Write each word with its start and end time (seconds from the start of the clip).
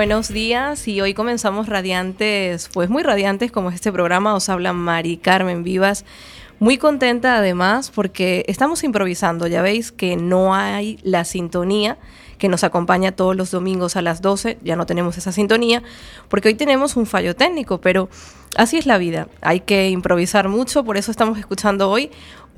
buenos 0.00 0.28
días 0.28 0.88
y 0.88 1.02
hoy 1.02 1.12
comenzamos 1.12 1.68
radiantes, 1.68 2.70
pues 2.72 2.88
muy 2.88 3.02
radiantes 3.02 3.52
como 3.52 3.68
este 3.68 3.92
programa. 3.92 4.34
Os 4.34 4.48
habla 4.48 4.72
Mari 4.72 5.18
Carmen 5.18 5.62
Vivas. 5.62 6.06
Muy 6.58 6.78
contenta 6.78 7.36
además 7.36 7.92
porque 7.94 8.42
estamos 8.48 8.82
improvisando, 8.82 9.46
ya 9.46 9.60
veis 9.60 9.92
que 9.92 10.16
no 10.16 10.54
hay 10.54 10.98
la 11.02 11.26
sintonía 11.26 11.98
que 12.38 12.48
nos 12.48 12.64
acompaña 12.64 13.12
todos 13.12 13.36
los 13.36 13.50
domingos 13.50 13.94
a 13.96 14.02
las 14.02 14.22
12, 14.22 14.58
ya 14.64 14.74
no 14.74 14.86
tenemos 14.86 15.18
esa 15.18 15.30
sintonía, 15.30 15.82
porque 16.28 16.48
hoy 16.48 16.54
tenemos 16.54 16.96
un 16.96 17.04
fallo 17.04 17.36
técnico, 17.36 17.82
pero 17.82 18.08
así 18.56 18.78
es 18.78 18.86
la 18.86 18.96
vida, 18.96 19.28
hay 19.42 19.60
que 19.60 19.90
improvisar 19.90 20.48
mucho, 20.48 20.82
por 20.82 20.96
eso 20.96 21.10
estamos 21.10 21.38
escuchando 21.38 21.90
hoy 21.90 22.10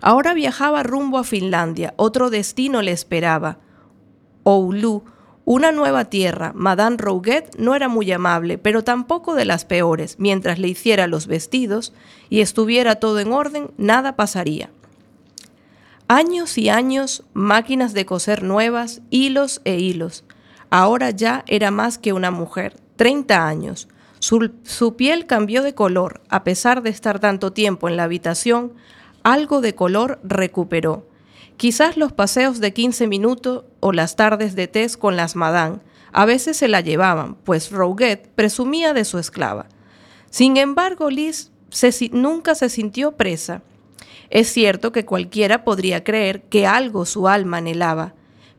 Ahora 0.00 0.34
viajaba 0.34 0.82
rumbo 0.82 1.18
a 1.18 1.24
Finlandia, 1.24 1.94
otro 1.96 2.30
destino 2.30 2.82
le 2.82 2.92
esperaba. 2.92 3.58
Oulu, 4.44 5.04
una 5.44 5.72
nueva 5.72 6.04
tierra. 6.04 6.52
Madame 6.54 6.98
Rouget 6.98 7.56
no 7.56 7.74
era 7.74 7.88
muy 7.88 8.12
amable, 8.12 8.58
pero 8.58 8.84
tampoco 8.84 9.34
de 9.34 9.44
las 9.44 9.64
peores. 9.64 10.16
Mientras 10.18 10.58
le 10.58 10.68
hiciera 10.68 11.06
los 11.06 11.26
vestidos 11.26 11.94
y 12.28 12.40
estuviera 12.40 12.96
todo 12.96 13.18
en 13.18 13.32
orden, 13.32 13.70
nada 13.78 14.14
pasaría. 14.14 14.70
Años 16.06 16.58
y 16.58 16.68
años, 16.68 17.24
máquinas 17.32 17.92
de 17.92 18.06
coser 18.06 18.42
nuevas, 18.42 19.00
hilos 19.10 19.60
e 19.64 19.78
hilos. 19.78 20.24
Ahora 20.70 21.10
ya 21.10 21.44
era 21.46 21.70
más 21.70 21.98
que 21.98 22.12
una 22.12 22.30
mujer, 22.30 22.76
30 22.96 23.46
años. 23.46 23.88
Su, 24.20 24.96
piel 24.96 25.26
cambió 25.26 25.62
de 25.62 25.74
color, 25.74 26.20
a 26.28 26.44
pesar 26.44 26.82
de 26.82 26.90
estar 26.90 27.20
tanto 27.20 27.52
tiempo 27.52 27.88
en 27.88 27.96
la 27.96 28.04
habitación, 28.04 28.72
algo 29.22 29.60
de 29.60 29.74
color 29.74 30.18
recuperó. 30.22 31.06
Quizás 31.56 31.96
los 31.96 32.12
paseos 32.12 32.60
de 32.60 32.72
15 32.72 33.06
minutos 33.06 33.64
o 33.80 33.92
las 33.92 34.16
tardes 34.16 34.54
de 34.54 34.68
té 34.68 34.86
con 34.98 35.16
las 35.16 35.36
madame 35.36 35.80
a 36.12 36.24
veces 36.24 36.56
se 36.56 36.68
la 36.68 36.80
llevaban, 36.80 37.34
pues 37.44 37.70
Rouget 37.70 38.28
presumía 38.34 38.94
de 38.94 39.04
su 39.04 39.18
esclava. 39.18 39.66
Sin 40.30 40.56
embargo, 40.56 41.10
Liz 41.10 41.50
nunca 42.12 42.54
se 42.54 42.68
sintió 42.68 43.12
presa. 43.12 43.62
Es 44.30 44.52
cierto 44.52 44.92
que 44.92 45.04
cualquiera 45.04 45.64
podría 45.64 46.04
creer 46.04 46.42
que 46.42 46.66
algo 46.66 47.06
su 47.06 47.28
alma 47.28 47.58
anhelaba, 47.58 48.14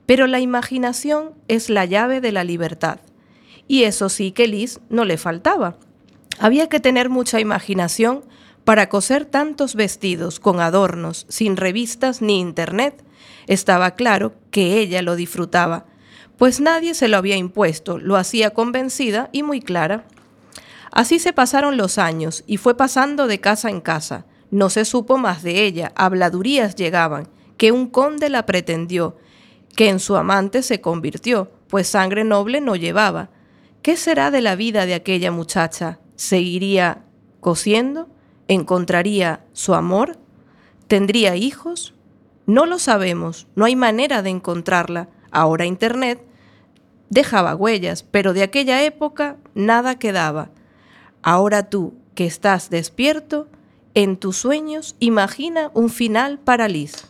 pero 0.06 0.28
la 0.28 0.40
imaginación 0.40 1.34
es 1.48 1.70
la 1.70 1.86
llave 1.86 2.22
de 2.22 2.32
la 2.32 2.44
libertad. 2.44 3.00
Y 3.70 3.84
eso 3.84 4.10
sí 4.10 4.32
que 4.32 4.48
Liz 4.48 4.82
no 4.90 5.06
le 5.06 5.18
faltaba. 5.18 5.78
Había 6.40 6.68
que 6.68 6.80
tener 6.80 7.08
mucha 7.10 7.40
imaginación 7.40 8.26
para 8.66 8.90
coser 8.90 9.26
tantos 9.26 9.76
vestidos 9.76 10.40
con 10.40 10.60
adornos, 10.60 11.28
sin 11.30 11.56
revistas 11.56 12.24
ni 12.24 12.40
internet. 12.40 13.06
Estaba 13.46 13.92
claro 13.92 14.34
que 14.50 14.80
ella 14.80 15.04
lo 15.04 15.16
disfrutaba, 15.16 15.86
pues 16.36 16.60
nadie 16.60 16.96
se 16.96 17.08
lo 17.08 17.18
había 17.18 17.36
impuesto, 17.36 18.00
lo 18.00 18.16
hacía 18.18 18.50
convencida 18.50 19.30
y 19.34 19.44
muy 19.44 19.62
clara. 19.62 20.08
Así 20.92 21.20
se 21.20 21.32
pasaron 21.32 21.78
los 21.78 22.00
años 22.00 22.44
y 22.48 22.58
fue 22.58 22.76
pasando 22.76 23.28
de 23.28 23.40
casa 23.40 23.70
en 23.70 23.82
casa. 23.82 24.26
No 24.50 24.72
se 24.72 24.84
supo 24.84 25.20
más 25.20 25.44
de 25.44 25.64
ella, 25.66 25.92
habladurías 25.96 26.74
llegaban, 26.74 27.28
que 27.58 27.72
un 27.72 27.88
conde 27.88 28.30
la 28.30 28.48
pretendió, 28.48 29.16
que 29.76 29.90
en 29.90 30.00
su 30.00 30.16
amante 30.16 30.64
se 30.64 30.82
convirtió, 30.82 31.52
pues 31.68 31.88
sangre 31.88 32.24
noble 32.24 32.62
no 32.62 32.76
llevaba. 32.76 33.30
¿Qué 33.90 33.98
será 33.98 34.30
de 34.30 34.42
la 34.42 34.56
vida 34.56 34.86
de 34.86 34.94
aquella 34.94 35.32
muchacha? 35.32 35.98
¿Seguiría 36.16 37.06
cosiendo? 37.40 38.08
¿Encontraría 38.48 39.44
su 39.54 39.74
amor? 39.74 40.20
¿Tendría 40.88 41.36
hijos? 41.36 41.96
No 42.46 42.68
lo 42.68 42.78
sabemos, 42.78 43.48
no 43.56 43.66
hay 43.66 43.76
manera 43.76 44.22
de 44.22 44.30
encontrarla. 44.30 45.10
Ahora 45.32 45.66
Internet 45.66 46.24
dejaba 47.10 47.56
huellas, 47.56 48.04
pero 48.04 48.34
de 48.34 48.44
aquella 48.44 48.84
época 48.84 49.38
nada 49.56 49.98
quedaba. 49.98 50.52
Ahora 51.24 51.72
tú, 51.72 51.96
que 52.14 52.28
estás 52.28 52.70
despierto, 52.70 53.48
en 53.96 54.18
tus 54.18 54.38
sueños 54.38 54.98
imagina 55.00 55.72
un 55.74 55.90
final 55.90 56.38
para 56.38 56.68
Liz. 56.68 57.08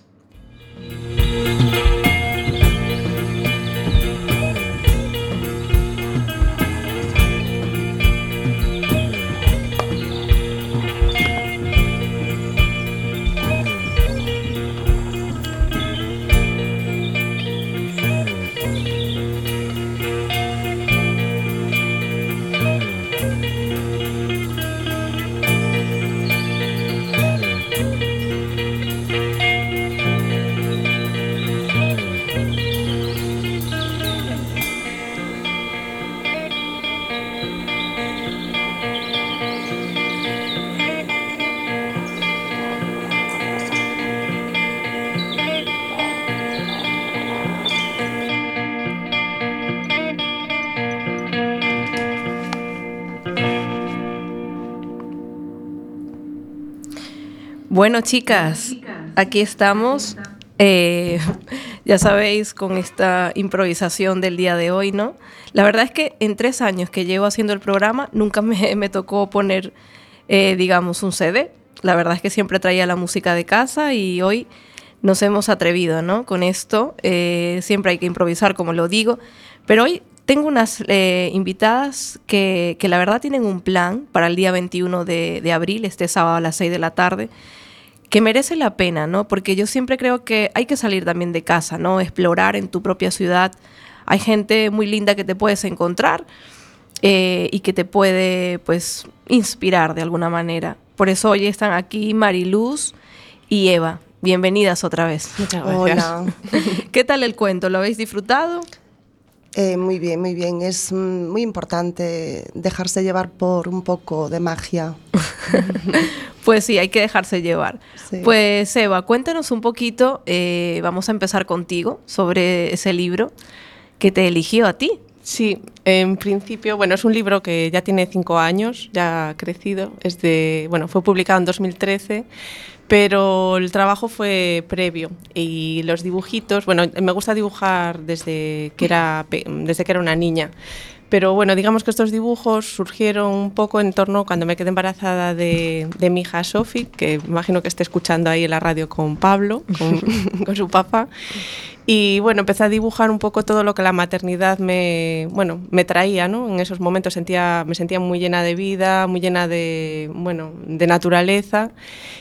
Bueno, 57.79 58.01
chicas, 58.01 58.75
aquí 59.15 59.39
estamos. 59.39 60.17
Eh, 60.57 61.17
ya 61.85 61.97
sabéis, 61.97 62.53
con 62.53 62.75
esta 62.75 63.31
improvisación 63.35 64.19
del 64.19 64.35
día 64.35 64.57
de 64.57 64.69
hoy, 64.69 64.91
¿no? 64.91 65.15
La 65.53 65.63
verdad 65.63 65.85
es 65.85 65.91
que 65.91 66.13
en 66.19 66.35
tres 66.35 66.59
años 66.59 66.89
que 66.89 67.05
llevo 67.05 67.25
haciendo 67.25 67.53
el 67.53 67.61
programa, 67.61 68.09
nunca 68.11 68.41
me, 68.41 68.89
tocó 68.91 69.29
poner, 69.29 69.71
eh, 70.27 70.57
digamos, 70.57 71.03
un 71.03 71.13
CD. 71.13 71.53
La 71.81 71.95
verdad 71.95 72.15
es 72.15 72.21
que 72.21 72.29
siempre 72.29 72.59
traía 72.59 72.85
la 72.85 72.97
música 72.97 73.33
de 73.33 73.45
casa 73.45 73.93
y 73.93 74.21
hoy 74.21 74.45
nos 75.01 75.21
hemos 75.21 75.47
atrevido, 75.47 76.01
¿no? 76.01 76.25
Con 76.25 76.43
esto, 76.43 76.95
eh, 77.01 77.61
siempre 77.61 77.91
hay 77.91 77.97
que 77.97 78.07
improvisar, 78.07 78.55
como 78.55 78.73
lo 78.73 78.89
digo. 78.89 79.19
Pero 79.65 79.85
hoy 79.85 80.01
tengo 80.25 80.49
unas 80.49 80.83
invitadas 81.31 82.19
que, 82.27 82.75
la 82.81 82.97
verdad 82.97 83.21
tienen 83.21 83.45
un 83.45 83.61
plan 83.61 84.05
para 84.11 84.27
el 84.27 84.35
día 84.35 84.51
21 84.51 85.05
de, 85.05 85.39
de 85.41 85.53
abril, 85.53 85.85
este 85.85 86.09
sábado 86.09 86.35
a 86.35 86.41
las 86.41 86.57
6 86.57 86.71
de 86.71 86.79
la 86.79 86.91
tarde 86.91 87.29
que 88.09 88.21
merece 88.21 88.55
la 88.55 88.75
pena, 88.75 89.07
¿no? 89.07 89.27
Porque 89.27 89.55
yo 89.55 89.67
siempre 89.67 89.97
creo 89.97 90.23
que 90.23 90.51
hay 90.55 90.65
que 90.65 90.75
salir 90.75 91.05
también 91.05 91.31
de 91.31 91.43
casa, 91.43 91.77
¿no? 91.77 92.01
Explorar 92.01 92.55
en 92.55 92.67
tu 92.67 92.81
propia 92.81 93.11
ciudad. 93.11 93.51
Hay 94.05 94.19
gente 94.19 94.71
muy 94.71 94.87
linda 94.87 95.15
que 95.15 95.23
te 95.23 95.35
puedes 95.35 95.63
encontrar 95.63 96.25
eh, 97.01 97.49
y 97.51 97.59
que 97.59 97.71
te 97.71 97.85
puede, 97.85 98.59
pues, 98.59 99.05
inspirar 99.27 99.93
de 99.93 100.01
alguna 100.01 100.29
manera. 100.29 100.77
Por 100.95 101.09
eso 101.09 101.29
hoy 101.29 101.45
están 101.45 101.71
aquí 101.71 102.13
Mariluz 102.13 102.93
y 103.47 103.69
Eva. 103.69 103.99
Bienvenidas 104.21 104.83
otra 104.83 105.05
vez. 105.05 105.31
Muchas 105.37 105.63
gracias. 105.63 106.05
Hola. 106.09 106.33
¿Qué 106.91 107.03
tal 107.03 107.23
el 107.23 107.35
cuento? 107.35 107.69
¿Lo 107.69 107.77
habéis 107.77 107.97
disfrutado? 107.97 108.61
Eh, 109.55 109.77
muy 109.77 109.99
bien, 109.99 110.21
muy 110.21 110.35
bien. 110.35 110.61
Es 110.61 110.91
mm, 110.91 111.29
muy 111.29 111.41
importante 111.41 112.45
dejarse 112.53 113.03
llevar 113.03 113.31
por 113.31 113.67
un 113.67 113.81
poco 113.83 114.29
de 114.29 114.39
magia. 114.39 114.95
Pues 116.45 116.63
sí, 116.65 116.79
hay 116.79 116.89
que 116.89 117.01
dejarse 117.01 117.41
llevar. 117.41 117.79
Sí. 118.09 118.21
Pues 118.23 118.75
Eva, 118.75 119.03
cuéntanos 119.03 119.51
un 119.51 119.61
poquito, 119.61 120.23
eh, 120.25 120.79
vamos 120.81 121.09
a 121.09 121.11
empezar 121.11 121.45
contigo, 121.45 121.99
sobre 122.05 122.73
ese 122.73 122.91
libro 122.93 123.31
que 123.99 124.11
te 124.11 124.27
eligió 124.27 124.65
a 124.65 124.73
ti. 124.73 124.99
Sí, 125.21 125.61
en 125.85 126.17
principio, 126.17 126.75
bueno, 126.77 126.95
es 126.95 127.05
un 127.05 127.13
libro 127.13 127.43
que 127.43 127.69
ya 127.71 127.83
tiene 127.83 128.07
cinco 128.07 128.39
años, 128.39 128.89
ya 128.93 129.29
ha 129.29 129.37
crecido, 129.37 129.91
es 130.01 130.21
de, 130.21 130.65
bueno, 130.71 130.87
fue 130.87 131.03
publicado 131.03 131.37
en 131.39 131.45
2013, 131.45 132.23
pero 132.89 133.57
el 133.57 133.71
trabajo 133.71 134.07
fue 134.07 134.65
previo 134.67 135.11
y 135.35 135.83
los 135.83 136.01
dibujitos, 136.01 136.65
bueno, 136.65 136.83
me 136.99 137.11
gusta 137.11 137.35
dibujar 137.35 137.99
desde 137.99 138.71
que 138.75 138.85
era, 138.85 139.25
desde 139.29 139.85
que 139.85 139.91
era 139.91 140.01
una 140.01 140.15
niña. 140.15 140.49
Pero 141.09 141.33
bueno, 141.33 141.55
digamos 141.55 141.83
que 141.83 141.91
estos 141.91 142.11
dibujos 142.11 142.65
surgieron 142.65 143.31
un 143.31 143.51
poco 143.51 143.79
en 143.79 143.93
torno 143.93 144.25
cuando 144.25 144.45
me 144.45 144.55
quedé 144.55 144.69
embarazada 144.69 145.33
de, 145.35 145.87
mi 146.11 146.21
hija 146.21 146.43
Sofi, 146.43 146.85
que 146.85 147.19
imagino 147.27 147.61
que 147.61 147.67
esté 147.67 147.83
escuchando 147.83 148.29
ahí 148.29 148.43
en 148.43 148.51
la 148.51 148.59
radio 148.59 148.89
con 148.89 149.17
Pablo, 149.17 149.63
con 150.45 150.55
su 150.55 150.67
papá. 150.67 151.07
Y 151.91 152.19
bueno, 152.19 152.41
empecé 152.41 152.63
a 152.63 152.69
dibujar 152.69 153.09
un 153.09 153.17
poco 153.17 153.41
todo 153.43 153.63
lo 153.63 153.73
que 153.73 153.81
la 153.81 153.91
maternidad 153.93 154.59
me, 154.59 155.27
bueno, 155.31 155.59
me 155.71 155.85
traía, 155.85 156.27
¿no? 156.27 156.47
En 156.47 156.59
esos 156.59 156.79
momentos 156.79 157.15
sentía, 157.15 157.63
me 157.65 157.73
sentía 157.73 157.99
muy 157.99 158.19
llena 158.19 158.43
de 158.43 158.53
vida, 158.53 159.07
muy 159.07 159.21
llena 159.21 159.47
de, 159.47 160.07
bueno, 160.13 160.51
de 160.67 160.85
naturaleza 160.85 161.71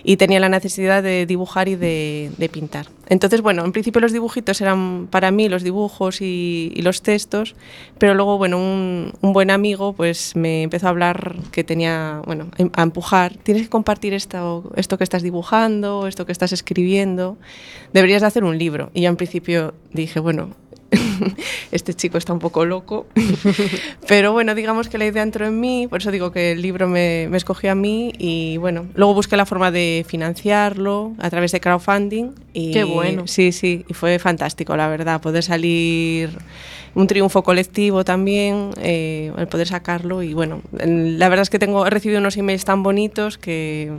y 0.05 0.17
tenía 0.17 0.41
la 0.41 0.49
necesidad 0.49 1.03
de 1.03 1.27
dibujar 1.27 1.69
y 1.69 1.77
de, 1.77 2.31
de 2.39 2.49
pintar. 2.49 2.87
Entonces, 3.11 3.43
bueno, 3.43 3.63
en 3.65 3.73
principio 3.73 4.01
los 4.01 4.13
dibujitos 4.13 4.59
eran 4.63 5.07
para 5.11 5.31
mí 5.31 5.51
los 5.51 5.63
dibujos 5.63 6.23
y, 6.23 6.73
y 6.75 6.81
los 6.81 7.03
textos, 7.03 7.55
pero 7.99 8.15
luego, 8.15 8.39
bueno, 8.39 8.57
un, 8.57 9.13
un 9.21 9.33
buen 9.35 9.51
amigo 9.51 9.93
pues 9.93 10.35
me 10.35 10.63
empezó 10.63 10.87
a 10.87 10.91
hablar 10.91 11.37
que 11.53 11.63
tenía, 11.63 12.23
bueno, 12.25 12.49
em- 12.57 12.71
a 12.75 12.83
empujar, 12.83 13.37
tienes 13.43 13.65
que 13.65 13.69
compartir 13.69 14.15
esto, 14.15 14.71
esto 14.77 14.97
que 14.97 15.05
estás 15.05 15.23
dibujando, 15.23 16.07
esto 16.07 16.25
que 16.25 16.33
estás 16.33 16.53
escribiendo, 16.53 17.37
deberías 17.93 18.23
de 18.23 18.29
hacer 18.29 18.45
un 18.45 18.57
libro. 18.57 18.91
Y 18.95 19.03
yo 19.03 19.09
en 19.11 19.17
principio 19.17 19.58
dije, 19.93 20.21
bueno, 20.21 20.51
este 21.73 21.93
chico 21.95 22.17
está 22.19 22.33
un 22.33 22.39
poco 22.39 22.65
loco, 22.65 23.07
pero 24.09 24.33
bueno, 24.33 24.55
digamos 24.55 24.89
que 24.89 24.97
la 24.99 25.07
idea 25.07 25.23
entró 25.23 25.47
en 25.47 25.61
mí, 25.61 25.87
por 25.89 26.01
eso 26.01 26.11
digo 26.11 26.33
que 26.33 26.53
el 26.53 26.63
libro 26.63 26.89
me, 26.89 27.27
me 27.31 27.37
escogió 27.37 27.73
a 27.73 27.75
mí 27.75 28.13
y 28.19 28.57
bueno, 28.57 28.87
luego 28.95 29.15
busqué 29.15 29.37
la 29.37 29.45
forma 29.47 29.71
de 29.71 30.05
financiarlo 30.09 31.13
a 31.19 31.29
través 31.31 31.53
de 31.53 31.61
crowdfunding. 31.61 32.31
Y, 32.55 32.73
Qué 32.73 32.85
bueno. 32.85 33.27
Sí, 33.27 33.53
sí, 33.53 33.85
y 33.89 33.95
fue 33.95 34.19
fantástico, 34.19 34.77
la 34.77 34.89
verdad, 34.89 35.21
poder 35.21 35.43
salir 35.43 36.31
un 36.95 37.07
triunfo 37.07 37.43
colectivo 37.43 38.03
también, 38.05 38.71
eh, 38.81 39.31
el 39.37 39.47
poder 39.47 39.69
sacarlo 39.69 40.23
y 40.23 40.33
bueno, 40.35 40.63
en- 40.79 41.19
la 41.19 41.29
verdad 41.29 41.43
es 41.43 41.51
que 41.51 41.59
tengo, 41.59 41.87
he 41.87 41.91
recibido 41.91 42.19
unos 42.21 42.37
emails 42.37 42.65
tan 42.65 42.83
bonitos 42.83 43.37
que 43.39 43.93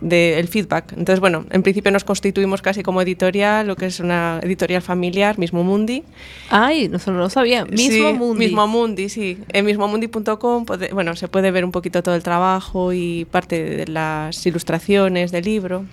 del 0.00 0.48
feedback. 0.48 0.92
Entonces, 0.92 1.20
bueno, 1.20 1.44
en 1.50 1.62
principio 1.62 1.90
nos 1.92 2.04
constituimos 2.04 2.62
casi 2.62 2.82
como 2.82 3.02
editorial, 3.02 3.66
lo 3.66 3.76
que 3.76 3.86
es 3.86 4.00
una 4.00 4.40
editorial 4.42 4.82
familiar, 4.82 5.38
Mismo 5.38 5.62
Mundi. 5.64 6.02
Ay, 6.50 6.88
no, 6.88 6.98
no 7.06 7.18
lo 7.18 7.30
sabía. 7.30 7.64
Mismo 7.64 8.08
Sí, 8.08 8.12
Mundi. 8.14 8.46
Mismo 8.46 8.66
Mundi, 8.66 9.08
sí. 9.08 9.38
En 9.52 9.64
mismomundi.com, 9.64 10.66
bueno, 10.92 11.16
se 11.16 11.28
puede 11.28 11.50
ver 11.50 11.64
un 11.64 11.72
poquito 11.72 12.02
todo 12.02 12.14
el 12.14 12.22
trabajo 12.22 12.92
y 12.92 13.26
parte 13.26 13.62
de 13.62 13.86
las 13.86 14.44
ilustraciones 14.46 15.32
del 15.32 15.44
libro. 15.44 15.84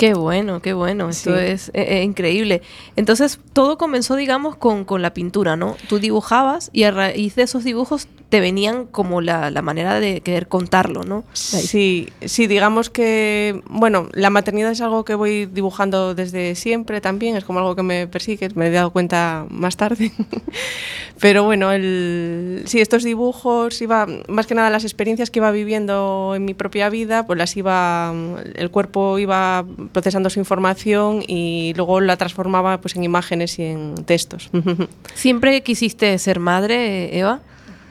Qué 0.00 0.14
bueno, 0.14 0.62
qué 0.62 0.72
bueno. 0.72 1.10
Esto 1.10 1.36
Sí. 1.36 1.44
es 1.44 1.68
eh, 1.74 1.98
eh, 1.98 2.02
increíble. 2.04 2.62
Entonces, 2.96 3.38
todo 3.52 3.76
comenzó, 3.76 4.16
digamos, 4.16 4.56
con, 4.56 4.86
con 4.86 5.02
la 5.02 5.12
pintura, 5.12 5.56
¿no? 5.56 5.76
Tú 5.90 5.98
dibujabas 5.98 6.70
y 6.72 6.84
a 6.84 6.90
raíz 6.90 7.34
de 7.34 7.42
esos 7.42 7.64
dibujos 7.64 8.08
te 8.30 8.40
venían 8.40 8.86
como 8.86 9.20
la, 9.20 9.50
la 9.50 9.60
manera 9.60 10.00
de 10.00 10.22
querer 10.22 10.46
contarlo, 10.48 11.02
¿no? 11.02 11.24
Sí, 11.34 12.08
sí, 12.24 12.46
digamos 12.46 12.88
que, 12.88 13.60
bueno, 13.68 14.08
la 14.12 14.30
maternidad 14.30 14.70
es 14.70 14.80
algo 14.80 15.04
que 15.04 15.16
voy 15.16 15.44
dibujando 15.46 16.14
desde 16.14 16.54
siempre 16.54 17.02
también, 17.02 17.36
es 17.36 17.44
como 17.44 17.58
algo 17.58 17.76
que 17.76 17.82
me 17.82 18.06
persigue, 18.06 18.48
me 18.54 18.68
he 18.68 18.70
dado 18.70 18.92
cuenta 18.92 19.46
más 19.50 19.76
tarde. 19.76 20.12
Pero 21.20 21.44
bueno, 21.44 21.70
el, 21.72 22.62
sí, 22.66 22.80
estos 22.80 23.02
dibujos, 23.02 23.82
iba, 23.82 24.06
más 24.28 24.46
que 24.46 24.54
nada 24.54 24.70
las 24.70 24.84
experiencias 24.84 25.30
que 25.30 25.40
iba 25.40 25.50
viviendo 25.50 26.32
en 26.34 26.46
mi 26.46 26.54
propia 26.54 26.88
vida, 26.88 27.26
pues 27.26 27.38
las 27.38 27.54
iba, 27.58 28.14
el 28.54 28.70
cuerpo 28.70 29.18
iba 29.18 29.66
procesando 29.92 30.30
su 30.30 30.38
información 30.38 31.22
y 31.26 31.72
luego 31.76 32.00
la 32.00 32.16
transformaba 32.16 32.80
pues 32.80 32.96
en 32.96 33.04
imágenes 33.04 33.58
y 33.58 33.64
en 33.64 33.94
textos. 34.04 34.50
¿Siempre 35.14 35.62
quisiste 35.62 36.16
ser 36.18 36.40
madre, 36.40 37.18
Eva? 37.18 37.40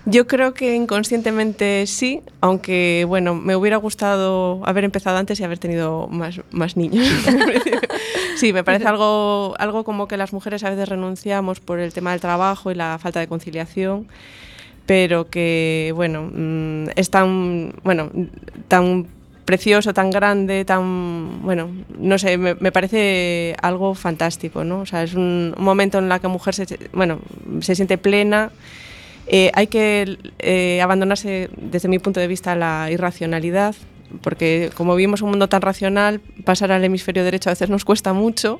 Yo 0.05 0.25
creo 0.25 0.53
que 0.53 0.75
inconscientemente 0.75 1.85
sí, 1.85 2.21
aunque 2.41 3.05
bueno, 3.07 3.35
me 3.35 3.55
hubiera 3.55 3.77
gustado 3.77 4.61
haber 4.65 4.83
empezado 4.83 5.17
antes 5.17 5.39
y 5.39 5.43
haber 5.43 5.59
tenido 5.59 6.07
más, 6.07 6.41
más 6.51 6.77
niños. 6.77 7.05
sí, 8.35 8.51
me 8.51 8.63
parece 8.63 8.87
algo, 8.87 9.53
algo 9.59 9.83
como 9.83 10.07
que 10.07 10.17
las 10.17 10.33
mujeres 10.33 10.63
a 10.63 10.69
veces 10.71 10.89
renunciamos 10.89 11.59
por 11.59 11.79
el 11.79 11.93
tema 11.93 12.11
del 12.11 12.21
trabajo 12.21 12.71
y 12.71 12.75
la 12.75 12.97
falta 12.97 13.19
de 13.19 13.27
conciliación, 13.27 14.07
pero 14.85 15.29
que 15.29 15.91
bueno, 15.95 16.29
mm, 16.33 16.89
es 16.95 17.11
tan, 17.11 17.75
bueno, 17.83 18.09
tan 18.67 19.05
precioso, 19.49 19.95
tan 19.95 20.11
grande, 20.11 20.63
tan, 20.63 21.41
bueno, 21.41 21.71
no 21.97 22.19
sé, 22.19 22.37
me, 22.37 22.71
parece 22.71 23.55
algo 23.63 23.95
fantástico, 23.95 24.63
¿no? 24.63 24.81
O 24.81 24.85
sea, 24.85 25.01
es 25.01 25.15
un, 25.15 25.55
momento 25.57 25.97
en 25.97 26.11
el 26.11 26.19
que 26.19 26.27
la 26.27 26.29
mujer 26.29 26.53
se, 26.53 26.77
bueno, 26.93 27.17
se 27.61 27.73
siente 27.73 27.97
plena. 27.97 28.51
Eh, 29.25 29.49
hay 29.55 29.65
que 29.65 30.19
eh, 30.37 30.79
abandonarse, 30.83 31.49
desde 31.57 31.89
mi 31.89 31.97
punto 31.97 32.19
de 32.19 32.27
vista, 32.27 32.53
la 32.53 32.91
irracionalidad, 32.91 33.73
porque 34.21 34.69
como 34.75 34.95
vivimos 34.95 35.23
un 35.23 35.31
mundo 35.31 35.49
tan 35.49 35.63
racional, 35.63 36.21
pasar 36.45 36.71
al 36.71 36.83
hemisferio 36.83 37.23
derecho 37.23 37.49
a 37.49 37.53
veces 37.53 37.71
nos 37.71 37.85
cuesta 37.85 38.13
mucho. 38.13 38.59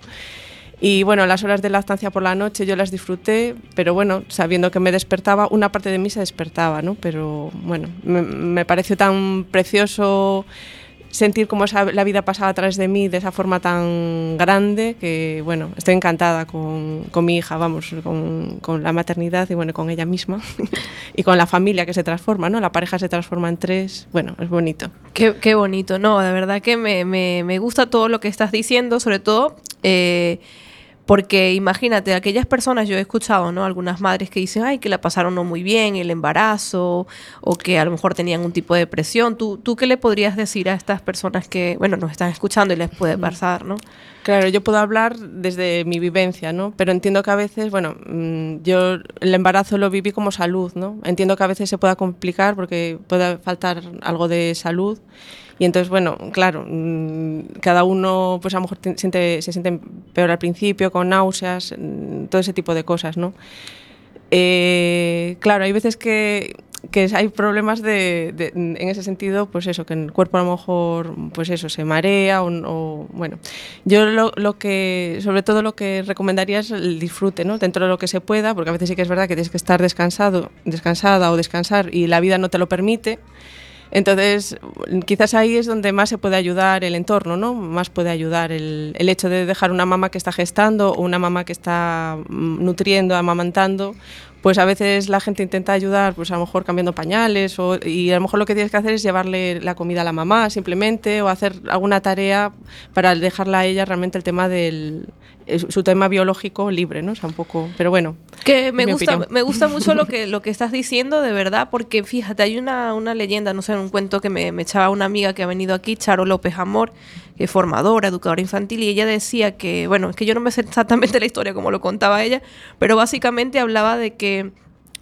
Y 0.82 1.04
bueno, 1.04 1.26
las 1.26 1.44
horas 1.44 1.62
de 1.62 1.70
lactancia 1.70 2.10
por 2.10 2.24
la 2.24 2.36
noche 2.36 2.66
yo 2.66 2.76
las 2.76 2.90
disfruté, 2.90 3.56
pero 3.76 3.94
bueno, 3.94 4.24
sabiendo 4.30 4.72
que 4.72 4.80
me 4.80 4.92
despertaba, 4.92 5.48
una 5.52 5.72
parte 5.72 5.90
de 5.90 5.98
mí 5.98 6.10
se 6.10 6.22
despertaba, 6.22 6.82
¿no? 6.82 6.96
Pero 6.96 7.52
bueno, 7.54 7.90
me, 8.04 8.64
pareció 8.64 8.96
tan 8.96 9.46
precioso 9.52 10.46
sentir 11.10 11.48
cómo 11.48 11.66
la 11.66 12.04
vida 12.04 12.22
pasaba 12.22 12.50
a 12.50 12.54
través 12.54 12.78
de 12.78 12.88
mí 12.88 13.08
de 13.08 13.18
esa 13.18 13.32
forma 13.32 13.60
tan 13.60 14.38
grande 14.38 14.96
que, 15.00 15.42
bueno, 15.44 15.72
estoy 15.76 15.96
encantada 15.96 16.46
con, 16.46 17.06
con 17.12 17.26
mi 17.26 17.38
hija, 17.38 17.58
vamos, 17.58 17.94
con, 18.04 18.60
con, 18.62 18.84
la 18.84 18.94
maternidad 18.94 19.50
y, 19.50 19.56
bueno, 19.56 19.74
con 19.74 19.90
ella 19.90 20.06
misma 20.06 20.40
y 21.16 21.24
con 21.24 21.38
la 21.38 21.48
familia 21.48 21.86
que 21.86 21.94
se 21.94 22.04
transforma, 22.04 22.50
¿no? 22.50 22.62
La 22.62 22.72
pareja 22.72 23.00
se 23.00 23.10
transforma 23.10 23.50
en 23.50 23.58
tres, 23.58 24.08
bueno, 24.14 24.36
es 24.40 24.48
bonito. 24.48 24.92
Qué, 25.14 25.36
qué 25.42 25.56
bonito, 25.56 26.00
no, 26.00 26.20
de 26.20 26.32
verdad 26.32 26.62
que 26.62 26.78
me, 26.78 27.04
me, 27.04 27.44
me, 27.44 27.60
gusta 27.60 27.90
todo 27.90 28.08
lo 28.08 28.22
que 28.22 28.30
estás 28.30 28.54
diciendo, 28.54 29.02
sobre 29.02 29.20
todo... 29.20 29.58
Eh, 29.84 30.40
porque 31.10 31.56
imagínate, 31.56 32.14
aquellas 32.14 32.46
personas, 32.46 32.88
yo 32.88 32.96
he 32.96 33.00
escuchado, 33.00 33.52
¿no? 33.52 33.66
Algunas 33.66 34.00
madres 34.00 34.30
que 34.30 34.40
dicen, 34.40 34.64
ay, 34.64 34.78
que 34.78 34.90
la 34.90 35.02
pasaron 35.02 35.34
no 35.34 35.44
muy 35.44 35.64
bien 35.64 35.96
el 35.96 36.12
embarazo, 36.12 37.08
o 37.42 37.56
que 37.56 37.80
a 37.80 37.86
lo 37.86 37.90
mejor 37.90 38.14
tenían 38.14 38.42
un 38.42 38.52
tipo 38.52 38.76
de 38.76 38.82
depresión. 38.82 39.36
¿Tú, 39.36 39.58
¿Tú 39.58 39.76
qué 39.76 39.88
le 39.88 39.98
podrías 39.98 40.36
decir 40.36 40.70
a 40.70 40.76
estas 40.76 41.02
personas 41.02 41.48
que, 41.48 41.78
bueno, 41.80 41.98
nos 41.98 42.12
están 42.12 42.30
escuchando 42.30 42.76
y 42.76 42.78
les 42.78 42.92
puede 42.92 43.18
pasar, 43.18 43.66
¿no? 43.66 43.78
Claro, 44.22 44.50
yo 44.50 44.62
puedo 44.62 44.78
hablar 44.78 45.18
desde 45.18 45.84
mi 45.84 45.98
vivencia, 45.98 46.54
¿no? 46.54 46.76
Pero 46.78 46.92
entiendo 46.92 47.24
que 47.24 47.32
a 47.32 47.36
veces, 47.36 47.72
bueno, 47.72 47.96
mm, 48.06 48.62
yo 48.62 49.00
el 49.20 49.34
embarazo 49.34 49.80
lo 49.80 49.90
viví 49.90 50.12
como 50.12 50.32
salud, 50.32 50.74
¿no? 50.76 51.00
Entiendo 51.04 51.36
que 51.36 51.44
a 51.44 51.48
veces 51.48 51.72
se 51.72 51.80
pueda 51.80 51.96
complicar 51.96 52.56
porque 52.56 53.00
puede 53.08 53.40
faltar 53.40 53.82
algo 54.04 54.28
de 54.28 54.54
salud 54.54 55.00
y 55.60 55.66
entonces, 55.66 55.90
bueno, 55.90 56.18
claro, 56.32 56.66
mm, 56.68 57.60
cada 57.62 57.84
uno 57.84 58.40
pues 58.42 58.54
a 58.54 58.58
lo 58.58 58.62
mejor 58.62 58.80
siente, 58.96 59.42
se 59.42 59.52
siente 59.52 59.80
peor 60.14 60.32
al 60.32 60.40
principio, 60.40 60.90
con 60.92 61.10
náuseas, 61.10 61.76
mm, 61.78 62.26
todo 62.26 62.40
ese 62.40 62.54
tipo 62.54 62.74
de 62.74 62.86
cosas, 62.86 63.18
¿no? 63.18 63.34
Eh, 64.32 65.36
claro, 65.40 65.66
hay 65.66 65.74
veces 65.74 65.98
que, 65.98 66.56
que 66.92 67.10
hay 67.14 67.28
problemas 67.28 67.82
de, 67.82 68.34
en 68.56 68.78
ese 68.78 69.04
sentido, 69.04 69.48
pues 69.48 69.68
eso, 69.68 69.86
que 69.86 69.96
el 69.96 70.14
cuerpo 70.14 70.38
a 70.38 70.44
lo 70.44 70.52
mejor, 70.52 71.14
pues 71.34 71.50
eso, 71.50 71.68
se 71.68 71.84
marea 71.84 72.42
o, 72.42 73.08
bueno. 73.12 73.38
Yo 73.84 74.06
lo, 74.06 74.32
lo, 74.38 74.58
que, 74.58 75.20
sobre 75.22 75.44
todo 75.44 75.62
lo 75.62 75.76
que 75.76 76.04
recomendaría 76.06 76.60
es 76.60 76.72
el 76.72 77.00
disfrute, 77.00 77.44
¿no? 77.44 77.58
Dentro 77.58 77.86
de 77.86 77.90
lo 77.90 77.98
que 77.98 78.08
se 78.08 78.22
pueda, 78.22 78.56
porque 78.56 78.70
a 78.70 78.74
veces 78.74 78.90
sí 78.90 78.96
que 78.96 79.02
es 79.02 79.10
verdad 79.10 79.28
que 79.28 79.36
tienes 79.36 79.50
que 79.50 79.58
estar 79.58 79.82
descansado, 79.82 80.52
descansada 80.64 81.32
o 81.32 81.38
descansar 81.38 81.94
y 81.94 82.08
la 82.08 82.22
vida 82.22 82.38
no 82.38 82.50
te 82.50 82.58
lo 82.60 82.70
permite. 82.70 83.20
Entonces, 83.92 84.58
quizás 85.06 85.34
ahí 85.34 85.58
es 85.58 85.66
donde 85.66 85.92
más 85.92 86.10
se 86.10 86.18
puede 86.18 86.36
ayudar 86.36 86.84
el 86.84 86.96
entorno, 86.96 87.38
¿no? 87.38 87.54
Más 87.54 87.90
puede 87.90 88.10
ayudar 88.10 88.52
el, 88.52 88.94
el, 88.98 89.10
hecho 89.10 89.30
de 89.30 89.46
dejar 89.46 89.72
una 89.72 89.86
mamá 89.86 90.10
que 90.10 90.18
está 90.18 90.32
gestando 90.32 90.92
o 90.92 91.02
una 91.02 91.18
mamá 91.18 91.44
que 91.44 91.54
está 91.54 92.18
mm, 92.30 92.64
nutriendo, 92.64 93.16
amamantando, 93.16 93.96
pues 94.42 94.58
a 94.58 94.66
veces 94.66 95.10
la 95.10 95.20
gente 95.20 95.44
intenta 95.44 95.74
ayudar, 95.74 96.14
pues 96.14 96.32
a 96.32 96.36
lo 96.36 96.42
mejor 96.42 96.64
cambiando 96.64 96.94
pañales, 96.94 97.60
o, 97.60 97.78
y 97.84 98.12
a 98.12 98.16
lo 98.16 98.22
mejor 98.22 98.40
lo 98.40 98.46
que 98.46 98.54
tienes 98.54 98.72
que 98.72 98.78
hacer 98.78 98.94
es 98.94 99.04
llevarle 99.04 99.60
la 99.62 99.76
comida 99.76 100.02
a 100.02 100.04
la 100.04 100.14
mamá 100.14 100.50
simplemente, 100.50 101.22
o 101.22 101.28
hacer 101.28 101.54
alguna 101.70 102.02
tarea 102.02 102.52
para 102.94 103.16
dejarla 103.16 103.60
a 103.60 103.66
ella 103.66 103.86
realmente 103.86 104.18
el 104.18 104.24
tema 104.24 104.48
del 104.48 105.08
su 105.58 105.84
tema 105.84 106.08
biológico 106.08 106.72
libre, 106.72 107.02
¿no? 107.02 107.14
O 107.14 107.16
sea, 107.16 107.28
un 107.28 107.36
poco, 107.36 107.70
pero 107.78 107.90
bueno. 107.90 108.16
Que 108.44 108.72
me 108.72 108.86
gusta, 108.86 109.18
me 109.30 109.42
gusta 109.42 109.68
mucho 109.68 109.94
lo 109.96 110.06
que, 110.08 110.28
lo 110.28 110.42
que 110.42 110.50
estás 110.50 110.72
diciendo, 110.72 111.22
de 111.22 111.32
verdad, 111.32 111.70
porque 111.72 112.04
fíjate, 112.04 112.44
hay 112.44 112.58
una, 112.58 112.94
una 112.94 113.16
leyenda, 113.16 113.54
no 113.54 113.62
sé, 113.62 113.76
un 113.76 113.90
cuento 113.90 114.22
que 114.22 114.30
me, 114.30 114.52
me 114.52 114.62
echaba 114.62 114.90
una 114.90 115.06
amiga 115.06 115.34
que 115.34 115.44
ha 115.44 115.48
venido 115.48 115.74
aquí, 115.74 115.96
Charo 115.96 116.26
López 116.26 116.58
Amor, 116.58 116.92
que 117.38 117.46
es 117.46 117.52
formadora, 117.52 118.10
educadora 118.10 118.42
infantil, 118.42 118.84
y 118.84 118.90
ella 118.90 119.06
decía 119.06 119.58
que, 119.58 119.88
bueno, 119.88 120.10
es 120.10 120.16
que 120.16 120.26
yo 120.26 120.34
no 120.34 120.42
me 120.42 120.52
sé 120.52 120.62
exactamente 120.62 121.20
la 121.20 121.26
historia 121.26 121.54
como 121.54 121.72
lo 121.72 121.82
contaba 121.82 122.24
ella, 122.24 122.42
pero 122.78 122.96
básicamente 122.96 123.60
hablaba 123.60 123.98
de 123.98 124.16
que 124.16 124.52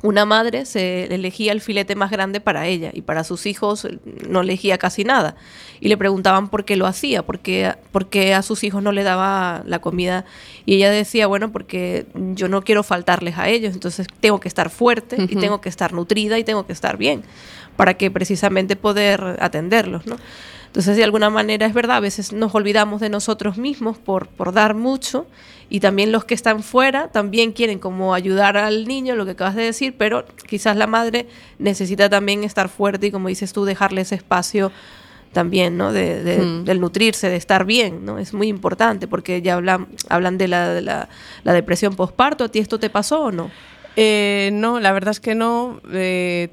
una 0.03 0.25
madre 0.25 0.65
se 0.65 1.05
elegía 1.13 1.51
el 1.51 1.61
filete 1.61 1.95
más 1.95 2.11
grande 2.11 2.39
para 2.39 2.67
ella 2.67 2.91
y 2.93 3.01
para 3.01 3.23
sus 3.23 3.45
hijos 3.47 3.87
no 4.27 4.41
elegía 4.41 4.77
casi 4.77 5.03
nada. 5.03 5.35
Y 5.79 5.89
le 5.89 5.97
preguntaban 5.97 6.49
por 6.49 6.65
qué 6.65 6.75
lo 6.75 6.85
hacía, 6.85 7.25
por 7.25 7.39
qué, 7.39 8.33
a 8.33 8.41
sus 8.41 8.63
hijos 8.63 8.83
no 8.83 8.91
le 8.91 9.03
daba 9.03 9.63
la 9.65 9.79
comida. 9.79 10.25
Y 10.65 10.75
ella 10.75 10.91
decía, 10.91 11.25
bueno, 11.27 11.51
porque 11.51 12.05
yo 12.35 12.47
no 12.47 12.61
quiero 12.61 12.83
faltarles 12.83 13.37
a 13.37 13.49
ellos, 13.49 13.73
entonces 13.73 14.07
tengo 14.19 14.39
que 14.39 14.47
estar 14.47 14.69
fuerte 14.69 15.17
y 15.29 15.35
tengo 15.35 15.61
que 15.61 15.69
estar 15.69 15.93
nutrida 15.93 16.37
y 16.37 16.43
tengo 16.43 16.67
que 16.67 16.73
estar 16.73 16.97
bien 16.97 17.23
para 17.75 17.95
que 17.95 18.11
precisamente 18.11 18.75
poder 18.75 19.37
atenderlos, 19.39 20.05
¿no? 20.05 20.17
Entonces, 20.77 20.95
de 20.95 21.03
alguna 21.03 21.31
manera 21.31 21.65
es 21.65 21.73
verdad, 21.73 21.97
a 21.97 22.01
veces 22.01 22.33
nos 22.33 22.53
olvidamos 22.53 23.01
de 23.01 23.09
nosotros 23.09 23.57
mismos 23.57 23.97
por, 23.97 24.27
por 24.27 24.53
dar 24.53 24.75
mucho 24.75 25.25
y 25.71 25.79
también 25.79 26.11
los 26.11 26.23
que 26.23 26.35
están 26.35 26.61
fuera 26.61 27.07
también 27.07 27.51
quieren 27.51 27.79
como 27.79 28.13
ayudar 28.13 28.57
al 28.57 28.87
niño, 28.87 29.15
lo 29.15 29.25
que 29.25 29.31
acabas 29.31 29.55
de 29.55 29.63
decir, 29.63 29.95
pero 29.97 30.23
quizás 30.47 30.77
la 30.77 30.85
madre 30.85 31.25
necesita 31.57 32.09
también 32.09 32.43
estar 32.43 32.69
fuerte 32.69 33.07
y 33.07 33.11
como 33.11 33.27
dices 33.27 33.53
tú, 33.53 33.65
dejarle 33.65 34.01
ese 34.01 34.13
espacio 34.13 34.71
también, 35.33 35.77
¿no? 35.77 35.91
De, 35.91 36.43
mm. 36.45 36.65
Del 36.65 36.79
nutrirse, 36.79 37.27
de 37.27 37.37
estar 37.37 37.65
bien, 37.65 38.05
¿no? 38.05 38.19
Es 38.19 38.35
muy 38.35 38.47
importante 38.47 39.07
porque 39.07 39.41
ya 39.41 39.55
hablan, 39.55 39.87
hablan 40.09 40.37
de 40.37 40.47
la, 40.47 40.69
de 40.75 40.83
la, 40.83 41.09
la 41.43 41.53
depresión 41.53 41.95
postparto. 41.95 42.43
¿A 42.43 42.49
ti 42.49 42.59
esto 42.59 42.79
te 42.79 42.91
pasó 42.91 43.23
o 43.23 43.31
no? 43.31 43.49
Eh, 43.99 44.51
no, 44.53 44.79
la 44.79 44.91
verdad 44.91 45.09
es 45.09 45.19
que 45.19 45.33
no. 45.33 45.81
Eh, 45.91 46.49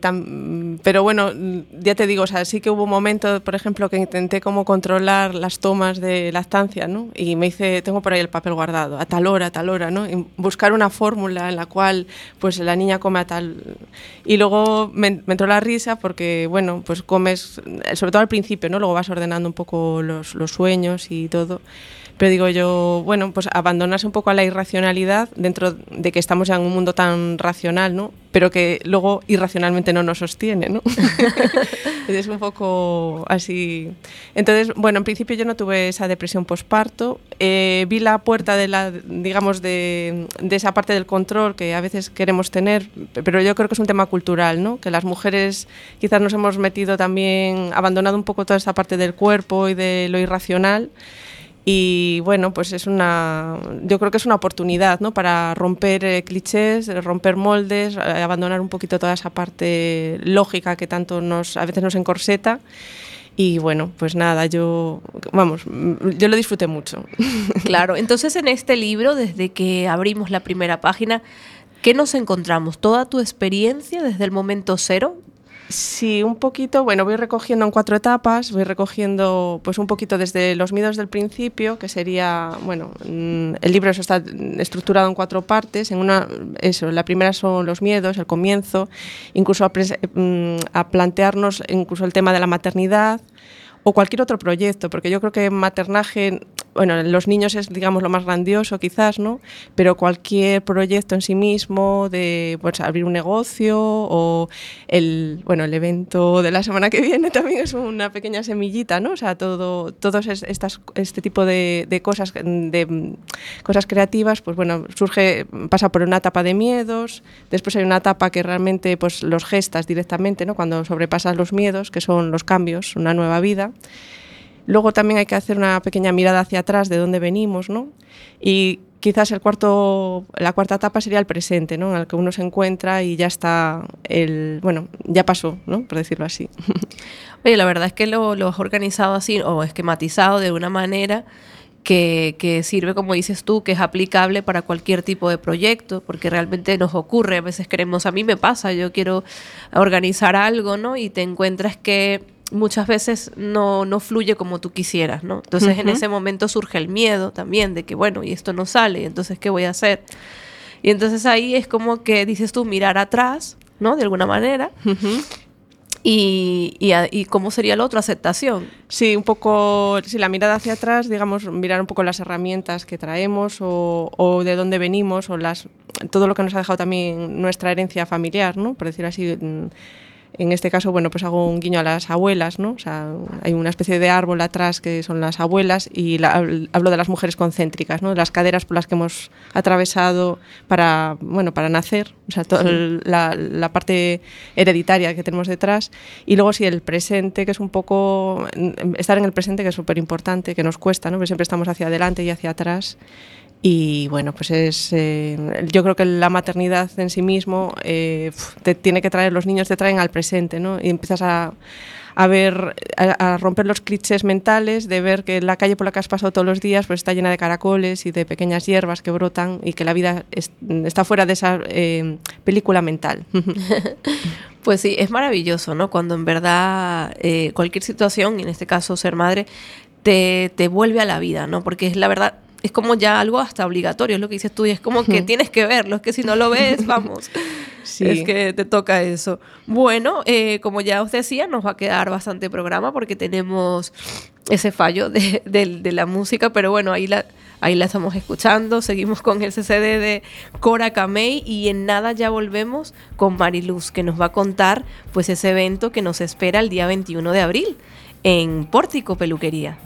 pero 0.82 1.02
bueno, 1.02 1.30
ya 1.78 1.94
te 1.94 2.06
digo, 2.06 2.22
o 2.22 2.26
sea, 2.26 2.46
sí 2.46 2.62
que 2.62 2.70
hubo 2.70 2.84
un 2.84 2.90
momento, 2.90 3.44
por 3.44 3.54
ejemplo, 3.54 3.90
que 3.90 3.98
intenté 3.98 4.40
como 4.40 4.64
controlar 4.64 5.34
las 5.34 5.58
tomas 5.58 6.00
de 6.00 6.32
lactancia, 6.32 6.88
¿no? 6.88 7.08
Y 7.14 7.36
me 7.36 7.48
hice, 7.48 7.82
tengo 7.82 8.00
por 8.00 8.14
ahí 8.14 8.20
el 8.20 8.30
papel 8.30 8.54
guardado, 8.54 8.98
a 8.98 9.04
tal 9.04 9.26
hora, 9.26 9.46
a 9.46 9.50
tal 9.50 9.68
hora, 9.68 9.90
¿no? 9.90 10.08
Y 10.08 10.26
buscar 10.38 10.72
una 10.72 10.88
fórmula 10.88 11.50
en 11.50 11.56
la 11.56 11.66
cual, 11.66 12.06
pues, 12.38 12.58
la 12.60 12.76
niña 12.76 12.98
come 12.98 13.18
a 13.20 13.26
tal. 13.26 13.76
Y 14.24 14.38
luego 14.38 14.90
me, 14.94 15.22
entró 15.26 15.46
la 15.46 15.60
risa 15.60 15.96
porque, 15.96 16.46
bueno, 16.48 16.82
pues 16.86 17.02
comes, 17.02 17.60
sobre 17.92 18.10
todo 18.10 18.20
al 18.20 18.28
principio, 18.28 18.70
¿no? 18.70 18.78
Luego 18.78 18.94
vas 18.94 19.10
ordenando 19.10 19.50
un 19.50 19.52
poco 19.52 20.00
los, 20.00 20.34
los 20.34 20.50
sueños 20.50 21.10
y 21.10 21.28
todo. 21.28 21.60
Pero 22.16 22.30
digo 22.30 22.48
yo, 22.48 23.02
bueno, 23.04 23.32
pues 23.32 23.48
abandonarse 23.52 24.06
un 24.06 24.12
poco 24.12 24.30
a 24.30 24.34
la 24.34 24.44
irracionalidad 24.44 25.28
dentro 25.34 25.72
de 25.72 26.12
que 26.12 26.20
estamos 26.20 26.48
en 26.48 26.60
un 26.60 26.72
mundo 26.72 26.94
tan 26.94 27.38
racional, 27.38 27.96
¿no? 27.96 28.12
Pero 28.30 28.50
que 28.50 28.80
luego 28.84 29.22
irracionalmente 29.26 29.92
no 29.92 30.02
nos 30.02 30.18
sostiene, 30.18 30.68
¿no? 30.68 30.82
es 32.08 32.28
un 32.28 32.38
poco 32.38 33.24
así. 33.28 33.90
Entonces, 34.34 34.72
bueno, 34.76 34.98
en 34.98 35.04
principio 35.04 35.34
yo 35.36 35.44
no 35.44 35.56
tuve 35.56 35.88
esa 35.88 36.06
depresión 36.06 36.44
posparto. 36.44 37.20
Eh, 37.40 37.86
vi 37.88 37.98
la 37.98 38.18
puerta 38.18 38.56
de 38.56 38.68
la, 38.68 38.90
digamos, 38.90 39.60
de, 39.60 40.26
de 40.40 40.56
esa 40.56 40.72
parte 40.72 40.92
del 40.92 41.06
control 41.06 41.56
que 41.56 41.74
a 41.74 41.80
veces 41.80 42.10
queremos 42.10 42.50
tener, 42.50 42.88
pero 43.24 43.40
yo 43.42 43.54
creo 43.54 43.68
que 43.68 43.74
es 43.74 43.80
un 43.80 43.86
tema 43.86 44.06
cultural, 44.06 44.62
¿no? 44.62 44.78
Que 44.78 44.90
las 44.90 45.04
mujeres 45.04 45.66
quizás 46.00 46.20
nos 46.20 46.32
hemos 46.32 46.58
metido 46.58 46.96
también, 46.96 47.70
abandonado 47.74 48.16
un 48.16 48.24
poco 48.24 48.44
toda 48.44 48.58
esa 48.58 48.72
parte 48.72 48.96
del 48.96 49.14
cuerpo 49.14 49.68
y 49.68 49.74
de 49.74 50.06
lo 50.10 50.18
irracional. 50.18 50.90
Y 51.66 52.20
bueno, 52.20 52.52
pues 52.52 52.72
es 52.74 52.86
una, 52.86 53.58
yo 53.82 53.98
creo 53.98 54.10
que 54.10 54.18
es 54.18 54.26
una 54.26 54.34
oportunidad 54.34 55.00
¿no? 55.00 55.14
para 55.14 55.54
romper 55.54 56.04
eh, 56.04 56.22
clichés, 56.22 56.88
romper 57.02 57.36
moldes, 57.36 57.96
eh, 57.96 58.00
abandonar 58.00 58.60
un 58.60 58.68
poquito 58.68 58.98
toda 58.98 59.14
esa 59.14 59.30
parte 59.30 60.20
lógica 60.22 60.76
que 60.76 60.86
tanto 60.86 61.22
nos, 61.22 61.56
a 61.56 61.64
veces 61.64 61.82
nos 61.82 61.94
encorseta. 61.94 62.60
Y 63.36 63.58
bueno, 63.58 63.90
pues 63.96 64.14
nada, 64.14 64.46
yo, 64.46 65.00
vamos, 65.32 65.62
yo 65.64 66.28
lo 66.28 66.36
disfruté 66.36 66.66
mucho. 66.66 67.04
Claro, 67.64 67.96
entonces 67.96 68.36
en 68.36 68.46
este 68.46 68.76
libro, 68.76 69.14
desde 69.14 69.48
que 69.48 69.88
abrimos 69.88 70.30
la 70.30 70.40
primera 70.40 70.80
página, 70.80 71.22
¿qué 71.82 71.94
nos 71.94 72.14
encontramos? 72.14 72.78
¿Toda 72.78 73.06
tu 73.06 73.20
experiencia 73.20 74.02
desde 74.02 74.24
el 74.24 74.30
momento 74.30 74.76
cero? 74.76 75.16
Sí, 75.68 76.22
un 76.22 76.36
poquito, 76.36 76.84
bueno, 76.84 77.06
voy 77.06 77.16
recogiendo 77.16 77.64
en 77.64 77.70
cuatro 77.70 77.96
etapas, 77.96 78.52
voy 78.52 78.64
recogiendo 78.64 79.60
pues 79.64 79.78
un 79.78 79.86
poquito 79.86 80.18
desde 80.18 80.54
los 80.56 80.74
miedos 80.74 80.96
del 80.98 81.08
principio, 81.08 81.78
que 81.78 81.88
sería, 81.88 82.50
bueno, 82.64 82.90
mm, 83.06 83.54
el 83.62 83.72
libro 83.72 83.90
está 83.90 84.22
estructurado 84.58 85.08
en 85.08 85.14
cuatro 85.14 85.40
partes, 85.42 85.90
en 85.90 85.98
una, 85.98 86.28
eso, 86.60 86.90
la 86.90 87.04
primera 87.06 87.32
son 87.32 87.64
los 87.64 87.80
miedos, 87.80 88.18
el 88.18 88.26
comienzo, 88.26 88.90
incluso 89.32 89.64
a, 89.64 89.72
mm, 90.12 90.56
a 90.74 90.88
plantearnos 90.90 91.62
incluso 91.68 92.04
el 92.04 92.12
tema 92.12 92.34
de 92.34 92.40
la 92.40 92.46
maternidad, 92.46 93.22
o 93.84 93.92
cualquier 93.92 94.22
otro 94.22 94.38
proyecto, 94.38 94.90
porque 94.90 95.10
yo 95.10 95.20
creo 95.20 95.32
que 95.32 95.50
maternaje 95.50 96.40
bueno, 96.74 97.02
los 97.02 97.28
niños 97.28 97.54
es, 97.54 97.68
digamos, 97.68 98.02
lo 98.02 98.08
más 98.08 98.24
grandioso 98.24 98.78
quizás, 98.78 99.18
¿no? 99.18 99.40
Pero 99.74 99.96
cualquier 99.96 100.62
proyecto 100.62 101.14
en 101.14 101.22
sí 101.22 101.34
mismo, 101.34 102.08
de 102.10 102.58
pues, 102.60 102.80
abrir 102.80 103.04
un 103.04 103.12
negocio 103.12 103.78
o 103.80 104.48
el, 104.88 105.40
bueno, 105.44 105.64
el 105.64 105.72
evento 105.72 106.42
de 106.42 106.50
la 106.50 106.62
semana 106.62 106.90
que 106.90 107.00
viene 107.00 107.30
también 107.32 107.60
es 107.60 107.74
una 107.74 108.10
pequeña 108.10 108.42
semillita, 108.42 109.00
¿no? 109.00 109.12
O 109.12 109.16
sea, 109.16 109.36
todo, 109.36 109.92
todos 109.92 110.26
estas, 110.26 110.80
este 110.94 111.22
tipo 111.22 111.44
de, 111.44 112.00
cosas, 112.02 112.32
de 112.34 113.16
cosas 113.62 113.86
creativas, 113.86 114.42
pues 114.42 114.56
bueno, 114.56 114.86
surge, 114.94 115.46
pasa 115.70 115.90
por 115.90 116.02
una 116.02 116.16
etapa 116.18 116.42
de 116.42 116.54
miedos, 116.54 117.22
después 117.50 117.76
hay 117.76 117.84
una 117.84 117.98
etapa 117.98 118.30
que 118.30 118.42
realmente 118.42 118.96
pues 118.96 119.22
los 119.22 119.44
gestas 119.44 119.86
directamente, 119.86 120.44
¿no? 120.46 120.54
Cuando 120.54 120.84
sobrepasas 120.84 121.36
los 121.36 121.52
miedos, 121.52 121.90
que 121.90 122.00
son 122.00 122.30
los 122.30 122.44
cambios, 122.44 122.96
una 122.96 123.14
nueva 123.14 123.40
vida. 123.40 123.72
Luego 124.66 124.92
también 124.92 125.18
hay 125.18 125.26
que 125.26 125.34
hacer 125.34 125.56
una 125.56 125.80
pequeña 125.80 126.12
mirada 126.12 126.40
hacia 126.40 126.60
atrás 126.60 126.88
de 126.88 126.96
dónde 126.96 127.18
venimos, 127.18 127.68
¿no? 127.68 127.88
Y 128.40 128.80
quizás 129.04 129.30
el 129.32 129.42
cuarto, 129.42 130.24
la 130.34 130.54
cuarta 130.54 130.76
etapa 130.76 130.98
sería 131.02 131.18
el 131.18 131.26
presente, 131.26 131.76
¿no? 131.76 131.90
En 131.90 132.00
el 132.00 132.06
que 132.06 132.16
uno 132.16 132.32
se 132.32 132.40
encuentra 132.40 133.02
y 133.02 133.16
ya 133.16 133.26
está, 133.26 133.86
el, 134.04 134.60
bueno, 134.62 134.88
ya 135.04 135.26
pasó, 135.26 135.58
¿no? 135.66 135.86
Por 135.86 135.98
decirlo 135.98 136.24
así. 136.24 136.48
Oye, 137.44 137.58
la 137.58 137.66
verdad 137.66 137.84
es 137.84 137.92
que 137.92 138.06
lo, 138.06 138.34
lo 138.34 138.48
has 138.48 138.58
organizado 138.58 139.14
así 139.14 139.42
o 139.42 139.62
esquematizado 139.62 140.40
de 140.40 140.52
una 140.52 140.70
manera 140.70 141.26
que, 141.82 142.36
que, 142.38 142.62
sirve, 142.62 142.94
como 142.94 143.12
dices 143.12 143.44
tú, 143.44 143.62
que 143.62 143.72
es 143.72 143.80
aplicable 143.80 144.42
para 144.42 144.62
cualquier 144.62 145.02
tipo 145.02 145.28
de 145.28 145.36
proyecto, 145.36 146.00
porque 146.00 146.30
realmente 146.30 146.78
nos 146.78 146.94
ocurre, 146.94 147.36
a 147.36 147.42
veces 147.42 147.68
queremos, 147.68 148.06
a 148.06 148.12
mí 148.12 148.24
me 148.24 148.38
pasa, 148.38 148.72
yo 148.72 148.90
quiero 148.90 149.22
organizar 149.74 150.34
algo, 150.34 150.78
¿no? 150.78 150.96
Y 150.96 151.10
te 151.10 151.20
encuentras 151.20 151.76
que 151.76 152.22
muchas 152.50 152.86
veces 152.86 153.30
no, 153.36 153.84
no 153.84 154.00
fluye 154.00 154.36
como 154.36 154.60
tú 154.60 154.72
quisieras, 154.72 155.24
¿no? 155.24 155.42
Entonces 155.44 155.78
en 155.78 155.88
ese 155.88 156.08
momento 156.08 156.48
surge 156.48 156.78
el 156.78 156.88
miedo 156.88 157.32
también 157.32 157.74
de 157.74 157.84
que, 157.84 157.94
bueno, 157.94 158.22
y 158.22 158.32
esto 158.32 158.52
no 158.52 158.66
sale, 158.66 159.04
entonces, 159.04 159.38
¿qué 159.38 159.50
voy 159.50 159.64
a 159.64 159.70
hacer? 159.70 160.02
Y 160.82 160.90
entonces 160.90 161.24
ahí 161.26 161.54
es 161.54 161.66
como 161.66 162.02
que 162.02 162.26
dices 162.26 162.52
tú, 162.52 162.64
mirar 162.64 162.98
atrás, 162.98 163.56
¿no? 163.80 163.96
De 163.96 164.02
alguna 164.02 164.26
manera. 164.26 164.70
Y, 166.06 166.76
y, 166.78 167.24
cómo 167.24 167.50
sería 167.50 167.72
el 167.72 167.80
otro, 167.80 167.98
aceptación. 167.98 168.68
Sí, 168.88 169.16
un 169.16 169.22
poco, 169.22 169.98
sí, 170.04 170.18
la 170.18 170.28
mirada 170.28 170.56
hacia 170.56 170.74
atrás, 170.74 171.08
digamos, 171.08 171.46
mirar 171.46 171.80
un 171.80 171.86
poco 171.86 172.02
las 172.02 172.20
herramientas 172.20 172.84
que 172.84 172.98
traemos 172.98 173.62
o, 173.62 174.10
o, 174.18 174.44
de 174.44 174.54
dónde 174.54 174.76
venimos 174.76 175.30
o 175.30 175.38
las, 175.38 175.66
todo 176.10 176.28
lo 176.28 176.34
que 176.34 176.42
nos 176.42 176.54
ha 176.54 176.58
dejado 176.58 176.76
también 176.76 177.40
nuestra 177.40 177.72
herencia 177.72 178.04
familiar, 178.04 178.58
¿no? 178.58 178.74
Por 178.74 178.88
decir 178.88 179.06
así, 179.06 179.38
en 180.36 180.52
este 180.52 180.70
caso, 180.70 180.90
bueno, 180.90 181.10
pues 181.10 181.22
hago 181.24 181.48
un 181.48 181.60
guiño 181.60 181.80
a 181.80 181.82
las 181.82 182.10
abuelas, 182.10 182.58
¿no? 182.58 182.72
O 182.72 182.78
sea, 182.78 183.12
hay 183.42 183.52
una 183.52 183.70
especie 183.70 183.98
de 183.98 184.10
árbol 184.10 184.40
atrás 184.40 184.80
que 184.80 185.02
son 185.02 185.20
las 185.20 185.38
abuelas 185.38 185.88
y 185.92 186.22
hablo 186.24 186.90
de 186.90 186.96
las 186.96 187.08
mujeres 187.08 187.36
concéntricas, 187.36 188.02
¿no? 188.02 188.10
De 188.10 188.16
las 188.16 188.30
caderas 188.30 188.64
por 188.64 188.74
las 188.74 188.86
que 188.86 188.96
hemos 188.96 189.30
atravesado 189.52 190.38
para, 190.66 191.16
bueno, 191.20 191.54
para 191.54 191.68
nacer, 191.68 192.14
o 192.28 192.32
sea, 192.32 192.44
toda 192.44 192.64
la, 192.64 193.34
la, 193.36 193.72
parte 193.72 194.20
hereditaria 194.56 195.14
que 195.14 195.22
tenemos 195.22 195.46
detrás. 195.46 195.92
Y 196.26 196.36
luego 196.36 196.52
sí, 196.52 196.64
el 196.64 196.80
presente, 196.80 197.44
que 197.44 197.52
es 197.52 197.60
un 197.60 197.68
poco, 197.68 198.46
estar 198.96 199.18
en 199.18 199.24
el 199.24 199.32
presente, 199.32 199.62
que 199.62 199.68
es 199.68 199.74
súper 199.74 199.98
importante, 199.98 200.54
que 200.54 200.62
nos 200.62 200.78
cuesta, 200.78 201.10
¿no? 201.10 201.18
Porque 201.18 201.28
siempre 201.28 201.44
estamos 201.44 201.68
hacia 201.68 201.86
adelante 201.86 202.24
y 202.24 202.30
hacia 202.30 202.50
atrás. 202.50 202.98
Y 203.66 204.08
bueno, 204.08 204.34
pues 204.34 204.50
es. 204.50 204.92
Eh, 204.92 205.38
yo 205.72 205.82
creo 205.82 205.96
que 205.96 206.04
la 206.04 206.28
maternidad 206.28 206.90
en 206.98 207.08
sí 207.08 207.22
mismo 207.22 207.74
eh, 207.82 208.30
te 208.62 208.74
tiene 208.74 209.00
que 209.00 209.08
traer, 209.08 209.32
los 209.32 209.46
niños 209.46 209.68
te 209.68 209.76
traen 209.78 209.98
al 209.98 210.10
presente, 210.10 210.60
¿no? 210.60 210.78
Y 210.82 210.90
empiezas 210.90 211.22
a, 211.22 211.54
a 212.14 212.26
ver, 212.26 212.76
a, 212.98 213.38
romper 213.38 213.64
los 213.64 213.80
clichés 213.80 214.22
mentales 214.22 214.86
de 214.86 215.00
ver 215.00 215.24
que 215.24 215.40
la 215.40 215.56
calle 215.56 215.76
por 215.76 215.86
la 215.86 215.92
que 215.92 215.98
has 215.98 216.08
pasado 216.08 216.30
todos 216.30 216.44
los 216.44 216.60
días 216.60 216.86
pues 216.86 217.00
está 217.00 217.14
llena 217.14 217.30
de 217.30 217.38
caracoles 217.38 218.04
y 218.04 218.10
de 218.10 218.26
pequeñas 218.26 218.66
hierbas 218.66 219.00
que 219.00 219.10
brotan 219.10 219.60
y 219.64 219.72
que 219.72 219.86
la 219.86 219.94
vida 219.94 220.26
está 220.84 221.06
fuera 221.06 221.24
de 221.24 221.32
esa 221.32 221.58
eh, 221.66 222.18
película 222.44 222.82
mental. 222.82 223.24
Pues 224.62 224.80
sí, 224.80 224.96
es 224.98 225.10
maravilloso, 225.10 225.74
¿no? 225.74 225.90
Cuando 225.90 226.14
en 226.14 226.24
verdad 226.24 227.14
cualquier 227.52 227.82
situación, 227.82 228.40
y 228.40 228.44
en 228.44 228.48
este 228.48 228.64
caso 228.64 228.96
ser 228.96 229.14
madre, 229.14 229.44
te, 230.02 230.50
te 230.56 230.68
vuelve 230.68 231.00
a 231.00 231.04
la 231.04 231.18
vida, 231.18 231.46
¿no? 231.46 231.62
Porque 231.62 231.86
es 231.86 231.96
la 231.96 232.08
verdad, 232.08 232.38
es 232.64 232.72
como 232.72 232.94
ya 232.94 233.20
algo 233.20 233.40
hasta 233.40 233.66
obligatorio, 233.66 234.16
es 234.16 234.20
lo 234.20 234.28
que 234.30 234.36
dices 234.36 234.50
tú, 234.50 234.64
y 234.64 234.70
es 234.70 234.80
como 234.80 235.04
que 235.04 235.20
tienes 235.20 235.50
que 235.50 235.66
verlo, 235.66 235.96
es 235.96 236.02
que 236.02 236.14
si 236.14 236.22
no 236.22 236.34
lo 236.34 236.48
ves, 236.48 236.86
vamos, 236.86 237.30
sí. 237.82 238.06
es 238.06 238.24
que 238.24 238.54
te 238.54 238.64
toca 238.64 239.02
eso. 239.02 239.38
Bueno, 239.66 240.22
eh, 240.24 240.60
como 240.60 240.80
ya 240.80 241.02
os 241.02 241.12
decía, 241.12 241.46
nos 241.46 241.66
va 241.66 241.72
a 241.72 241.76
quedar 241.76 242.08
bastante 242.08 242.48
programa 242.48 242.90
porque 242.90 243.16
tenemos 243.16 243.92
ese 244.48 244.72
fallo 244.72 245.10
de, 245.10 245.42
de, 245.44 245.92
la 245.92 246.06
música, 246.06 246.54
pero 246.54 246.70
bueno, 246.70 246.90
ahí 246.90 247.06
la, 247.06 247.26
ahí 247.60 247.74
la 247.74 247.84
estamos 247.84 248.14
escuchando, 248.14 248.80
seguimos 248.80 249.20
con 249.20 249.42
el 249.42 249.52
CCD 249.52 250.00
de 250.00 250.22
Cora 250.58 250.94
Kamei 250.94 251.42
y 251.44 251.68
en 251.68 251.84
nada 251.84 252.12
ya 252.12 252.30
volvemos 252.30 252.94
con 253.16 253.36
Mariluz, 253.36 253.90
que 253.90 254.02
nos 254.02 254.18
va 254.18 254.26
a 254.26 254.32
contar 254.32 254.86
pues 255.12 255.28
ese 255.28 255.50
evento 255.50 255.92
que 255.92 256.00
nos 256.00 256.22
espera 256.22 256.60
el 256.60 256.70
día 256.70 256.86
21 256.86 257.30
de 257.30 257.40
abril 257.42 257.76
en 258.22 258.64
Pórtico 258.64 259.16
Peluquería. 259.16 259.76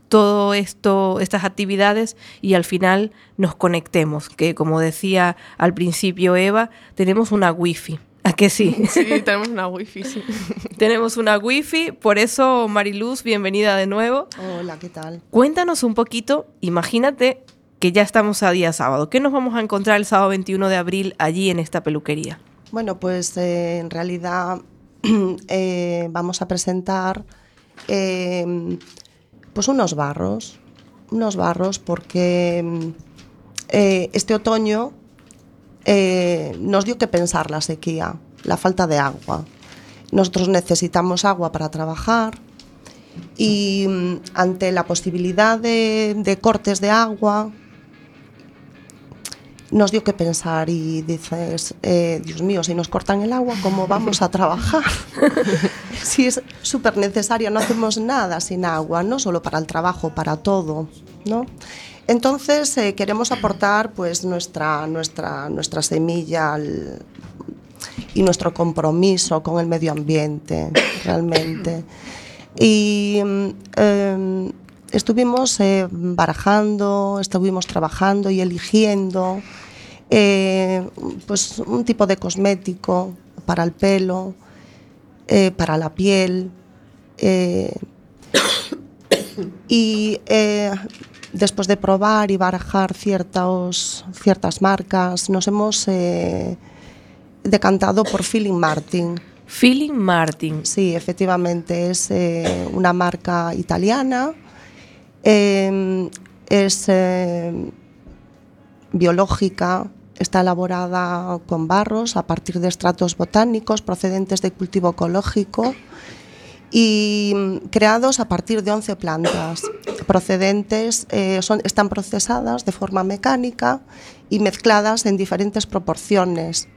todo 0.09 0.55
esto, 0.55 1.21
estas 1.21 1.45
actividades 1.45 2.17
y 2.43 2.55
al 2.55 2.65
final 2.65 3.13
nos 3.37 3.55
conectemos, 3.55 4.29
que 4.29 4.55
como 4.55 4.81
decía 4.81 5.37
al 5.57 5.73
principio 5.73 6.37
Eva, 6.37 6.71
tenemos 6.95 7.33
una 7.33 7.53
wifi. 7.53 7.99
¿A 8.23 8.35
que 8.35 8.51
sí? 8.51 8.77
Sí, 8.91 9.23
tenemos 9.25 9.49
una 9.49 9.69
wifi, 9.69 10.03
sí. 10.03 10.23
tenemos 10.77 11.17
una 11.17 11.39
wifi, 11.39 11.93
por 11.93 12.19
eso 12.19 12.69
Mariluz, 12.69 13.23
bienvenida 13.23 13.77
de 13.77 13.87
nuevo. 13.87 14.29
Hola, 14.59 14.79
¿qué 14.79 14.91
tal? 14.91 15.23
Cuéntanos 15.31 15.85
un 15.85 15.95
poquito, 15.95 16.47
imagínate 16.61 17.45
que 17.81 17.93
ya 17.93 18.03
estamos 18.03 18.43
a 18.43 18.51
día 18.51 18.73
sábado. 18.73 19.09
¿Qué 19.09 19.21
nos 19.21 19.33
vamos 19.33 19.55
a 19.55 19.61
encontrar 19.61 19.97
el 19.97 20.05
sábado 20.05 20.29
21 20.29 20.69
de 20.69 20.77
abril 20.77 21.15
allí 21.19 21.49
en 21.49 21.59
esta 21.59 21.83
peluquería? 21.83 22.39
Bueno, 22.71 23.01
pues 23.01 23.37
eh, 23.39 23.79
en 23.79 23.91
realidad 23.91 24.61
eh, 25.49 26.09
vamos 26.11 26.43
a 26.43 26.49
presentar 26.49 27.25
eh, 27.89 28.79
pues 29.55 29.67
unos 29.69 29.95
barros, 29.95 30.61
unos 31.11 31.37
barros 31.37 31.79
porque 31.79 32.93
eh, 33.71 34.11
este 34.13 34.35
otoño 34.35 34.93
nos 36.61 36.85
dio 36.85 36.99
que 36.99 37.09
pensar 37.09 37.51
la 37.51 37.63
sequía, 37.63 38.15
la 38.45 38.57
falta 38.59 38.87
de 38.87 38.99
agua. 38.99 39.45
Nosotros 40.13 40.49
necesitamos 40.49 41.25
agua 41.25 41.51
para 41.51 41.71
trabajar 41.71 42.39
y 43.37 43.87
mm, 43.89 44.17
ante 44.35 44.71
la 44.71 44.85
posibilidad 44.85 45.59
de 45.59 46.39
cortes 46.41 46.81
de 46.81 46.91
agua, 46.91 47.51
nos 49.71 49.93
dio 49.93 50.03
que 50.03 50.13
pensar 50.13 50.69
y 50.69 51.03
dices, 51.03 51.75
eh, 51.83 52.21
Dios 52.25 52.43
mío, 52.43 52.65
si 52.65 52.75
nos 52.75 52.89
cortan 52.89 53.23
el 53.23 53.33
agua, 53.33 53.55
¿cómo 53.63 53.87
vamos 53.87 54.23
a 54.23 54.31
trabajar? 54.31 54.85
si 56.03 56.27
es 56.27 56.43
súper 56.63 56.97
necesaria, 56.97 57.51
no 57.51 57.61
hacemos 57.61 57.99
nada 57.99 58.41
sin 58.41 58.65
agua, 58.65 59.03
no 59.03 59.19
solo 59.19 59.43
para 59.43 59.59
el 59.59 59.67
trabajo, 59.67 60.11
para 60.11 60.37
todo, 60.37 60.89
¿no? 61.25 61.47
Entonces 62.07 62.77
eh, 62.79 62.95
queremos 62.95 63.31
aportar 63.31 63.93
pues 63.93 64.25
nuestra, 64.25 64.87
nuestra, 64.89 65.49
nuestra 65.49 65.83
semilla 65.83 66.55
al, 66.55 66.99
y 68.15 68.23
nuestro 68.23 68.53
compromiso 68.53 69.43
con 69.43 69.61
el 69.61 69.67
medio 69.67 69.93
ambiente, 69.93 70.71
realmente. 71.05 71.85
Y 72.59 73.21
eh, 73.77 74.53
estuvimos 74.91 75.61
eh, 75.61 75.87
barajando, 75.91 77.19
estuvimos 77.21 77.67
trabajando 77.67 78.31
y 78.31 78.41
eligiendo 78.41 79.41
eh, 80.11 80.85
pues 81.27 81.61
un 81.61 81.85
tipo 81.85 82.05
de 82.05 82.17
cosmético 82.17 83.15
para 83.47 83.63
el 83.63 83.71
pelo, 83.71 84.35
eh, 85.29 85.53
para 85.53 85.79
la 85.79 85.95
piel. 85.95 86.51
eh, 87.19 87.73
y 89.69 90.21
después 91.33 91.69
de 91.69 91.77
probar 91.77 92.31
y 92.31 92.37
barajar 92.37 92.93
ciertos, 92.93 94.05
ciertas 94.13 94.61
marcas, 94.61 95.31
nos 95.31 95.47
hemos 95.47 95.87
decantado 97.45 98.03
por 98.05 98.25
Feeling 98.25 98.59
Martin. 98.59 99.21
Feeling 99.47 99.93
Martin. 99.93 100.67
Sí, 100.67 100.95
efectivamente, 100.95 101.91
es 101.91 102.11
una 102.73 102.93
marca 102.93 103.55
italiana. 103.55 104.33
es 105.23 106.89
biológica, 108.93 109.89
está 110.21 110.43
elaborada 110.43 111.41
con 111.49 111.67
barros 111.67 112.17
a 112.17 112.27
partir 112.27 112.61
de 112.61 112.69
estratos 112.69 113.17
botánicos 113.17 113.83
procedentes 113.83 114.43
de 114.43 114.53
cultivo 114.53 114.91
ecológico 114.91 115.75
y 116.71 117.35
creados 117.71 118.21
a 118.21 118.29
partir 118.29 118.63
de 118.63 118.71
11 118.71 118.95
plantas 118.97 119.63
procedentes, 120.07 121.07
eh, 121.11 121.41
son, 121.43 121.61
están 121.65 121.89
procesadas 121.89 122.65
de 122.65 122.73
forma 122.73 123.03
mecánica 123.03 123.81
y 124.29 124.39
mezcladas 124.39 125.07
en 125.07 125.17
diferentes 125.17 125.67
proporciones, 125.67 126.69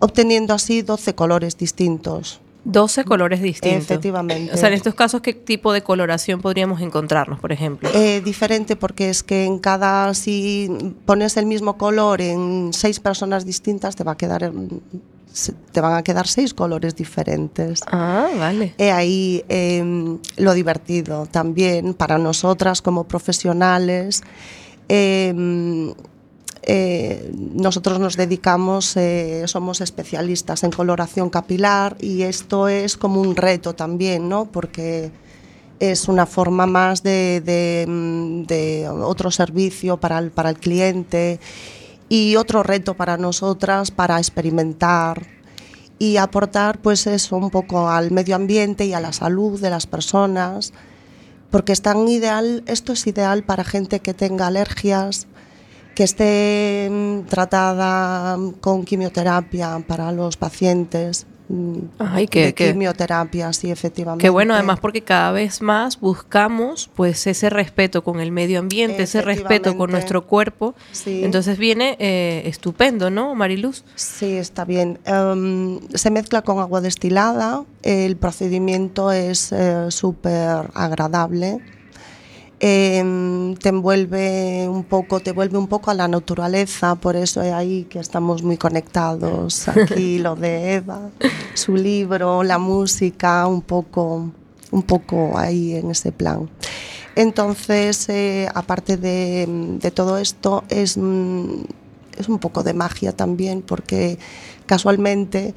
obteniendo 0.00 0.52
así 0.52 0.82
12 0.82 1.14
colores 1.14 1.56
distintos. 1.56 2.40
12 2.66 3.04
colores 3.04 3.40
distintos. 3.40 3.84
Efectivamente. 3.84 4.52
O 4.52 4.56
sea, 4.56 4.68
en 4.68 4.74
estos 4.74 4.94
casos, 4.94 5.20
¿qué 5.20 5.32
tipo 5.32 5.72
de 5.72 5.82
coloración 5.82 6.40
podríamos 6.40 6.80
encontrarnos, 6.80 7.38
por 7.38 7.52
ejemplo? 7.52 7.88
Eh, 7.94 8.20
diferente 8.24 8.74
porque 8.74 9.08
es 9.08 9.22
que 9.22 9.44
en 9.44 9.60
cada, 9.60 10.12
si 10.14 10.68
pones 11.04 11.36
el 11.36 11.46
mismo 11.46 11.78
color 11.78 12.20
en 12.20 12.72
seis 12.72 12.98
personas 12.98 13.46
distintas, 13.46 13.94
te 13.94 14.02
va 14.02 14.12
a 14.12 14.16
quedar, 14.16 14.52
mm, 14.52 14.80
te 15.70 15.80
van 15.80 15.94
a 15.94 16.02
quedar 16.02 16.26
seis 16.26 16.54
colores 16.54 16.96
diferentes. 16.96 17.82
ah, 17.86 18.28
vale. 18.36 18.74
He 18.78 18.90
ahí 18.90 19.44
eh, 19.48 20.18
lo 20.36 20.52
divertido 20.52 21.26
también 21.26 21.94
para 21.94 22.18
nosotras 22.18 22.82
como 22.82 23.04
profesionales. 23.04 24.22
eh, 24.88 25.94
eh, 26.68 27.32
nosotros 27.32 28.00
nos 28.00 28.16
dedicamos, 28.16 28.96
eh, 28.96 29.44
somos 29.46 29.80
especialistas 29.80 30.64
en 30.64 30.72
coloración 30.72 31.30
capilar 31.30 31.96
y 32.00 32.22
esto 32.22 32.66
es 32.66 32.96
como 32.96 33.20
un 33.20 33.36
reto 33.36 33.76
también, 33.76 34.28
¿no? 34.28 34.46
Porque 34.46 35.12
es 35.78 36.08
una 36.08 36.26
forma 36.26 36.66
más 36.66 37.04
de, 37.04 37.40
de, 37.40 37.86
mm, 37.86 38.42
de 38.46 38.88
otro 38.88 39.30
servicio 39.30 39.98
para 39.98 40.18
el, 40.18 40.32
para 40.32 40.50
el 40.50 40.58
cliente 40.58 41.38
y 42.08 42.34
otro 42.34 42.64
reto 42.64 42.94
para 42.94 43.16
nosotras 43.16 43.92
para 43.92 44.18
experimentar 44.18 45.24
y 46.00 46.16
aportar 46.16 46.80
pues 46.80 47.06
eso 47.06 47.36
un 47.36 47.50
poco 47.50 47.88
al 47.88 48.10
medio 48.10 48.34
ambiente 48.34 48.86
y 48.86 48.92
a 48.92 49.00
la 49.00 49.12
salud 49.12 49.60
de 49.60 49.70
las 49.70 49.86
personas 49.86 50.72
porque 51.50 51.72
es 51.72 51.80
tan 51.80 52.08
ideal, 52.08 52.64
esto 52.66 52.92
es 52.92 53.06
ideal 53.06 53.44
para 53.44 53.62
gente 53.62 54.00
que 54.00 54.14
tenga 54.14 54.48
alergias, 54.48 55.28
que 55.96 56.04
esté 56.04 56.90
tratada 57.28 58.38
con 58.60 58.84
quimioterapia 58.84 59.82
para 59.86 60.12
los 60.12 60.36
pacientes. 60.36 61.26
mm, 61.48 61.76
Ay, 62.00 62.26
qué- 62.26 62.46
de 62.46 62.54
qué- 62.54 62.72
quimioterapia, 62.72 63.52
sí, 63.52 63.70
efectivamente. 63.70 64.20
Qué 64.20 64.30
bueno, 64.30 64.52
además, 64.54 64.80
porque 64.80 65.02
cada 65.02 65.30
vez 65.30 65.62
más 65.62 66.00
buscamos 66.00 66.90
pues 66.96 67.24
ese 67.28 67.50
respeto 67.50 68.02
con 68.02 68.18
el 68.18 68.32
medio 68.32 68.58
ambiente, 68.58 69.04
ese 69.04 69.22
respeto 69.22 69.76
con 69.76 69.92
nuestro 69.92 70.26
cuerpo. 70.26 70.74
Sí. 70.90 71.22
Entonces 71.24 71.56
viene 71.56 71.96
eh, 72.00 72.42
estupendo, 72.46 73.10
¿no, 73.10 73.34
Mariluz? 73.36 73.84
Sí, 73.94 74.32
está 74.36 74.64
bien. 74.64 74.98
Em, 75.04 75.78
se 75.94 76.10
mezcla 76.10 76.42
con 76.42 76.58
agua 76.58 76.80
destilada. 76.80 77.62
El 77.82 78.16
procedimiento 78.16 79.12
es 79.12 79.52
eh, 79.52 79.86
súper 79.90 80.68
agradable. 80.74 81.60
Em, 82.58 83.54
te 83.56 83.68
envuelve 83.68 84.66
un 84.68 84.84
poco, 84.84 85.20
te 85.20 85.32
vuelve 85.32 85.58
un 85.58 85.66
poco 85.66 85.90
a 85.90 85.94
la 85.94 86.08
naturaleza, 86.08 86.94
por 86.94 87.14
eso 87.14 87.42
es 87.42 87.52
ahí 87.52 87.84
que 87.84 87.98
estamos 87.98 88.42
muy 88.42 88.56
conectados. 88.56 89.68
Aquí 89.68 90.18
lo 90.20 90.36
de 90.36 90.74
Eva, 90.74 91.10
su 91.54 91.76
libro, 91.76 92.42
la 92.42 92.58
música, 92.58 93.46
un 93.46 93.60
poco, 93.60 94.30
un 94.70 94.82
poco 94.82 95.36
ahí 95.36 95.74
en 95.74 95.90
ese 95.90 96.12
plan. 96.12 96.48
Entonces, 97.14 98.08
eh, 98.08 98.48
aparte 98.54 98.96
de, 98.96 99.46
de 99.80 99.90
todo 99.90 100.18
esto, 100.18 100.64
es, 100.68 100.96
mm, 100.96 101.62
es 102.18 102.28
un 102.28 102.38
poco 102.38 102.62
de 102.62 102.72
magia 102.74 103.12
también, 103.12 103.62
porque 103.62 104.18
casualmente 104.66 105.54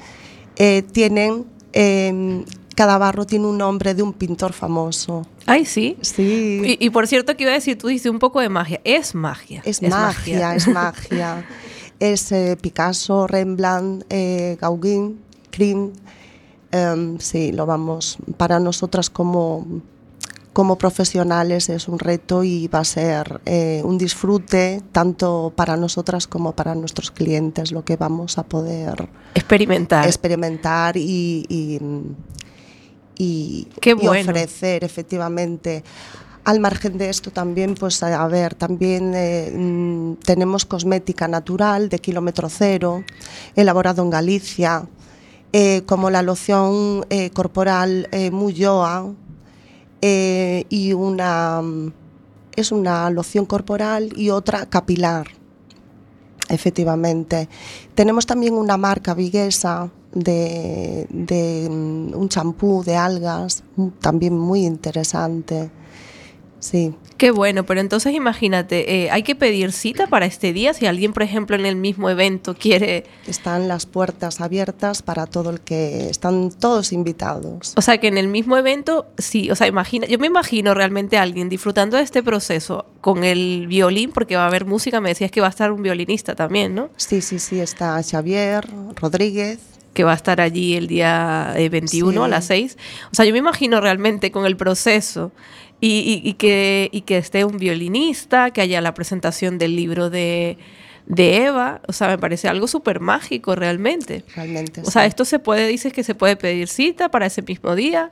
eh, 0.56 0.82
tienen, 0.82 1.46
eh, 1.72 2.44
cada 2.80 2.96
barro 2.96 3.26
tiene 3.26 3.46
un 3.46 3.58
nombre 3.58 3.92
de 3.94 4.02
un 4.02 4.14
pintor 4.14 4.54
famoso. 4.54 5.26
Ay, 5.44 5.66
sí. 5.66 5.98
Sí. 6.00 6.78
Y, 6.80 6.86
y 6.86 6.88
por 6.88 7.06
cierto, 7.06 7.36
que 7.36 7.42
iba 7.42 7.52
a 7.52 7.56
decir, 7.56 7.76
tú 7.76 7.88
dices 7.88 8.10
un 8.10 8.18
poco 8.18 8.40
de 8.40 8.48
magia. 8.48 8.80
Es 8.84 9.14
magia. 9.14 9.60
Es, 9.66 9.82
magia, 9.82 10.54
es 10.54 10.66
magia. 10.82 11.44
Es 11.98 12.32
eh, 12.32 12.56
Picasso, 12.58 13.26
Rembrandt, 13.26 14.06
eh, 14.08 14.56
Gauguin, 14.58 15.20
Krim. 15.50 15.92
Em, 16.72 17.18
sí, 17.18 17.52
lo 17.52 17.66
vamos. 17.66 18.16
Para 18.38 18.58
nosotras 18.58 19.10
como, 19.10 19.66
como 20.54 20.78
profesionales 20.78 21.68
es 21.68 21.86
un 21.86 21.98
reto 21.98 22.44
y 22.44 22.66
va 22.68 22.78
a 22.78 22.84
ser 22.84 23.42
eh, 23.44 23.82
un 23.84 23.98
disfrute 23.98 24.80
tanto 24.90 25.52
para 25.54 25.76
nosotras 25.76 26.26
como 26.26 26.52
para 26.52 26.74
nuestros 26.74 27.10
clientes 27.10 27.72
lo 27.72 27.84
que 27.84 27.96
vamos 27.96 28.38
a 28.38 28.44
poder 28.44 29.10
Experimentar. 29.34 30.06
experimentar 30.06 30.96
y, 30.96 31.44
y, 31.50 31.78
y- 33.20 33.68
Qué 33.80 33.90
y 33.90 33.94
bueno. 33.94 34.30
ofrecer 34.30 34.82
efectivamente. 34.84 35.84
Al 36.44 36.58
margen 36.58 36.96
de 36.96 37.10
esto 37.10 37.30
también, 37.30 37.74
pues 37.74 38.02
a 38.02 38.26
ver, 38.26 38.54
también 38.54 39.12
eh, 39.14 39.52
mm, 39.54 40.14
tenemos 40.24 40.64
cosmética 40.64 41.28
natural 41.28 41.90
de 41.90 41.98
kilómetro 41.98 42.48
cero, 42.48 43.04
elaborado 43.54 44.02
en 44.02 44.08
Galicia, 44.10 44.88
eh, 45.52 45.82
como 45.84 46.08
la 46.08 46.22
loción 46.22 47.04
eh, 47.10 47.28
corporal 47.30 48.08
Muyoa 48.32 49.12
y 50.02 50.92
una 50.94 51.60
mm, 51.62 51.92
es 52.56 52.72
una 52.72 53.10
loción 53.10 53.44
corporal 53.44 54.10
y 54.16 54.30
otra 54.30 54.64
capilar. 54.66 55.26
Efectivamente. 56.48 57.48
Tenemos 57.94 58.24
también 58.26 58.54
una 58.54 58.76
marca 58.78 59.12
viguesa 59.14 59.90
de, 60.12 61.06
de, 61.10 61.68
mm, 61.70 62.14
un 62.14 62.28
champú 62.28 62.82
de 62.84 62.96
algas, 62.96 63.62
mm, 63.76 63.88
también 64.00 64.38
muy 64.38 64.64
interesante. 64.64 65.70
Sí. 66.60 66.94
Qué 67.16 67.30
bueno, 67.30 67.64
pero 67.64 67.80
entonces 67.80 68.14
imagínate, 68.14 69.04
eh, 69.04 69.10
hay 69.10 69.22
que 69.22 69.34
pedir 69.34 69.72
cita 69.72 70.06
para 70.06 70.26
este 70.26 70.52
día 70.52 70.72
si 70.72 70.86
alguien, 70.86 71.12
por 71.12 71.22
ejemplo, 71.22 71.56
en 71.56 71.66
el 71.66 71.76
mismo 71.76 72.08
evento 72.08 72.54
quiere... 72.54 73.04
Están 73.26 73.68
las 73.68 73.86
puertas 73.86 74.40
abiertas 74.40 75.02
para 75.02 75.26
todo 75.26 75.50
el 75.50 75.60
que 75.60 76.08
están 76.08 76.50
todos 76.50 76.92
invitados. 76.92 77.74
O 77.76 77.82
sea, 77.82 77.98
que 77.98 78.08
en 78.08 78.16
el 78.18 78.28
mismo 78.28 78.56
evento, 78.56 79.06
sí, 79.18 79.50
o 79.50 79.56
sea, 79.56 79.66
imagina, 79.66 80.06
yo 80.06 80.18
me 80.18 80.26
imagino 80.26 80.72
realmente 80.72 81.18
a 81.18 81.22
alguien 81.22 81.48
disfrutando 81.48 81.96
de 81.96 82.02
este 82.02 82.22
proceso 82.22 82.86
con 83.00 83.24
el 83.24 83.66
violín, 83.66 84.12
porque 84.12 84.36
va 84.36 84.44
a 84.44 84.46
haber 84.46 84.64
música, 84.64 85.00
me 85.00 85.10
decías 85.10 85.30
que 85.30 85.40
va 85.40 85.48
a 85.48 85.50
estar 85.50 85.72
un 85.72 85.82
violinista 85.82 86.34
también, 86.34 86.74
¿no? 86.74 86.90
Sí, 86.96 87.20
sí, 87.20 87.38
sí, 87.38 87.60
está 87.60 88.02
Xavier 88.02 88.66
Rodríguez. 88.96 89.58
Que 89.94 90.04
va 90.04 90.12
a 90.12 90.16
estar 90.16 90.40
allí 90.40 90.76
el 90.76 90.86
día 90.86 91.52
eh, 91.56 91.68
21 91.68 92.12
Sí. 92.12 92.24
a 92.24 92.28
las 92.28 92.44
6. 92.46 92.76
O 93.12 93.14
sea, 93.14 93.24
yo 93.24 93.32
me 93.32 93.38
imagino 93.38 93.80
realmente 93.80 94.30
con 94.30 94.46
el 94.46 94.56
proceso 94.56 95.32
y, 95.80 96.20
y- 96.24 96.28
y 96.28 96.34
que, 96.34 96.88
y 96.92 97.00
que 97.02 97.18
esté 97.18 97.44
un 97.44 97.56
violinista, 97.58 98.50
que 98.52 98.60
haya 98.60 98.80
la 98.80 98.94
presentación 98.94 99.58
del 99.58 99.74
libro 99.74 100.08
de, 100.10 100.58
de 101.06 101.44
Eva, 101.46 101.80
o 101.88 101.92
sea, 101.92 102.06
me 102.08 102.18
parece 102.18 102.46
algo 102.48 102.68
súper 102.68 103.00
mágico 103.00 103.56
realmente. 103.56 104.24
Realmente. 104.36 104.82
O 104.82 104.90
sea, 104.90 105.06
esto 105.06 105.24
se 105.24 105.38
puede, 105.40 105.66
dices 105.66 105.92
que 105.92 106.04
se 106.04 106.14
puede 106.14 106.36
pedir 106.36 106.68
cita 106.68 107.08
para 107.10 107.26
ese 107.26 107.42
mismo 107.42 107.74
día. 107.74 108.10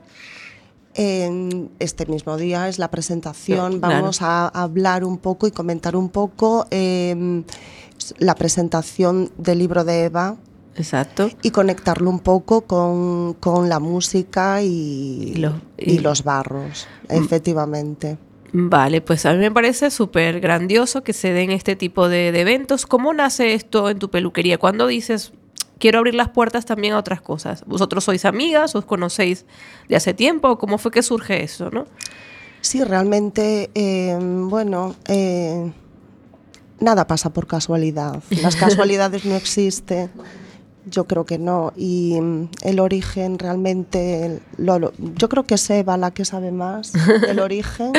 En 0.95 1.69
este 1.79 2.05
mismo 2.07 2.35
día 2.35 2.67
es 2.67 2.79
la 2.79 2.89
presentación. 2.91 3.79
Vamos 3.79 4.21
a 4.21 4.47
hablar 4.47 5.05
un 5.05 5.17
poco 5.17 5.47
y 5.47 5.51
comentar 5.51 5.95
un 5.95 6.09
poco 6.09 6.65
eh, 6.71 7.43
la 8.17 8.35
presentación 8.35 9.31
del 9.37 9.59
libro 9.59 9.83
de 9.85 10.05
Eva. 10.05 10.35
Exacto. 10.79 11.29
Y 11.43 11.51
conectarlo 11.51 12.09
un 12.09 12.19
poco 12.21 12.61
con, 12.61 13.33
con 13.35 13.69
la 13.69 13.79
música 13.79 14.61
y, 14.63 15.33
Y 15.35 15.35
los- 15.35 15.53
y 15.77 15.91
y- 15.95 15.99
los 15.99 16.23
barros, 16.23 16.87
efectivamente. 17.09 18.17
Vale, 18.51 19.01
pues 19.01 19.25
a 19.27 19.33
mí 19.33 19.37
me 19.39 19.51
parece 19.51 19.91
súper 19.91 20.39
grandioso 20.39 21.03
que 21.03 21.13
se 21.13 21.31
den 21.33 21.51
este 21.51 21.75
tipo 21.75 22.09
de, 22.09 22.31
de 22.31 22.41
eventos. 22.41 22.87
¿Cómo 22.87 23.13
nace 23.13 23.53
esto 23.53 23.89
en 23.89 23.99
tu 23.99 24.09
peluquería? 24.09 24.57
Cuando 24.57 24.87
dices, 24.87 25.33
quiero 25.77 25.99
abrir 25.99 26.15
las 26.15 26.29
puertas 26.29 26.65
también 26.65 26.93
a 26.93 26.97
otras 26.97 27.21
cosas? 27.21 27.63
¿Vosotros 27.67 28.05
sois 28.05 28.25
amigas? 28.25 28.73
¿Os 28.73 28.85
conocéis 28.85 29.45
de 29.87 29.95
hace 29.97 30.15
tiempo? 30.15 30.57
¿Cómo 30.57 30.79
fue 30.79 30.89
que 30.91 31.03
surge 31.03 31.43
eso, 31.43 31.69
no? 31.69 31.85
Sí, 32.61 32.83
realmente, 32.83 33.69
eh, 33.75 34.17
bueno, 34.19 34.95
eh, 35.07 35.71
nada 36.79 37.05
pasa 37.05 37.31
por 37.31 37.45
casualidad. 37.45 38.23
Las 38.41 38.55
casualidades 38.65 39.25
no 39.25 39.35
existen. 39.35 40.09
Yo 40.89 41.05
creo 41.05 41.25
que 41.25 41.37
no. 41.37 41.73
Y 41.75 42.19
mm, 42.19 42.49
el 42.63 42.79
origen 42.79 43.37
realmente, 43.39 44.39
lo- 44.57 44.79
lo- 44.79 44.93
yo 44.97 45.29
creo 45.29 45.43
que 45.43 45.55
es 45.55 45.69
Eva 45.69 45.97
la 45.97 46.11
que 46.11 46.25
sabe 46.25 46.51
más 46.51 46.93
del 47.21 47.39
origen. 47.39 47.93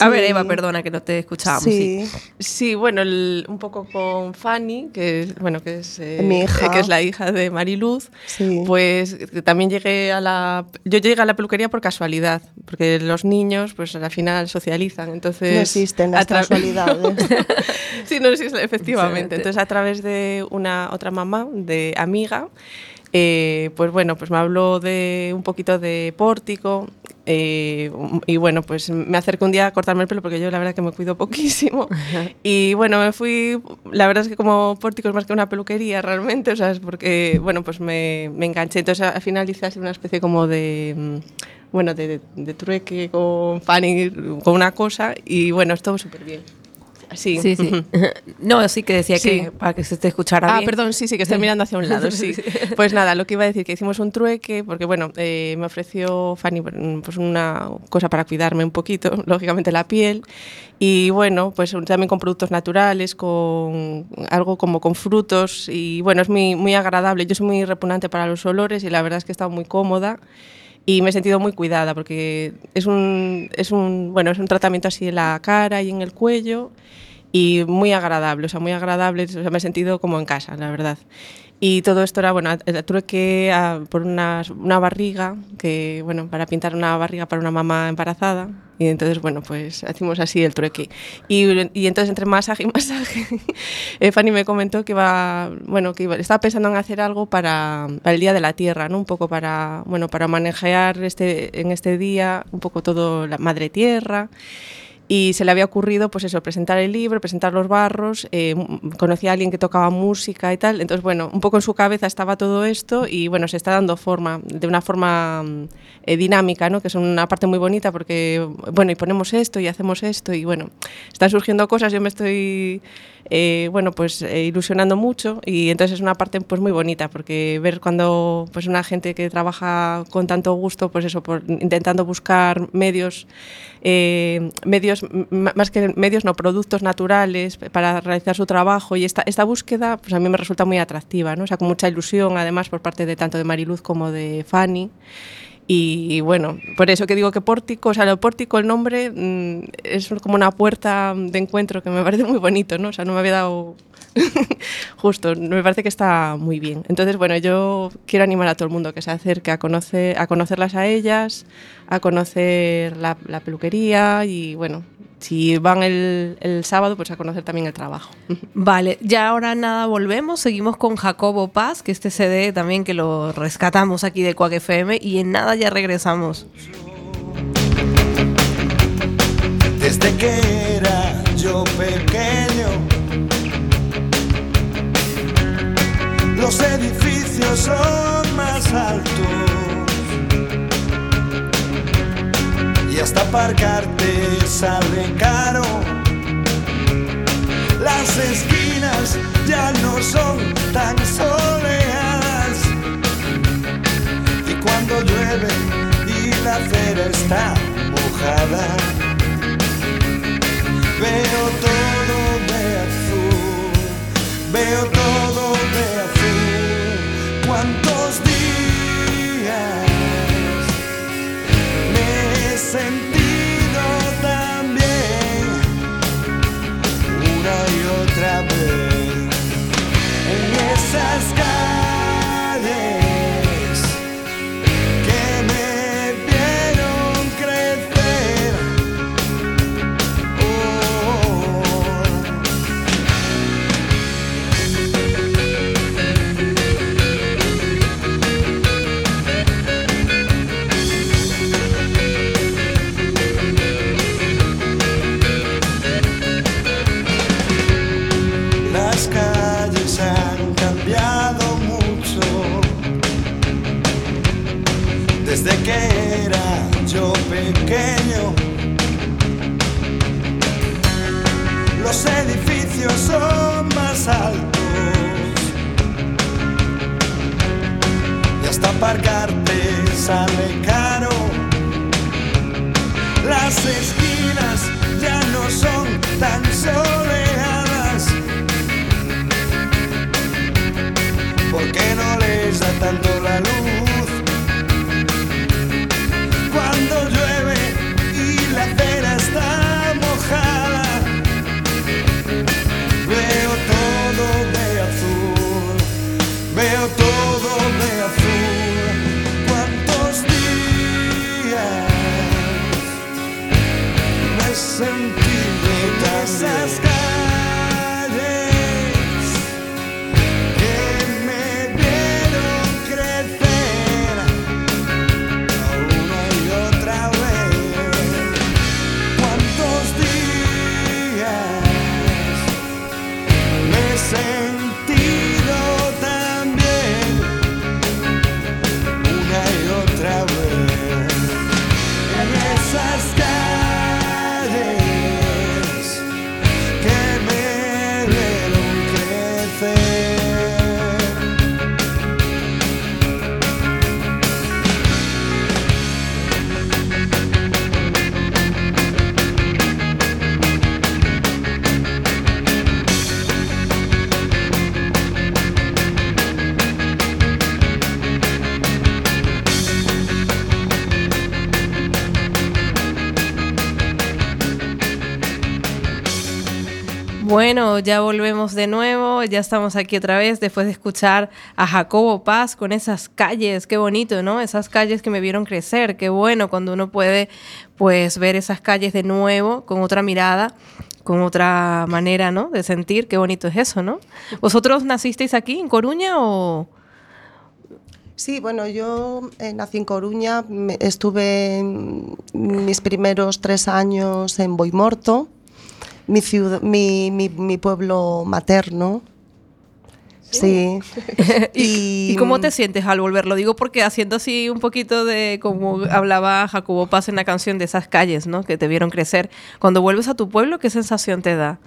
A 0.00 0.08
ver. 0.08 0.24
Eva, 0.24 0.44
perdona 0.44 0.82
que 0.82 0.90
no 0.90 1.02
te 1.02 1.18
escuchábamos. 1.20 1.64
sí. 1.64 2.06
Sí, 2.06 2.64
Sí, 2.64 2.74
bueno, 2.74 3.02
el- 3.02 3.44
un 3.48 3.58
poco 3.58 3.86
con 3.90 4.32
Fanny, 4.34 4.88
que 4.92 5.22
es, 5.22 5.34
bueno, 5.36 5.62
que 5.62 5.78
es, 5.80 5.98
eh, 5.98 6.20
Mi 6.22 6.40
hija. 6.40 6.70
que 6.70 6.80
es 6.80 6.88
la 6.88 7.02
hija 7.02 7.30
de 7.32 7.50
Mariluz, 7.50 8.10
Sí. 8.26 8.62
pues 8.66 9.16
también 9.44 9.70
llegué 9.70 10.12
a 10.12 10.20
la 10.20 10.66
yo 10.84 10.98
llegué 10.98 11.20
a 11.20 11.24
la 11.26 11.34
peluquería 11.36 11.68
por 11.68 11.80
casualidad, 11.80 12.42
porque 12.64 12.98
los 13.00 13.24
niños 13.24 13.74
pues 13.74 13.94
al 13.96 14.10
final 14.10 14.48
socializan, 14.48 15.10
entonces 15.10 15.54
no 15.54 15.60
existen 15.60 16.10
las 16.12 16.26
casualidades. 16.26 17.14
sí, 18.06 18.20
no 18.20 18.28
existe, 18.28 18.62
efectivamente. 18.62 19.36
Entonces, 19.36 19.60
a 19.60 19.66
través 19.66 20.02
de 20.02 20.44
una 20.50 20.88
otra 20.92 21.10
mamá, 21.10 21.46
de 21.52 21.94
amiga, 21.96 22.48
eh, 23.16 23.70
pues 23.76 23.92
bueno, 23.92 24.16
pues 24.16 24.30
me 24.32 24.36
habló 24.38 24.80
de 24.80 25.32
un 25.34 25.44
poquito 25.44 25.78
de 25.78 26.12
pórtico. 26.16 26.88
eh, 27.26 27.90
y 28.26 28.36
bueno, 28.38 28.62
pues 28.62 28.90
me 28.90 29.16
acerqué 29.16 29.44
un 29.44 29.52
día 29.52 29.66
a 29.68 29.72
cortarme 29.72 30.02
el 30.02 30.08
pelo 30.08 30.20
porque 30.20 30.40
yo 30.40 30.50
la 30.50 30.58
verdad 30.58 30.74
que 30.74 30.82
me 30.82 30.90
cuido 30.92 31.16
poquísimo. 31.24 31.88
Y 32.42 32.74
bueno, 32.74 32.98
me 32.98 33.12
fui, 33.12 33.62
la 33.92 34.06
verdad 34.08 34.22
es 34.24 34.28
que 34.28 34.36
como 34.36 34.76
pórtico 34.80 35.08
es 35.08 35.14
más 35.14 35.26
que 35.26 35.32
una 35.32 35.48
peluquería 35.48 36.02
realmente, 36.02 36.50
o 36.52 36.56
sea, 36.56 36.72
es 36.72 36.80
porque, 36.80 37.38
bueno, 37.42 37.62
pues 37.62 37.78
me, 37.80 38.30
me 38.34 38.46
enganché. 38.46 38.80
Entonces 38.80 39.06
al 39.06 39.22
final 39.22 39.48
hice 39.48 39.66
así 39.66 39.78
una 39.78 39.90
especie 39.92 40.20
como 40.20 40.46
de, 40.48 40.94
mm, 40.96 41.16
bueno, 41.72 41.94
de, 41.94 42.20
de 42.34 42.54
trueque 42.54 43.10
con 43.10 43.62
Fanny, 43.62 44.10
con 44.42 44.54
una 44.54 44.72
cosa 44.72 45.14
y 45.24 45.52
bueno, 45.52 45.74
estuvo 45.74 45.98
súper 45.98 46.24
bien. 46.24 46.42
Sí, 47.14 47.38
Sí, 47.38 47.56
sí. 47.56 47.70
No, 48.40 48.66
sí 48.68 48.82
que 48.82 48.94
decía 48.94 49.18
Sí. 49.18 49.28
que 49.42 49.50
para 49.50 49.74
que 49.74 49.84
se 49.84 49.96
te 49.96 50.08
escuchara 50.08 50.48
Ah, 50.48 50.58
bien. 50.58 50.66
perdón, 50.66 50.92
sí, 50.92 51.08
sí, 51.08 51.16
que 51.16 51.22
estoy 51.24 51.38
mirando 51.38 51.64
hacia 51.64 51.78
un 51.78 51.88
lado, 51.88 52.10
sí. 52.10 52.34
Pues 52.76 52.92
nada, 52.92 53.14
lo 53.14 53.26
que 53.26 53.34
iba 53.34 53.44
a 53.44 53.46
decir, 53.46 53.64
que 53.64 53.72
hicimos 53.72 53.98
un 53.98 54.12
trueque, 54.12 54.64
porque 54.64 54.84
bueno, 54.84 55.10
eh, 55.16 55.54
me 55.58 55.66
ofreció 55.66 56.36
Fanny 56.36 56.60
pues 57.02 57.16
una 57.16 57.68
cosa 57.90 58.08
para 58.08 58.24
cuidarme 58.24 58.64
un 58.64 58.70
poquito, 58.70 59.10
lógicamente 59.26 59.72
la 59.72 59.86
piel, 59.88 60.22
y 60.78 61.10
bueno, 61.10 61.52
pues 61.54 61.70
también 61.86 62.08
con 62.08 62.18
productos 62.18 62.50
naturales, 62.50 63.14
con 63.14 64.06
algo 64.30 64.56
como 64.58 64.80
con 64.80 64.94
frutos, 64.94 65.68
y 65.68 66.00
bueno, 66.02 66.20
es 66.22 66.28
muy, 66.28 66.56
muy 66.56 66.74
agradable. 66.74 67.26
Yo 67.26 67.34
soy 67.34 67.46
muy 67.46 67.64
repugnante 67.64 68.08
para 68.08 68.26
los 68.26 68.44
olores 68.44 68.82
y 68.84 68.90
la 68.90 69.00
verdad 69.02 69.18
es 69.18 69.24
que 69.24 69.30
he 69.32 69.34
estado 69.34 69.50
muy 69.50 69.64
cómoda. 69.64 70.18
Y 70.86 71.00
me 71.00 71.08
he 71.08 71.12
sentido 71.14 71.40
muy 71.40 71.52
cuidada 71.52 71.94
porque 71.94 72.52
es 72.74 72.84
un, 72.84 73.48
es 73.56 73.70
un, 73.72 74.10
bueno, 74.12 74.30
es 74.32 74.38
un 74.38 74.46
tratamiento 74.46 74.88
así 74.88 75.08
en 75.08 75.14
la 75.14 75.40
cara 75.42 75.80
y 75.80 75.88
en 75.88 76.02
el 76.02 76.12
cuello 76.12 76.72
y 77.34 77.64
muy 77.66 77.92
agradable, 77.92 78.46
o 78.46 78.48
sea, 78.48 78.60
muy 78.60 78.70
agradable, 78.70 79.24
o 79.24 79.26
sea, 79.26 79.50
me 79.50 79.58
he 79.58 79.60
sentido 79.60 79.98
como 79.98 80.20
en 80.20 80.24
casa, 80.24 80.56
la 80.56 80.70
verdad. 80.70 80.98
Y 81.58 81.82
todo 81.82 82.04
esto 82.04 82.20
era, 82.20 82.30
bueno, 82.30 82.56
eh, 82.64 82.82
tuve 82.84 83.02
que 83.02 83.50
ah, 83.52 83.80
por 83.88 84.02
una, 84.02 84.44
una 84.56 84.78
barriga, 84.78 85.34
que, 85.58 86.02
bueno, 86.04 86.28
para 86.28 86.46
pintar 86.46 86.76
una 86.76 86.96
barriga 86.96 87.26
para 87.26 87.40
una 87.40 87.50
mamá 87.50 87.88
embarazada. 87.88 88.50
Y 88.78 88.86
entonces, 88.86 89.20
bueno, 89.20 89.42
pues 89.42 89.82
hacemos 89.82 90.20
así 90.20 90.44
el 90.44 90.54
trueque. 90.54 90.88
Y, 91.26 91.46
y 91.76 91.88
entonces, 91.88 92.08
entre 92.08 92.24
masaje 92.24 92.62
y 92.62 92.66
masaje, 92.72 93.26
Fanny 94.12 94.30
me 94.30 94.44
comentó 94.44 94.84
que 94.84 94.92
iba, 94.92 95.50
bueno, 95.66 95.92
que 95.92 96.04
iba, 96.04 96.14
estaba 96.14 96.40
pensando 96.40 96.68
en 96.68 96.76
hacer 96.76 97.00
algo 97.00 97.26
para, 97.26 97.88
para 98.04 98.14
el 98.14 98.20
Día 98.20 98.32
de 98.32 98.40
la 98.40 98.52
Tierra, 98.52 98.88
¿no? 98.88 98.98
Un 98.98 99.06
poco 99.06 99.26
para, 99.26 99.82
bueno, 99.86 100.06
para 100.06 100.28
manejar 100.28 101.02
este, 101.02 101.60
en 101.60 101.72
este 101.72 101.98
día 101.98 102.46
un 102.52 102.60
poco 102.60 102.80
todo 102.80 103.26
la 103.26 103.38
Madre 103.38 103.70
Tierra 103.70 104.28
y 105.06 105.32
se 105.34 105.44
le 105.44 105.50
había 105.50 105.64
ocurrido 105.64 106.10
pues 106.10 106.24
eso 106.24 106.42
presentar 106.42 106.78
el 106.78 106.92
libro 106.92 107.20
presentar 107.20 107.52
los 107.52 107.68
barros 107.68 108.26
eh, 108.32 108.54
conocía 108.98 109.30
a 109.30 109.32
alguien 109.34 109.50
que 109.50 109.58
tocaba 109.58 109.90
música 109.90 110.52
y 110.52 110.56
tal. 110.56 110.80
Entonces 110.80 111.02
bueno 111.02 111.30
un 111.32 111.40
poco 111.40 111.56
en 111.58 111.62
su 111.62 111.74
cabeza 111.74 112.06
estaba 112.06 112.36
todo 112.36 112.64
esto 112.64 113.06
y 113.08 113.28
bueno 113.28 113.48
se 113.48 113.56
está 113.56 113.72
dando 113.72 113.96
forma 113.96 114.40
de 114.44 114.66
una 114.66 114.80
forma 114.80 115.42
mm, 115.42 115.68
eh, 116.06 116.16
dinámica 116.16 116.70
no 116.70 116.80
que 116.80 116.88
es 116.88 116.94
una 116.94 117.28
parte 117.28 117.46
muy 117.46 117.58
bonita 117.58 117.92
porque 117.92 118.46
bueno 118.72 118.92
y 118.92 118.94
ponemos 118.94 119.32
esto 119.34 119.60
y 119.60 119.68
hacemos 119.68 120.02
esto 120.02 120.32
y 120.32 120.44
bueno 120.44 120.70
están 121.12 121.30
surgiendo 121.30 121.68
cosas. 121.68 121.92
Yo 121.92 122.00
me 122.00 122.08
estoy 122.08 122.80
eh, 123.30 123.68
bueno 123.72 123.92
pues 123.92 124.20
eh, 124.22 124.44
ilusionando 124.44 124.96
mucho 124.96 125.40
y 125.46 125.70
entonces 125.70 125.94
es 125.94 126.00
una 126.00 126.14
parte 126.14 126.40
pues 126.40 126.60
muy 126.60 126.72
bonita 126.72 127.08
porque 127.08 127.58
ver 127.62 127.80
cuando 127.80 128.46
pues 128.52 128.66
una 128.66 128.84
gente 128.84 129.14
que 129.14 129.30
trabaja 129.30 130.04
con 130.10 130.26
tanto 130.26 130.52
gusto 130.52 130.90
pues 130.90 131.06
eso 131.06 131.22
por 131.22 131.42
intentando 131.48 132.04
buscar 132.04 132.68
medios 132.74 133.26
eh, 133.82 134.50
medios 134.66 135.06
más 135.30 135.70
que 135.70 135.92
medios 135.96 136.24
no 136.24 136.34
productos 136.34 136.82
naturales 136.82 137.56
para 137.56 138.00
realizar 138.00 138.36
su 138.36 138.44
trabajo 138.44 138.96
y 138.96 139.04
esta 139.04 139.22
esta 139.26 139.44
búsqueda 139.44 139.96
pues 139.96 140.12
a 140.12 140.20
mí 140.20 140.28
me 140.28 140.36
resulta 140.36 140.66
muy 140.66 140.78
atractiva 140.78 141.34
no 141.34 141.44
o 141.44 141.46
sea 141.46 141.56
con 141.56 141.68
mucha 141.68 141.88
ilusión 141.88 142.36
además 142.36 142.68
por 142.68 142.80
parte 142.80 143.06
de 143.06 143.16
tanto 143.16 143.38
de 143.38 143.44
Mariluz 143.44 143.80
como 143.80 144.10
de 144.10 144.44
Fanny 144.46 144.90
y, 145.66 146.20
bueno, 146.20 146.58
por 146.76 146.90
eso 146.90 147.06
que 147.06 147.14
digo 147.14 147.32
que 147.32 147.40
pórtico, 147.40 147.88
o 147.88 147.94
sea, 147.94 148.04
el 148.04 148.18
pórtico, 148.18 148.58
el 148.58 148.66
nombre 148.66 149.10
mm, 149.10 149.64
es 149.82 150.08
como 150.22 150.34
una 150.34 150.50
puerta 150.50 151.14
de 151.16 151.38
encuentro 151.38 151.82
que 151.82 151.90
me 151.90 152.02
parece 152.04 152.24
muy 152.24 152.38
bonito, 152.38 152.76
¿no? 152.78 152.88
O 152.88 152.92
sea, 152.92 153.04
no 153.04 153.14
me 153.14 153.20
había 153.20 153.32
dado 153.32 153.74
justo, 154.96 155.34
me 155.34 155.62
parece 155.62 155.82
que 155.82 155.88
está 155.88 156.36
muy 156.38 156.60
bien. 156.60 156.84
Entonces, 156.88 157.16
bueno, 157.16 157.36
yo 157.38 157.90
quiero 158.06 158.24
animar 158.24 158.48
a 158.48 158.54
todo 158.54 158.66
el 158.66 158.72
mundo 158.72 158.92
que 158.92 159.00
se 159.00 159.10
acerque 159.10 159.50
a, 159.50 159.58
conocer, 159.58 160.18
a 160.18 160.26
conocerlas 160.26 160.74
a 160.74 160.86
ellas, 160.86 161.46
a 161.88 161.98
conocer 161.98 162.96
la, 162.98 163.16
la 163.26 163.40
peluquería 163.40 164.24
y, 164.26 164.54
bueno, 164.56 164.84
si 165.24 165.56
van 165.56 165.82
el, 165.82 166.36
el 166.40 166.64
sábado, 166.64 166.96
pues 166.96 167.10
a 167.10 167.16
conocer 167.16 167.42
también 167.42 167.66
el 167.66 167.72
trabajo. 167.72 168.10
Vale, 168.52 168.98
ya 169.00 169.28
ahora 169.28 169.54
nada, 169.54 169.86
volvemos. 169.86 170.38
Seguimos 170.38 170.76
con 170.76 170.96
Jacobo 170.96 171.48
Paz, 171.48 171.82
que 171.82 171.92
este 171.92 172.10
CD 172.10 172.52
también 172.52 172.84
que 172.84 172.92
lo 172.92 173.32
rescatamos 173.32 174.04
aquí 174.04 174.22
de 174.22 174.34
Quack 174.34 174.52
FM 174.52 174.98
y 175.00 175.20
en 175.20 175.32
nada 175.32 175.54
ya 175.54 175.70
regresamos. 175.70 176.46
Desde 179.80 180.14
que 180.16 180.76
era 180.76 181.24
yo 181.36 181.64
pequeño, 181.78 182.68
los 186.36 186.60
edificios 186.60 187.60
son 187.60 188.36
más 188.36 188.70
altos 188.74 189.63
hasta 193.04 193.20
aparcarte 193.20 194.46
sale 194.46 195.12
caro. 195.18 195.62
Las 197.78 198.16
esquinas 198.16 199.18
ya 199.46 199.72
no 199.82 200.02
son 200.02 200.38
tan 200.72 200.96
soleadas 201.04 202.56
y 204.50 204.54
cuando 204.54 205.02
llueve 205.02 205.52
y 206.16 206.44
la 206.44 206.56
acera 206.56 207.04
está 207.18 207.54
mojada. 207.94 208.66
Veo 211.04 211.42
todo 211.66 212.18
de 212.50 212.62
azul, 212.86 213.72
veo 214.50 214.82
todo 215.02 215.52
de 215.74 215.86
azul. 216.06 217.46
¿Cuántos 217.46 218.24
días 218.24 218.33
sentido 222.74 223.84
tan 224.20 224.74
bien 224.74 225.46
una 227.38 227.56
y 227.72 227.80
otra 228.02 228.40
vez 228.40 229.30
en 230.34 230.42
esas 230.72 231.24
calles 231.36 231.53
pequeño. 267.52 268.34
Los 271.82 272.06
edificios 272.06 272.92
son 272.92 273.68
más 273.74 274.08
altos. 274.08 275.40
Y 278.42 278.46
hasta 278.48 278.70
aparcarte 278.70 279.86
sale 279.96 280.60
caro. 280.64 281.10
Las 283.28 283.56
esquinas 283.64 284.60
ya 285.00 285.20
no 285.32 285.50
son 285.50 286.00
tan 286.18 286.42
soleadas. 286.52 288.08
Porque 291.50 291.94
no 291.94 292.18
les 292.18 292.58
da 292.60 292.70
tanto 292.80 293.13
ya 377.84 378.00
volvemos 378.00 378.54
de 378.54 378.66
nuevo, 378.66 379.22
ya 379.24 379.38
estamos 379.38 379.76
aquí 379.76 379.96
otra 379.96 380.18
vez 380.18 380.40
después 380.40 380.66
de 380.66 380.72
escuchar 380.72 381.30
a 381.54 381.66
Jacobo 381.66 382.24
Paz 382.24 382.56
con 382.56 382.72
esas 382.72 383.10
calles, 383.10 383.66
qué 383.66 383.76
bonito, 383.76 384.22
¿no? 384.22 384.40
Esas 384.40 384.70
calles 384.70 385.02
que 385.02 385.10
me 385.10 385.20
vieron 385.20 385.44
crecer, 385.44 385.96
qué 385.96 386.08
bueno 386.08 386.48
cuando 386.48 386.72
uno 386.72 386.90
puede 386.90 387.28
pues 387.76 388.18
ver 388.18 388.36
esas 388.36 388.60
calles 388.62 388.94
de 388.94 389.02
nuevo 389.02 389.66
con 389.66 389.82
otra 389.82 390.02
mirada, 390.02 390.54
con 391.04 391.20
otra 391.20 391.84
manera, 391.86 392.30
¿no? 392.30 392.48
De 392.48 392.62
sentir, 392.62 393.06
qué 393.06 393.18
bonito 393.18 393.48
es 393.48 393.56
eso, 393.56 393.82
¿no? 393.82 394.00
¿Vosotros 394.40 394.82
nacisteis 394.84 395.34
aquí 395.34 395.60
en 395.60 395.68
Coruña 395.68 396.14
o 396.18 396.66
Sí, 398.16 398.38
bueno, 398.40 398.66
yo 398.68 399.28
eh, 399.40 399.52
nací 399.52 399.76
en 399.76 399.84
Coruña, 399.84 400.44
estuve 400.78 401.62
mm, 401.62 402.14
mis 402.64 402.80
primeros 402.80 403.40
tres 403.40 403.66
años 403.66 404.38
en 404.38 404.56
Boimorto, 404.56 405.28
mi, 406.06 406.20
ciudad, 406.20 406.60
mi, 406.62 407.10
mi, 407.10 407.28
mi 407.28 407.58
pueblo 407.58 408.24
materno. 408.26 409.02
Sí. 410.30 410.80
¿Y, 411.54 412.10
y 412.12 412.16
cómo 412.16 412.40
te 412.40 412.50
sientes 412.50 412.86
al 412.86 413.00
volver? 413.00 413.26
Lo 413.26 413.36
digo 413.36 413.54
porque 413.54 413.82
haciendo 413.82 414.16
así 414.16 414.48
un 414.50 414.58
poquito 414.58 415.04
de 415.04 415.38
como 415.40 415.84
hablaba 415.90 416.48
Jacobo 416.48 416.86
Paz 416.86 417.08
en 417.08 417.16
la 417.16 417.24
canción 417.24 417.58
de 417.58 417.66
esas 417.66 417.88
calles, 417.88 418.26
¿no? 418.26 418.42
Que 418.42 418.58
te 418.58 418.66
vieron 418.66 418.90
crecer. 418.90 419.30
Cuando 419.60 419.80
vuelves 419.80 420.08
a 420.08 420.14
tu 420.14 420.28
pueblo, 420.28 420.58
¿qué 420.58 420.70
sensación 420.70 421.22
te 421.22 421.36
da? 421.36 421.60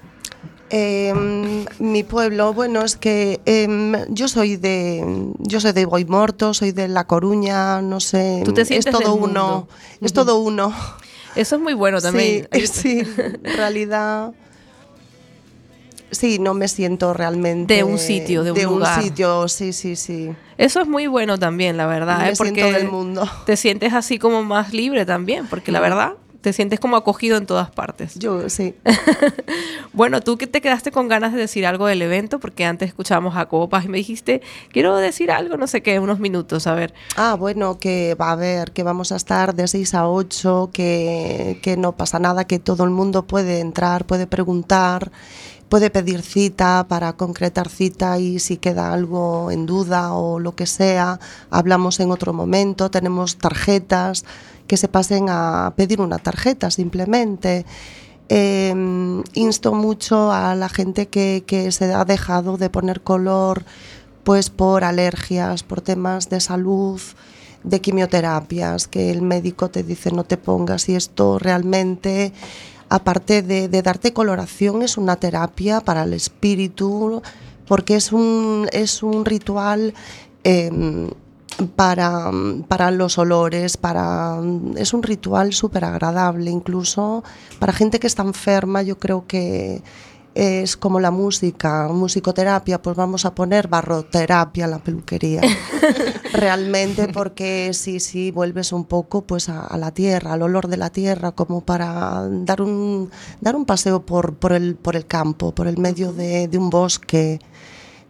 Em, 0.70 1.66
mi 1.80 2.04
pueblo, 2.04 2.54
bueno, 2.54 2.84
es 2.84 2.98
que 2.98 3.40
em, 3.46 3.94
yo 4.10 4.28
soy 4.28 4.58
de 4.58 5.32
yo 5.40 5.62
soy 5.62 5.72
de 5.72 5.86
Boimorto, 5.86 6.54
soy 6.54 6.74
de 6.74 6.90
La 6.90 7.06
Coruña, 7.06 7.82
no 7.82 8.02
sé, 8.02 8.42
Tú 8.44 8.52
te 8.54 8.62
es 8.62 8.68
sientes 8.68 8.92
todo 8.92 9.14
del 9.16 9.24
uno, 9.24 9.68
es 10.02 10.12
todo 10.12 10.40
uno. 10.40 10.74
Eso 11.38 11.56
es 11.56 11.62
muy 11.62 11.74
bueno 11.74 12.02
también. 12.02 12.48
Sí, 12.52 12.68
sí, 12.68 13.00
en 13.44 13.56
realidad 13.56 14.34
sí, 16.12 16.40
no 16.40 16.54
me 16.54 16.68
siento 16.68 17.14
realmente 17.14 17.76
De 17.76 17.84
un 17.84 18.00
sitio, 18.00 18.44
de 18.44 18.52
un 18.52 18.64
lugar. 18.64 19.02
sitio, 19.04 19.48
sí, 19.48 19.74
sí, 19.74 19.96
sí. 19.96 20.32
Eso 20.58 20.82
es 20.82 20.88
muy 20.88 21.08
bueno 21.08 21.38
también, 21.38 21.78
la 21.78 21.86
verdad. 21.86 22.20
Me 22.20 22.30
¿eh? 22.30 22.34
Porque 22.38 22.54
siento 22.54 22.78
del 22.78 22.90
mundo. 22.90 23.30
te 23.46 23.58
sientes 23.58 23.94
así 23.94 24.18
como 24.18 24.44
más 24.44 24.74
libre 24.74 25.06
también, 25.06 25.48
porque 25.48 25.72
la 25.72 25.80
verdad 25.80 26.14
te 26.42 26.54
sientes 26.54 26.80
como 26.80 26.98
acogido 26.98 27.38
en 27.38 27.46
todas 27.46 27.72
partes. 27.72 28.16
Yo 28.16 28.50
sí. 28.50 28.76
Bueno, 29.94 30.22
tú 30.22 30.38
que 30.38 30.46
te 30.46 30.62
quedaste 30.62 30.92
con 30.92 31.08
ganas 31.08 31.34
de 31.34 31.40
decir 31.40 31.66
algo 31.66 31.88
del 31.88 32.04
evento, 32.04 32.40
porque 32.40 32.66
antes 32.66 32.90
escuchábamos 32.90 33.36
a 33.36 33.50
Paz 33.50 33.86
y 33.86 33.88
me 33.88 33.98
dijiste, 33.98 34.44
quiero 34.72 34.96
decir 34.96 35.32
algo, 35.32 35.58
no 35.58 35.66
sé 35.66 35.82
qué, 35.82 36.00
unos 36.00 36.20
minutos, 36.20 36.68
a 36.68 36.76
ver. 36.76 36.94
Ah, 37.16 37.34
bueno, 37.34 37.80
que 37.80 38.14
va 38.14 38.30
a 38.30 38.34
haber, 38.34 38.74
que 38.74 38.84
vamos 38.84 39.12
a 39.12 39.16
estar 39.16 39.56
de 39.56 39.68
6 39.68 39.96
a 39.96 40.08
8, 40.08 40.70
que, 40.72 41.60
que 41.64 41.78
no 41.78 41.94
pasa 41.94 42.20
nada, 42.20 42.46
que 42.46 42.60
todo 42.60 42.84
el 42.84 42.92
mundo 42.92 43.26
puede 43.26 43.60
entrar, 43.60 44.06
puede 44.06 44.28
preguntar, 44.28 45.12
puede 45.68 45.90
pedir 45.90 46.22
cita 46.22 46.86
para 46.88 47.14
concretar 47.14 47.70
cita 47.70 48.20
y 48.20 48.38
si 48.38 48.58
queda 48.58 48.94
algo 48.94 49.50
en 49.50 49.66
duda 49.66 50.14
o 50.14 50.40
lo 50.40 50.56
que 50.56 50.68
sea, 50.68 51.20
hablamos 51.50 52.00
en 52.00 52.12
otro 52.12 52.34
momento, 52.34 52.92
tenemos 52.92 53.38
tarjetas, 53.38 54.26
que 54.68 54.78
se 54.78 54.88
pasen 54.88 55.28
a 55.30 55.74
pedir 55.76 56.02
una 56.02 56.20
tarjeta 56.20 56.70
simplemente. 56.72 57.66
Eh, 58.30 58.74
insto 59.34 59.74
mucho 59.74 60.32
a 60.32 60.54
la 60.56 60.68
gente 60.70 61.08
que, 61.08 61.44
que 61.48 61.72
se 61.72 61.94
ha 61.94 62.04
dejado 62.04 62.58
de 62.58 62.70
poner 62.70 63.02
color 63.02 63.64
pues 64.28 64.50
por 64.50 64.84
alergias, 64.84 65.64
por 65.64 65.80
temas 65.80 66.30
de 66.30 66.42
salud, 66.42 67.00
de 67.64 67.82
quimioterapias, 67.82 68.88
que 68.90 69.10
el 69.10 69.22
médico 69.22 69.70
te 69.70 69.84
dice 69.84 70.12
no 70.12 70.24
te 70.26 70.36
pongas 70.36 70.90
y 70.90 70.96
esto 70.96 71.40
realmente, 71.40 72.34
aparte 72.90 73.42
de, 73.42 73.70
darte 73.82 74.14
coloración, 74.14 74.82
es 74.82 74.98
una 74.98 75.16
terapia 75.16 75.82
para 75.82 76.04
el 76.04 76.14
espíritu, 76.14 77.22
porque 77.68 77.96
es 77.96 78.12
un, 78.12 78.68
es 78.72 79.04
un 79.04 79.26
ritual 79.26 79.94
eh, 80.44 81.10
para, 81.76 82.32
para 82.68 82.92
los 82.92 83.18
olores, 83.18 83.78
para, 83.78 84.40
es 84.76 84.94
un 84.94 85.04
ritual 85.04 85.54
súper 85.54 85.86
agradable, 85.86 86.52
incluso 86.52 87.24
para 87.60 87.74
gente 87.74 88.00
que 88.00 88.08
está 88.08 88.24
enferma, 88.24 88.82
yo 88.82 88.98
creo 88.98 89.26
que 89.28 89.82
es 90.38 90.78
como 90.78 91.00
la 91.00 91.10
música, 91.10 91.88
musicoterapia, 91.92 92.80
pues 92.80 92.96
vamos 92.96 93.26
a 93.26 93.34
poner 93.34 93.68
barroterapia 93.68 94.66
en 94.66 94.72
la 94.72 94.78
peluquería. 94.78 95.42
Realmente 96.34 97.08
porque 97.08 97.72
sí, 97.74 98.00
sí, 98.00 98.30
vuelves 98.30 98.72
un 98.72 98.86
poco 98.86 99.24
pues 99.24 99.50
a, 99.50 99.66
a 99.66 99.78
la 99.80 99.92
tierra, 99.92 100.34
al 100.34 100.44
olor 100.44 100.68
de 100.68 100.78
la 100.78 100.92
tierra, 100.92 101.32
como 101.32 101.62
para 101.62 102.28
dar 102.30 102.62
un, 102.62 103.10
dar 103.42 103.56
un 103.56 103.66
paseo 103.66 104.06
por, 104.06 104.36
por, 104.36 104.54
el, 104.54 104.76
por 104.76 104.96
el 104.96 105.08
campo, 105.08 105.56
por 105.56 105.66
el 105.66 105.80
medio 105.80 106.14
de, 106.14 106.48
de 106.48 106.58
un 106.60 106.70
bosque. 106.70 107.40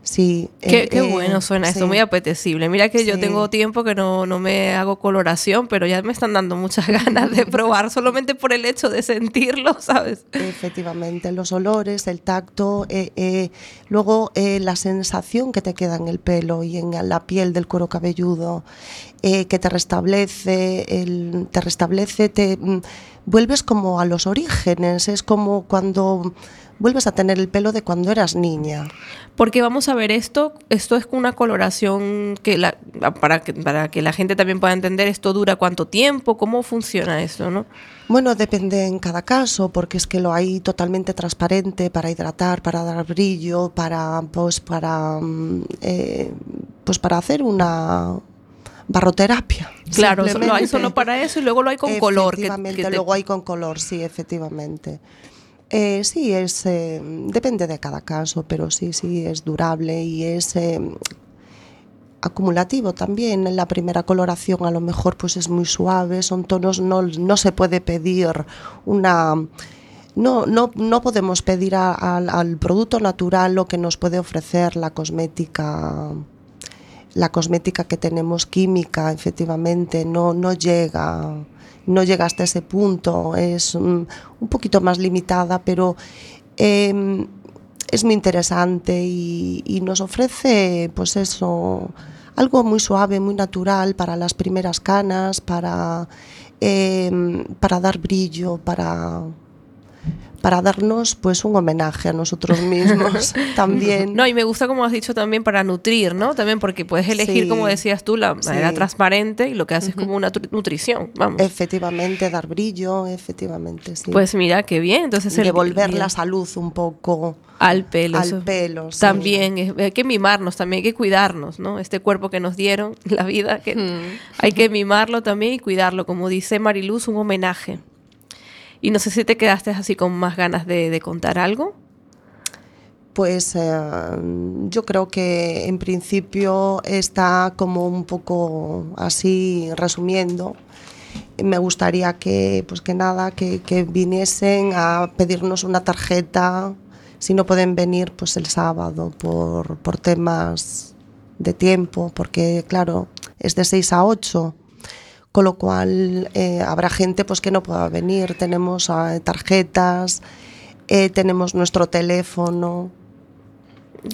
Sí, 0.08 0.50
Qué, 0.62 0.84
eh, 0.84 0.88
qué 0.88 1.00
eh, 1.00 1.12
bueno 1.12 1.42
suena 1.42 1.74
sí. 1.74 1.84
muy 1.84 2.00
apetecible. 2.00 2.70
Mira 2.70 2.88
que 2.88 3.06
yo 3.06 3.20
tengo 3.20 3.50
tiempo 3.50 3.84
que 3.84 3.94
no, 3.94 4.26
no 4.26 4.40
me 4.40 4.74
hago 4.74 5.00
coloración, 5.00 5.68
pero 5.68 5.86
ya 5.86 6.02
me 6.02 6.14
están 6.14 6.32
dando 6.32 6.56
muchas 6.56 6.88
ganas 7.06 7.30
de 7.36 7.46
probar 7.46 7.92
solamente 7.92 8.34
por 8.34 8.54
el 8.54 8.64
hecho 8.64 8.90
de 8.90 9.02
sentirlo, 9.02 9.76
¿sabes? 9.82 10.26
Efectivamente, 10.32 11.34
los 11.34 11.52
olores, 11.52 12.08
el 12.08 12.22
tacto, 12.22 12.86
eh, 12.88 13.50
luego 13.90 14.32
la 14.36 14.78
sensación 14.78 15.52
que 15.52 15.62
te 15.62 15.74
queda 15.74 15.98
en 15.98 16.08
el 16.08 16.20
pelo 16.20 16.64
y 16.64 16.78
en 16.78 16.92
la 17.10 17.28
piel 17.28 17.52
del 17.52 17.68
cuero 17.68 17.88
cabelludo. 17.90 18.64
que 19.22 19.60
te 19.60 19.70
restablece, 19.70 21.02
el, 21.02 21.48
te 21.52 21.60
restablece, 21.60 22.30
te 22.30 22.56
mm, 22.56 22.82
vuelves 23.26 23.62
como 23.62 24.00
a 24.00 24.06
los 24.06 24.26
orígenes, 24.26 25.10
es 25.10 25.22
como 25.22 25.64
cuando 25.64 26.34
vuelves 26.80 27.08
a 27.08 27.12
tener 27.12 27.40
el 27.40 27.48
pelo 27.50 27.72
de 27.72 27.82
cuando 27.82 28.12
eras 28.12 28.36
niña. 28.36 28.88
Porque 29.36 29.62
vamos 29.62 29.88
a 29.88 29.96
ver 29.96 30.12
esto, 30.12 30.54
esto 30.70 30.96
es 30.96 31.08
una 31.12 31.34
coloración 31.34 32.36
que 32.42 32.58
la, 32.58 32.78
para 33.20 33.42
que 33.42 33.54
para 33.54 33.90
que 33.90 34.02
la 34.02 34.14
gente 34.14 34.36
también 34.36 34.60
pueda 34.60 34.74
entender 34.74 35.08
esto 35.08 35.34
dura 35.34 35.56
cuánto 35.56 35.88
tiempo, 35.88 36.38
cómo 36.38 36.64
funciona 36.64 37.22
esto, 37.22 37.52
¿no? 37.52 37.66
Bueno, 38.08 38.36
depende 38.36 38.86
en 38.86 39.00
cada 39.00 39.22
caso, 39.22 39.70
porque 39.70 39.98
es 39.98 40.08
que 40.08 40.20
lo 40.20 40.34
hay 40.34 40.60
totalmente 40.60 41.14
transparente 41.14 41.90
para 41.90 42.10
hidratar, 42.10 42.62
para 42.62 42.84
dar 42.84 43.06
brillo, 43.06 43.70
para 43.70 44.24
pues 44.32 44.60
para 44.60 45.20
mm, 45.22 45.64
eh, 45.82 46.32
pues 46.84 47.00
para 47.00 47.18
hacer 47.18 47.44
una 47.44 48.18
barroterapia. 48.88 49.72
Claro, 49.94 50.26
lo 50.26 50.54
hay 50.54 50.68
solo 50.68 50.94
para 50.94 51.22
eso 51.22 51.40
y 51.40 51.44
luego 51.44 51.64
lo 51.64 51.70
hay 51.70 51.78
con 51.78 51.98
color. 52.00 52.36
Que, 52.36 52.50
que 52.50 52.84
te... 52.84 52.90
luego 52.90 53.14
hay 53.14 53.24
con 53.24 53.42
color, 53.42 53.80
sí, 53.80 54.02
efectivamente. 54.02 55.00
Eh, 55.70 56.04
sí, 56.04 56.32
es, 56.34 56.66
eh, 56.66 57.02
depende 57.04 57.68
de 57.68 57.80
cada 57.80 58.02
caso, 58.02 58.44
pero 58.48 58.72
sí, 58.72 58.94
sí, 58.94 59.26
es 59.26 59.44
durable 59.44 60.02
y 60.04 60.24
es 60.24 60.56
eh, 60.56 60.80
acumulativo 62.22 62.94
también. 62.94 63.56
La 63.56 63.68
primera 63.68 64.04
coloración 64.04 64.66
a 64.66 64.72
lo 64.72 64.80
mejor 64.80 65.18
pues 65.18 65.36
es 65.36 65.50
muy 65.50 65.66
suave, 65.66 66.24
son 66.24 66.46
tonos, 66.46 66.80
no, 66.80 67.02
no 67.02 67.38
se 67.38 67.52
puede 67.52 67.82
pedir 67.82 68.46
una... 68.86 69.36
No, 70.16 70.48
no, 70.48 70.72
no 70.74 71.02
podemos 71.04 71.44
pedir 71.44 71.76
al 71.76 72.58
producto 72.58 73.00
natural 73.00 73.54
lo 73.54 73.68
que 73.68 73.78
nos 73.78 73.98
puede 73.98 74.18
ofrecer 74.18 74.76
la 74.76 74.90
cosmética 74.90 76.12
la 77.14 77.32
cosmética 77.32 77.84
que 77.84 77.98
tenemos 77.98 78.46
química, 78.46 79.12
efectivamente, 79.12 80.06
no, 80.06 80.34
no 80.34 80.54
llega 80.54 81.36
no 81.88 82.04
llega 82.04 82.26
hasta 82.26 82.44
ese 82.44 82.62
punto, 82.62 83.36
es 83.36 83.76
un, 83.76 84.08
un 84.40 84.48
poquito 84.48 84.80
más 84.82 85.00
limitada, 85.00 85.64
pero 85.64 85.96
eh, 86.58 87.26
es 87.92 88.04
muy 88.04 88.14
interesante 88.14 89.04
y, 89.04 89.82
nos 89.84 90.02
ofrece, 90.02 90.92
pues 90.94 91.16
eso, 91.16 91.90
algo 92.36 92.64
muy 92.64 92.80
suave, 92.80 93.20
muy 93.20 93.36
natural 93.36 93.96
para 93.96 94.16
las 94.16 94.34
primeras 94.34 94.80
canas, 94.80 95.40
para, 95.40 96.10
eh, 96.60 97.46
para 97.60 97.80
dar 97.80 97.98
brillo, 98.00 98.58
para 98.58 99.24
para 100.48 100.62
darnos 100.62 101.16
pues 101.16 101.44
un 101.44 101.58
homenaje 101.58 102.08
a 102.08 102.14
nosotros 102.14 102.62
mismos 102.62 103.34
también. 103.58 104.14
No, 104.14 104.26
y 104.26 104.34
me 104.34 104.46
gusta 104.46 104.66
como 104.66 104.86
has 104.86 104.94
dicho 104.94 105.14
también 105.14 105.44
para 105.44 105.62
nutrir, 105.66 106.16
¿no? 106.16 106.36
También 106.36 106.62
porque 106.62 106.86
puedes 106.86 107.10
elegir, 107.10 107.44
sí, 107.44 107.50
como 107.50 107.68
decías 107.68 108.06
tú, 108.06 108.16
la 108.16 108.34
manera 108.34 108.70
sí. 108.70 108.76
transparente 108.76 109.50
y 109.50 109.56
lo 109.56 109.68
que 109.68 109.76
haces 109.76 109.90
uh 109.90 109.98
-huh. 109.98 110.04
como 110.06 110.16
una 110.16 110.32
nutrición, 110.52 111.12
vamos. 111.16 111.42
Efectivamente, 111.42 112.30
dar 112.30 112.48
brillo, 112.48 113.08
efectivamente, 113.08 113.94
sí. 113.98 114.10
Pues 114.10 114.36
mira, 114.36 114.64
qué 114.64 114.80
bien. 114.80 115.04
Entonces 115.04 115.36
Devolver 115.36 115.94
la 115.94 116.08
salud 116.08 116.48
un 116.56 116.72
poco 116.72 117.36
al 117.60 117.84
pelo. 117.84 118.18
Al 118.18 118.42
pelo, 118.42 118.90
sí. 118.94 119.02
También 119.02 119.76
hay 119.78 119.92
que 119.92 120.06
mimarnos, 120.06 120.56
también 120.56 120.78
hay 120.78 120.84
que 120.84 120.94
cuidarnos, 120.94 121.60
¿no? 121.60 121.78
Este 121.78 122.00
cuerpo 122.00 122.30
que 122.30 122.40
nos 122.40 122.56
dieron, 122.56 122.96
la 123.04 123.24
vida, 123.24 123.60
que 123.60 123.76
hay 124.38 124.54
que 124.54 124.70
mimarlo 124.70 125.24
también 125.24 125.52
y 125.52 125.60
cuidarlo. 125.60 126.06
Como 126.06 126.30
dice 126.30 126.58
Mariluz, 126.58 127.10
un 127.10 127.18
homenaje. 127.18 127.80
Y 128.82 128.92
no 128.92 129.00
sé 129.00 129.10
si 129.10 129.26
te 129.26 129.38
quedaste 129.38 129.72
así 129.72 129.96
con 129.96 130.14
más 130.14 130.38
ganas 130.38 130.66
de, 130.68 131.00
contar 131.04 131.40
algo. 131.40 131.76
Pues 133.14 133.56
eh, 133.56 133.80
yo 134.70 134.86
creo 134.86 135.08
que 135.08 135.68
en 135.68 135.80
principio 135.80 136.82
está 136.84 137.54
como 137.56 137.88
un 137.88 138.04
poco 138.04 138.86
así 138.96 139.70
resumiendo. 139.76 140.56
Me 141.44 141.58
gustaría 141.58 142.14
que, 142.14 142.64
pues 142.68 142.82
que 142.82 142.94
nada, 142.94 143.32
que, 143.32 143.62
que 143.62 143.84
viniesen 143.84 144.72
a 144.76 145.12
pedirnos 145.18 145.64
una 145.64 145.84
tarjeta. 145.84 146.76
Si 147.18 147.34
no 147.34 147.46
pueden 147.48 147.74
venir, 147.74 148.12
pues 148.12 148.38
el 148.38 148.46
sábado 148.46 149.12
por, 149.18 149.78
por 149.78 149.98
temas 149.98 150.96
de 151.40 151.54
tiempo, 151.54 152.12
porque 152.14 152.64
claro, 152.68 153.08
es 153.40 153.56
de 153.56 153.66
6 153.66 153.94
a 153.94 154.06
8 154.06 154.56
con 155.38 155.46
lo 155.46 155.54
cual 155.54 156.32
eh, 156.34 156.62
habrá 156.62 156.90
gente 156.90 157.24
pues 157.24 157.42
que 157.42 157.52
no 157.52 157.62
pueda 157.62 157.90
venir. 157.90 158.36
Tenemos 158.40 158.90
eh, 158.90 159.20
tarjetas, 159.24 160.24
eh, 160.88 161.12
tenemos 161.12 161.54
nuestro 161.54 161.86
teléfono. 161.86 162.90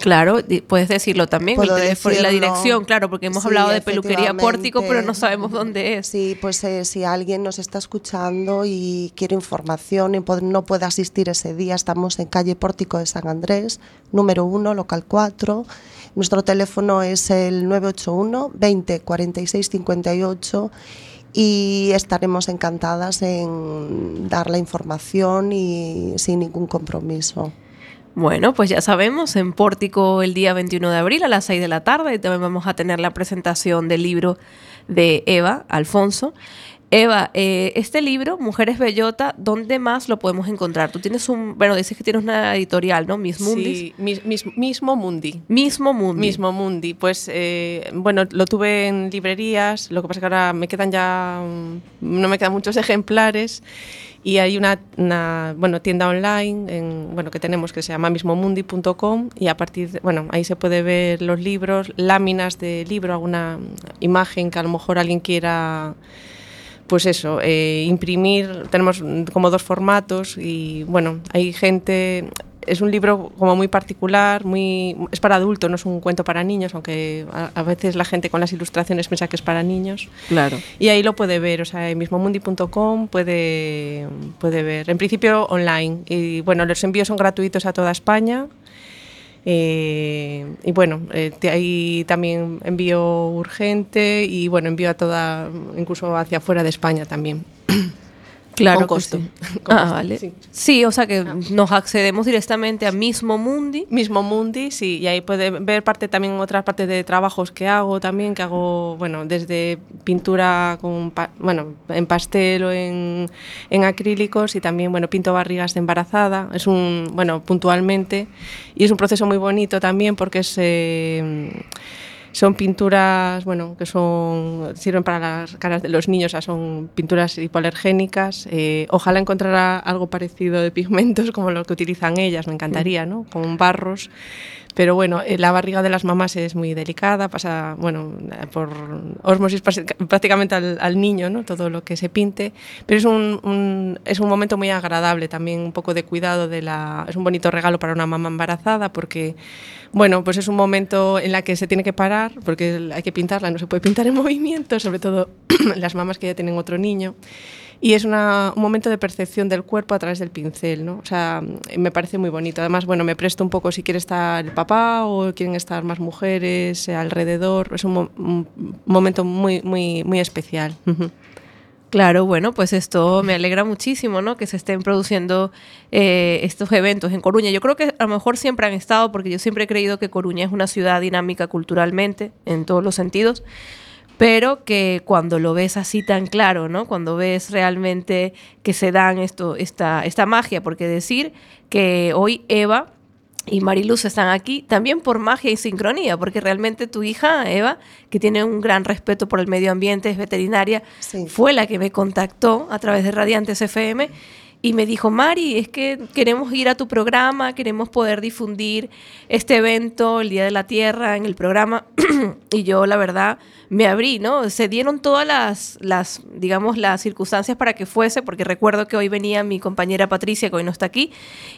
Claro, 0.02 0.40
puedes 0.68 0.90
decirlo 0.90 1.28
también, 1.28 1.62
el 1.62 1.70
teléfono 1.70 2.14
y 2.14 2.22
la 2.22 2.28
dirección, 2.28 2.84
claro, 2.84 3.10
porque 3.10 3.28
hemos 3.28 3.42
sí, 3.42 3.48
hablado 3.48 3.70
de 3.70 3.80
peluquería 3.80 4.34
pórtico, 4.34 4.82
pero 4.82 5.02
no 5.02 5.14
sabemos 5.14 5.52
dónde 5.52 5.98
es. 5.98 6.08
Sí, 6.08 6.38
pues 6.42 6.62
eh, 6.66 6.84
si 6.84 7.06
alguien 7.06 7.42
nos 7.42 7.58
está 7.58 7.78
escuchando 7.78 8.64
y 8.66 9.14
quiere 9.16 9.34
información 9.34 10.16
y 10.16 10.24
no 10.42 10.66
puede 10.66 10.84
asistir 10.84 11.30
ese 11.30 11.56
día, 11.56 11.76
estamos 11.76 12.20
en 12.20 12.26
calle 12.26 12.58
Pórtico 12.58 12.98
de 12.98 13.06
San 13.06 13.30
Andrés, 13.30 13.80
número 14.12 14.44
1, 14.44 14.74
local 14.74 15.06
4. 15.08 15.66
Nuestro 16.16 16.44
teléfono 16.44 17.02
es 17.02 17.32
el 17.32 17.70
981 17.70 18.52
20 18.54 19.00
46 19.00 19.70
58 19.70 20.72
y 21.34 21.90
estaremos 21.94 22.48
encantadas 22.48 23.22
en 23.24 24.30
dar 24.30 24.50
la 24.50 24.60
información 24.60 25.52
y 25.52 26.14
sin 26.18 26.40
ningún 26.40 26.68
compromiso. 26.68 27.52
Bueno, 28.16 28.54
pues 28.54 28.70
ya 28.70 28.80
sabemos, 28.80 29.36
en 29.36 29.54
Pórtico 29.54 30.22
el 30.22 30.36
día 30.36 30.54
21 30.54 30.92
de 30.92 30.98
abril 30.98 31.24
a 31.24 31.28
las 31.28 31.46
6 31.46 31.60
de 31.60 31.68
la 31.68 31.84
tarde 31.84 32.20
también 32.20 32.42
vamos 32.42 32.68
a 32.68 32.76
tener 32.76 33.00
la 33.00 33.12
presentación 33.12 33.88
del 33.88 34.04
libro 34.04 34.38
de 34.88 35.24
Eva 35.26 35.66
Alfonso. 35.68 36.36
Eva, 36.96 37.32
eh, 37.34 37.74
este 37.76 38.04
libro, 38.04 38.38
Mujeres 38.38 38.78
Bellota, 38.78 39.34
¿dónde 39.40 39.80
más 39.80 40.10
lo 40.10 40.20
podemos 40.20 40.48
encontrar? 40.48 40.92
Tú 40.92 41.00
tienes 41.00 41.28
un, 41.28 41.58
bueno, 41.58 41.76
dices 41.76 41.98
que 41.98 42.04
tienes 42.04 42.22
una 42.22 42.56
editorial, 42.56 43.08
¿no? 43.08 43.18
Miss 43.18 43.42
Mundi. 43.42 43.76
Sí, 43.76 43.94
mis, 43.98 44.24
mis, 44.24 44.46
mismo 44.56 44.96
Mundi. 44.96 45.42
Mismo 45.48 45.92
Mundi. 45.92 46.20
Mismo 46.20 46.52
Mundi. 46.52 46.94
Pues, 46.94 47.32
eh, 47.34 47.90
bueno, 47.96 48.26
lo 48.30 48.46
tuve 48.46 48.90
en 48.90 49.10
librerías, 49.10 49.90
lo 49.90 50.04
que 50.04 50.08
pasa 50.08 50.20
es 50.20 50.22
que 50.22 50.26
ahora 50.28 50.54
me 50.54 50.68
quedan 50.68 50.92
ya, 50.92 51.42
no 52.00 52.28
me 52.28 52.38
quedan 52.38 52.52
muchos 52.52 52.78
ejemplares 52.84 53.64
y 54.24 54.38
hay 54.38 54.56
una, 54.56 54.80
una, 54.96 55.56
bueno, 55.58 55.82
tienda 55.82 56.08
online 56.08 56.78
en, 56.78 57.16
bueno, 57.16 57.32
que 57.32 57.40
tenemos 57.40 57.74
que 57.74 57.82
se 57.82 57.92
llama 57.92 58.12
mismomundi.com 58.12 59.30
y 59.40 59.48
a 59.48 59.58
partir 59.58 59.94
de, 59.94 60.00
bueno, 60.02 60.28
ahí 60.30 60.44
se 60.44 60.56
puede 60.56 60.84
ver 60.84 61.24
los 61.24 61.40
libros, 61.40 61.92
láminas 61.96 62.60
de 62.60 62.86
libro, 62.88 63.14
alguna 63.14 63.58
imagen 64.00 64.52
que 64.52 64.60
a 64.60 64.64
lo 64.64 64.70
mejor 64.70 65.00
alguien 65.00 65.22
quiera 65.22 65.96
pues 66.94 67.08
eso, 67.08 67.40
eh, 67.42 67.86
imprimir, 67.88 68.68
tenemos 68.70 69.04
como 69.34 69.50
dos 69.50 69.64
formatos 69.64 70.38
y 70.38 70.84
bueno, 70.84 71.22
hay 71.34 71.52
gente, 71.52 72.30
es 72.68 72.82
un 72.82 72.92
libro 72.92 73.32
como 73.36 73.56
muy 73.56 73.68
particular, 73.68 74.46
muy 74.46 74.96
es 75.12 75.20
para 75.20 75.38
adultos, 75.38 75.72
no 75.72 75.76
es 75.76 75.88
un 75.88 76.02
cuento 76.02 76.24
para 76.24 76.44
niños, 76.44 76.76
aunque 76.76 77.26
a, 77.34 77.50
a, 77.56 77.64
veces 77.64 77.96
la 77.96 78.06
gente 78.06 78.30
con 78.30 78.42
las 78.42 78.54
ilustraciones 78.54 79.08
piensa 79.08 79.28
que 79.28 79.36
es 79.36 79.42
para 79.42 79.64
niños. 79.64 80.08
Claro. 80.28 80.60
Y 80.78 80.90
ahí 80.90 81.02
lo 81.02 81.16
puede 81.16 81.40
ver, 81.40 81.64
o 81.64 81.66
sea, 81.66 81.90
en 81.90 81.98
mismomundi.com 81.98 83.08
puede, 83.08 84.08
puede 84.38 84.62
ver, 84.62 84.88
en 84.88 85.00
principio 85.00 85.46
online. 85.46 86.02
Y 86.08 86.42
bueno, 86.42 86.64
los 86.64 86.84
envíos 86.84 87.08
son 87.08 87.18
gratuitos 87.18 87.66
a 87.66 87.74
toda 87.74 87.90
España. 87.90 88.46
Eh, 89.46 90.56
y 90.64 90.72
bueno, 90.72 91.02
eh, 91.14 91.32
ahí 91.52 92.06
también 92.08 92.60
envío 92.64 93.28
urgente 93.28 94.24
y 94.24 94.48
bueno, 94.48 94.70
envío 94.70 94.90
a 94.90 94.94
toda, 94.94 95.50
incluso 95.78 96.16
hacia 96.16 96.40
fuera 96.40 96.64
de 96.64 96.70
España 96.70 97.06
también. 97.06 97.44
Claro, 98.56 98.80
con 98.80 98.88
costo. 98.88 99.18
Sí. 99.18 99.60
Con 99.64 99.76
ah, 99.76 99.80
costo, 99.82 99.94
vale. 99.96 100.18
Sí. 100.18 100.34
sí. 100.52 100.86
o 100.86 100.92
sea 100.92 101.08
que 101.08 101.20
ah. 101.20 101.36
nos 101.52 101.72
accedemos 101.72 102.26
directamente 102.26 102.86
a 102.86 102.92
Mismo 102.92 103.38
Mundi. 103.38 103.88
Mismo 103.90 104.24
Mundi, 104.24 104.72
sí, 104.72 105.00
y 105.00 105.08
ahí 105.08 105.22
puede 105.22 105.50
ver 105.50 105.84
parte 105.84 106.08
también 106.08 106.40
otras 106.40 106.64
partes 106.64 106.88
de 106.88 107.04
trabajos 107.04 107.52
que 107.52 107.68
hago 107.68 108.00
también, 108.00 108.36
que 108.36 108.44
hago, 108.44 108.96
bueno, 108.98 109.26
desde 109.26 109.80
pintura 110.04 110.78
con, 110.82 111.14
bueno, 111.40 111.74
en 111.90 112.06
pastel 112.06 112.64
o 112.64 112.72
en, 112.72 113.30
en 113.70 113.84
acrílicos 113.84 114.56
y 114.56 114.62
también, 114.62 114.92
bueno, 114.92 115.10
pinto 115.10 115.34
barrigas 115.34 115.74
de 115.74 115.80
embarazada, 115.80 116.50
es 116.54 116.68
un, 116.68 117.08
bueno, 117.14 117.42
puntualmente, 117.42 118.28
y 118.76 118.84
es 118.84 118.92
un 118.92 118.98
proceso 118.98 119.26
muy 119.26 119.38
bonito 119.38 119.80
también 119.80 120.16
porque 120.16 120.40
es... 120.40 120.54
Eh, 120.58 121.64
son 122.34 122.56
pinturas, 122.56 123.46
bueno, 123.46 123.78
que 123.78 123.86
son 123.86 124.74
sirven 124.76 125.04
para 125.04 125.20
las 125.20 125.56
caras 125.56 125.82
de 125.82 125.88
los 125.88 126.10
niños, 126.10 126.32
o 126.32 126.34
sea, 126.34 126.42
son 126.42 126.90
pinturas 126.94 127.38
hipoalergénicas. 127.38 128.50
Eh, 128.52 128.88
ojalá 128.90 129.20
encontrara 129.20 129.80
algo 129.80 130.08
parecido 130.08 130.62
de 130.62 130.72
pigmentos 130.72 131.32
como 131.32 131.52
lo 131.52 131.64
que 131.64 131.72
utilizan 131.72 132.20
ellas, 132.20 132.48
me 132.48 132.54
encantaría, 132.54 133.06
¿no? 133.06 133.26
Con 133.32 133.56
barros. 133.56 134.10
Pero 134.76 134.96
bueno, 134.96 135.22
eh, 135.22 135.38
la 135.38 135.52
barriga 135.52 135.84
de 135.84 135.90
las 135.90 136.04
mamás 136.04 136.36
es 136.36 136.56
muy 136.56 136.74
delicada, 136.74 137.28
pasa, 137.28 137.76
bueno, 137.78 138.12
por 138.52 138.72
osmosis 139.22 139.62
prácticamente 139.62 140.56
al, 140.56 140.80
al 140.82 141.00
niño, 141.00 141.30
¿no? 141.30 141.46
Todo 141.46 141.70
lo 141.70 141.84
que 141.84 141.96
se 141.96 142.10
pinte. 142.10 142.54
Pero 142.88 142.98
es 142.98 143.06
un, 143.06 143.40
un, 143.44 144.00
es 144.04 144.20
un 144.20 144.28
momento 144.28 144.58
muy 144.58 144.72
agradable, 144.72 145.28
también 145.28 145.60
un 145.60 145.74
poco 145.74 145.94
de 145.94 146.04
cuidado 146.04 146.48
de 146.48 146.64
la... 146.64 147.06
Es 147.08 147.16
un 147.16 147.24
bonito 147.24 147.52
regalo 147.52 147.78
para 147.78 147.94
una 147.94 148.08
mamá 148.08 148.30
embarazada 148.30 148.92
porque, 148.92 149.36
bueno, 149.94 150.24
pues 150.24 150.38
es 150.38 150.48
un 150.48 150.56
momento 150.56 151.20
en 151.20 151.32
la 151.32 151.44
que 151.44 151.56
se 151.56 151.68
tiene 151.68 151.84
que 151.84 151.94
parar 151.94 152.34
porque 152.44 152.90
hay 152.94 153.04
que 153.04 153.12
pintarla, 153.12 153.52
no 153.52 153.60
se 153.60 153.68
puede 153.68 153.80
pintar 153.80 154.08
en 154.08 154.14
movimiento, 154.24 154.80
sobre 154.80 155.00
todo 155.00 155.30
las 155.76 155.96
mamás 155.96 156.18
que 156.18 156.28
ya 156.28 156.36
tienen 156.36 156.58
otro 156.58 156.78
niño. 156.78 157.16
Y 157.80 157.96
es 157.96 158.06
un 158.06 158.14
momento 158.56 158.90
de 158.90 158.98
percepción 158.98 159.50
del 159.50 159.64
cuerpo 159.64 159.94
a 159.94 160.00
través 160.00 160.18
del 160.18 160.30
pincel, 160.30 160.86
¿no? 160.86 161.00
O 161.00 161.06
sea, 161.06 161.44
me 161.78 161.92
parece 161.92 162.18
muy 162.18 162.30
bonito. 162.30 162.62
Además, 162.62 162.86
bueno, 162.86 163.04
me 163.04 163.18
presto 163.18 163.44
un 163.44 163.50
poco 163.50 163.74
si 163.74 163.84
quiere 163.84 163.98
estar 163.98 164.46
el 164.46 164.54
papá 164.54 165.06
o 165.06 165.34
quieren 165.36 165.54
estar 165.56 165.84
más 165.84 166.00
mujeres 166.00 166.88
eh, 166.88 166.96
alrededor. 166.96 167.72
Es 167.74 167.84
un, 167.84 168.10
un, 168.16 168.48
momento 168.86 169.26
muy, 169.26 169.62
muy, 169.64 170.06
muy 170.06 170.22
especial. 170.22 170.78
Claro, 171.94 172.26
bueno, 172.26 172.54
pues 172.54 172.74
esto 172.74 173.22
me 173.22 173.36
alegra 173.36 173.64
muchísimo, 173.64 174.24
¿no? 174.24 174.36
Que 174.36 174.48
se 174.48 174.58
estén 174.58 174.82
produciendo 174.82 175.52
eh, 175.92 176.40
estos 176.42 176.72
eventos 176.72 177.12
en 177.14 177.22
Coruña. 177.22 177.52
Yo 177.52 177.62
creo 177.62 177.76
que 177.76 177.94
a 178.00 178.04
lo 178.06 178.08
mejor 178.08 178.36
siempre 178.36 178.66
han 178.66 178.74
estado, 178.74 179.12
porque 179.12 179.30
yo 179.30 179.38
siempre 179.38 179.66
he 179.66 179.68
creído 179.68 180.00
que 180.00 180.10
Coruña 180.10 180.44
es 180.44 180.52
una 180.52 180.66
ciudad 180.66 181.02
dinámica 181.02 181.46
culturalmente, 181.46 182.32
en 182.46 182.66
todos 182.66 182.84
los 182.84 182.96
sentidos 182.96 183.44
pero 184.18 184.64
que 184.64 185.02
cuando 185.06 185.38
lo 185.38 185.54
ves 185.54 185.76
así 185.76 186.04
tan 186.04 186.28
claro, 186.28 186.70
¿no? 186.70 186.86
Cuando 186.86 187.16
ves 187.16 187.52
realmente 187.52 188.34
que 188.62 188.74
se 188.74 188.92
dan 188.92 189.20
esto, 189.20 189.56
esta, 189.56 190.06
esta 190.06 190.26
magia, 190.26 190.62
porque 190.62 190.88
decir 190.88 191.34
que 191.70 192.14
hoy 192.16 192.46
Eva 192.48 192.94
y 193.46 193.62
Mariluz 193.62 194.06
están 194.06 194.30
aquí 194.30 194.62
también 194.62 195.02
por 195.02 195.20
magia 195.20 195.52
y 195.52 195.58
sincronía, 195.58 196.18
porque 196.18 196.40
realmente 196.40 196.88
tu 196.88 197.04
hija, 197.04 197.52
Eva, 197.52 197.78
que 198.10 198.20
tiene 198.20 198.44
un 198.44 198.62
gran 198.62 198.86
respeto 198.86 199.28
por 199.28 199.40
el 199.40 199.48
medio 199.48 199.72
ambiente, 199.72 200.10
es 200.10 200.18
veterinaria, 200.18 200.84
sí. 201.00 201.28
fue 201.28 201.54
la 201.54 201.68
que 201.68 201.78
me 201.78 201.92
contactó 201.92 202.68
a 202.72 202.80
través 202.80 203.04
de 203.04 203.12
Radiantes 203.12 203.62
FM 203.62 204.10
y 204.66 204.72
me 204.72 204.86
dijo, 204.86 205.12
Mari, 205.12 205.58
es 205.58 205.68
que 205.68 206.00
queremos 206.14 206.54
ir 206.54 206.70
a 206.70 206.76
tu 206.76 206.88
programa, 206.88 207.54
queremos 207.54 207.90
poder 207.90 208.22
difundir 208.22 208.90
este 209.28 209.58
evento, 209.58 210.22
el 210.22 210.30
Día 210.30 210.46
de 210.46 210.52
la 210.52 210.68
Tierra, 210.68 211.18
en 211.18 211.26
el 211.26 211.36
programa. 211.36 211.86
y 212.50 212.64
yo, 212.64 212.86
la 212.86 212.96
verdad, 212.96 213.40
me 213.68 213.88
abrí, 213.88 214.20
¿no? 214.20 214.50
Se 214.50 214.70
dieron 214.70 215.00
todas 215.00 215.28
las, 215.28 215.78
las, 215.82 216.22
digamos, 216.34 216.78
las 216.78 217.02
circunstancias 217.02 217.58
para 217.58 217.74
que 217.74 217.86
fuese, 217.86 218.22
porque 218.22 218.46
recuerdo 218.46 218.88
que 218.88 218.96
hoy 218.96 219.10
venía 219.10 219.44
mi 219.44 219.60
compañera 219.60 220.08
Patricia, 220.08 220.50
que 220.50 220.56
hoy 220.56 220.64
no 220.64 220.72
está 220.72 220.86
aquí, 220.86 221.12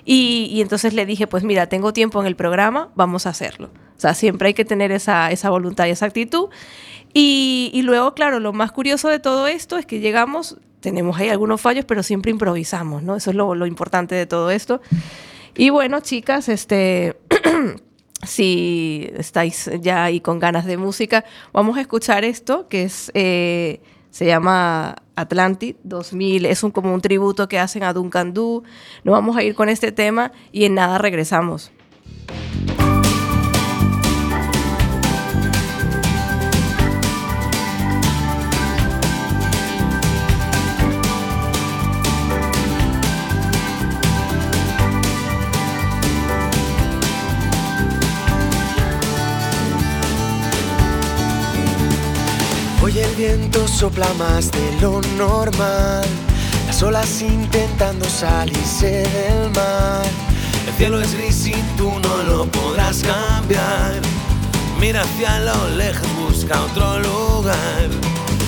y, 0.03 0.49
y 0.51 0.61
entonces 0.61 0.95
le 0.95 1.05
dije, 1.05 1.27
pues 1.27 1.43
mira, 1.43 1.69
tengo 1.69 1.93
tiempo 1.93 2.19
en 2.21 2.25
el 2.25 2.35
programa, 2.35 2.89
vamos 2.95 3.27
a 3.27 3.29
hacerlo. 3.29 3.69
O 3.97 4.01
sea, 4.01 4.15
siempre 4.15 4.47
hay 4.47 4.53
que 4.55 4.65
tener 4.65 4.91
esa, 4.91 5.29
esa 5.29 5.51
voluntad 5.51 5.85
y 5.85 5.91
esa 5.91 6.07
actitud. 6.07 6.49
Y, 7.15 7.71
y 7.73 7.81
luego, 7.81 8.13
claro, 8.13 8.39
lo 8.39 8.53
más 8.53 8.71
curioso 8.71 9.07
de 9.09 9.19
todo 9.19 9.47
esto 9.47 9.77
es 9.77 9.87
que 9.87 10.01
llegamos 10.01 10.57
tenemos 10.85 11.17
ahí 11.17 11.29
algunos 11.29 11.59
fallos, 11.59 11.83
pero 11.83 12.03
siempre 12.03 12.29
improvisamos, 12.29 13.01
¿no? 13.01 13.15
Eso 13.15 13.31
es 13.31 13.35
lo, 13.35 13.65
importante 13.65 14.13
de 14.13 14.27
todo 14.27 14.51
esto. 14.51 14.81
Y 15.55 15.71
bueno, 15.71 15.99
chicas, 16.01 16.47
este... 16.47 17.17
si 18.23 19.09
estáis 19.17 19.69
ya 19.81 20.03
ahí 20.03 20.19
con 20.19 20.37
ganas 20.39 20.65
de 20.65 20.77
música, 20.77 21.25
vamos 21.53 21.77
a 21.77 21.81
escuchar 21.81 22.23
esto 22.23 22.67
que 22.67 22.83
es 22.83 23.11
eh, 23.13 23.81
se 24.09 24.25
llama 24.25 24.95
Atlantic 25.15 25.77
2000, 25.83 26.45
es 26.45 26.63
un, 26.63 26.71
como 26.71 26.93
un 26.93 27.01
tributo 27.01 27.47
que 27.49 27.59
hacen 27.59 27.83
a 27.83 27.91
Duncan 27.91 28.33
Du. 28.33 28.63
Nos 29.03 29.13
vamos 29.13 29.35
a 29.35 29.43
ir 29.43 29.55
con 29.55 29.69
este 29.69 29.91
tema 29.91 30.31
y 30.51 30.65
en 30.65 30.75
nada 30.75 30.97
regresamos. 30.97 31.71
Sopla 53.75 54.07
más 54.17 54.51
de 54.51 54.71
lo 54.79 55.01
normal, 55.17 56.05
las 56.65 56.81
olas 56.81 57.21
intentando 57.21 58.05
salirse 58.05 59.03
del 59.03 59.51
mar. 59.53 60.05
El 60.65 60.73
cielo 60.75 61.01
es 61.01 61.13
gris 61.13 61.47
y 61.47 61.55
tú 61.75 61.91
no 61.99 62.23
lo 62.23 62.45
podrás 62.45 63.03
cambiar. 63.03 63.99
Mira 64.79 65.01
hacia 65.01 65.39
lo 65.39 65.69
lejos, 65.75 66.07
busca 66.17 66.61
otro 66.63 66.99
lugar. 66.99 67.89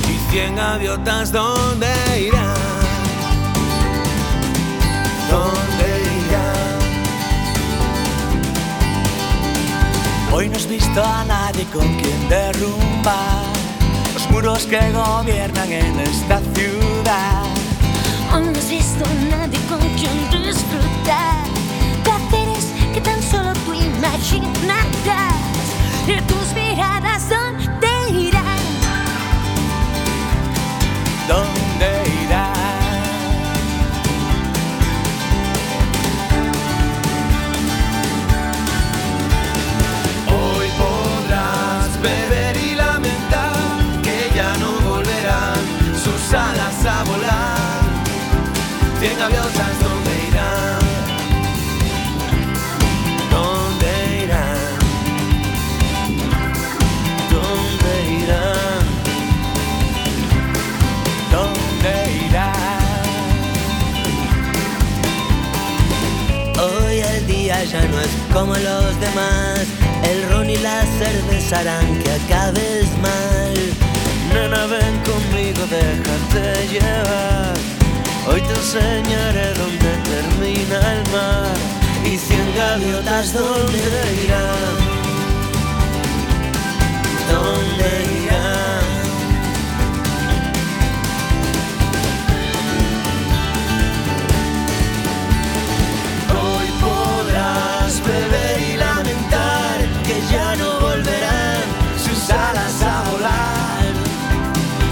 Y 0.09 0.32
cien 0.32 0.55
gaviotas, 0.55 1.34
¿dónde 1.34 1.89
irán? 2.21 2.55
¿Dónde 5.30 5.88
irán? 6.30 6.80
Hoy 10.32 10.47
no 10.47 10.55
has 10.55 10.67
visto 10.69 11.03
a 11.03 11.25
nadie 11.25 11.65
con 11.73 11.86
quien 11.99 12.30
derrumbar 12.30 13.57
muros 14.38 14.67
que 14.67 14.79
gobiernan 14.91 15.71
en 15.71 15.99
esta 15.99 16.39
ciudad. 16.53 17.43
Hoy 18.31 18.43
no 18.43 18.51
has 18.51 18.69
visto 18.69 19.03
a 19.03 19.35
nadie 19.35 19.59
con 19.67 19.79
quien 19.97 20.15
disfrutar 20.29 21.43
placeres 22.03 22.65
que 22.93 23.01
tan 23.01 23.19
solo 23.23 23.51
tú 23.65 23.73
imaginarás. 23.73 25.33
Y 26.05 26.21
tus 26.29 26.53
miradas, 26.53 27.27
¿dónde 27.29 27.46
ya 67.72 67.82
no 67.88 67.99
es 67.99 68.09
como 68.34 68.53
los 68.55 68.99
demás. 68.99 69.65
El 70.03 70.30
ron 70.30 70.49
y 70.49 70.57
la 70.57 70.84
cerveza 70.99 71.59
harán 71.59 71.99
que 71.99 72.11
acabes 72.11 72.88
mal. 73.01 73.55
Nena, 74.34 74.65
ven 74.68 74.95
conmigo, 75.09 75.61
déjate 75.70 76.68
llevar. 76.68 77.53
Hoy 78.28 78.41
te 78.41 78.53
enseñaré 78.53 79.53
dónde 79.53 79.91
termina 80.11 80.78
el 80.93 81.03
mar 81.11 81.55
y 82.05 82.18
cien 82.18 82.55
gaviotas 82.55 83.34
dónde 83.34 83.80
irán. 84.24 84.78
¿Dónde 87.30 88.24
irán? 88.24 88.57
Beber 98.08 98.62
y 98.62 98.78
lamentar 98.78 99.80
que 100.05 100.22
ya 100.32 100.55
no 100.55 100.80
volverán 100.80 101.64
sus 101.97 102.30
alas 102.30 102.82
a 102.82 103.03
volar. 103.12 103.86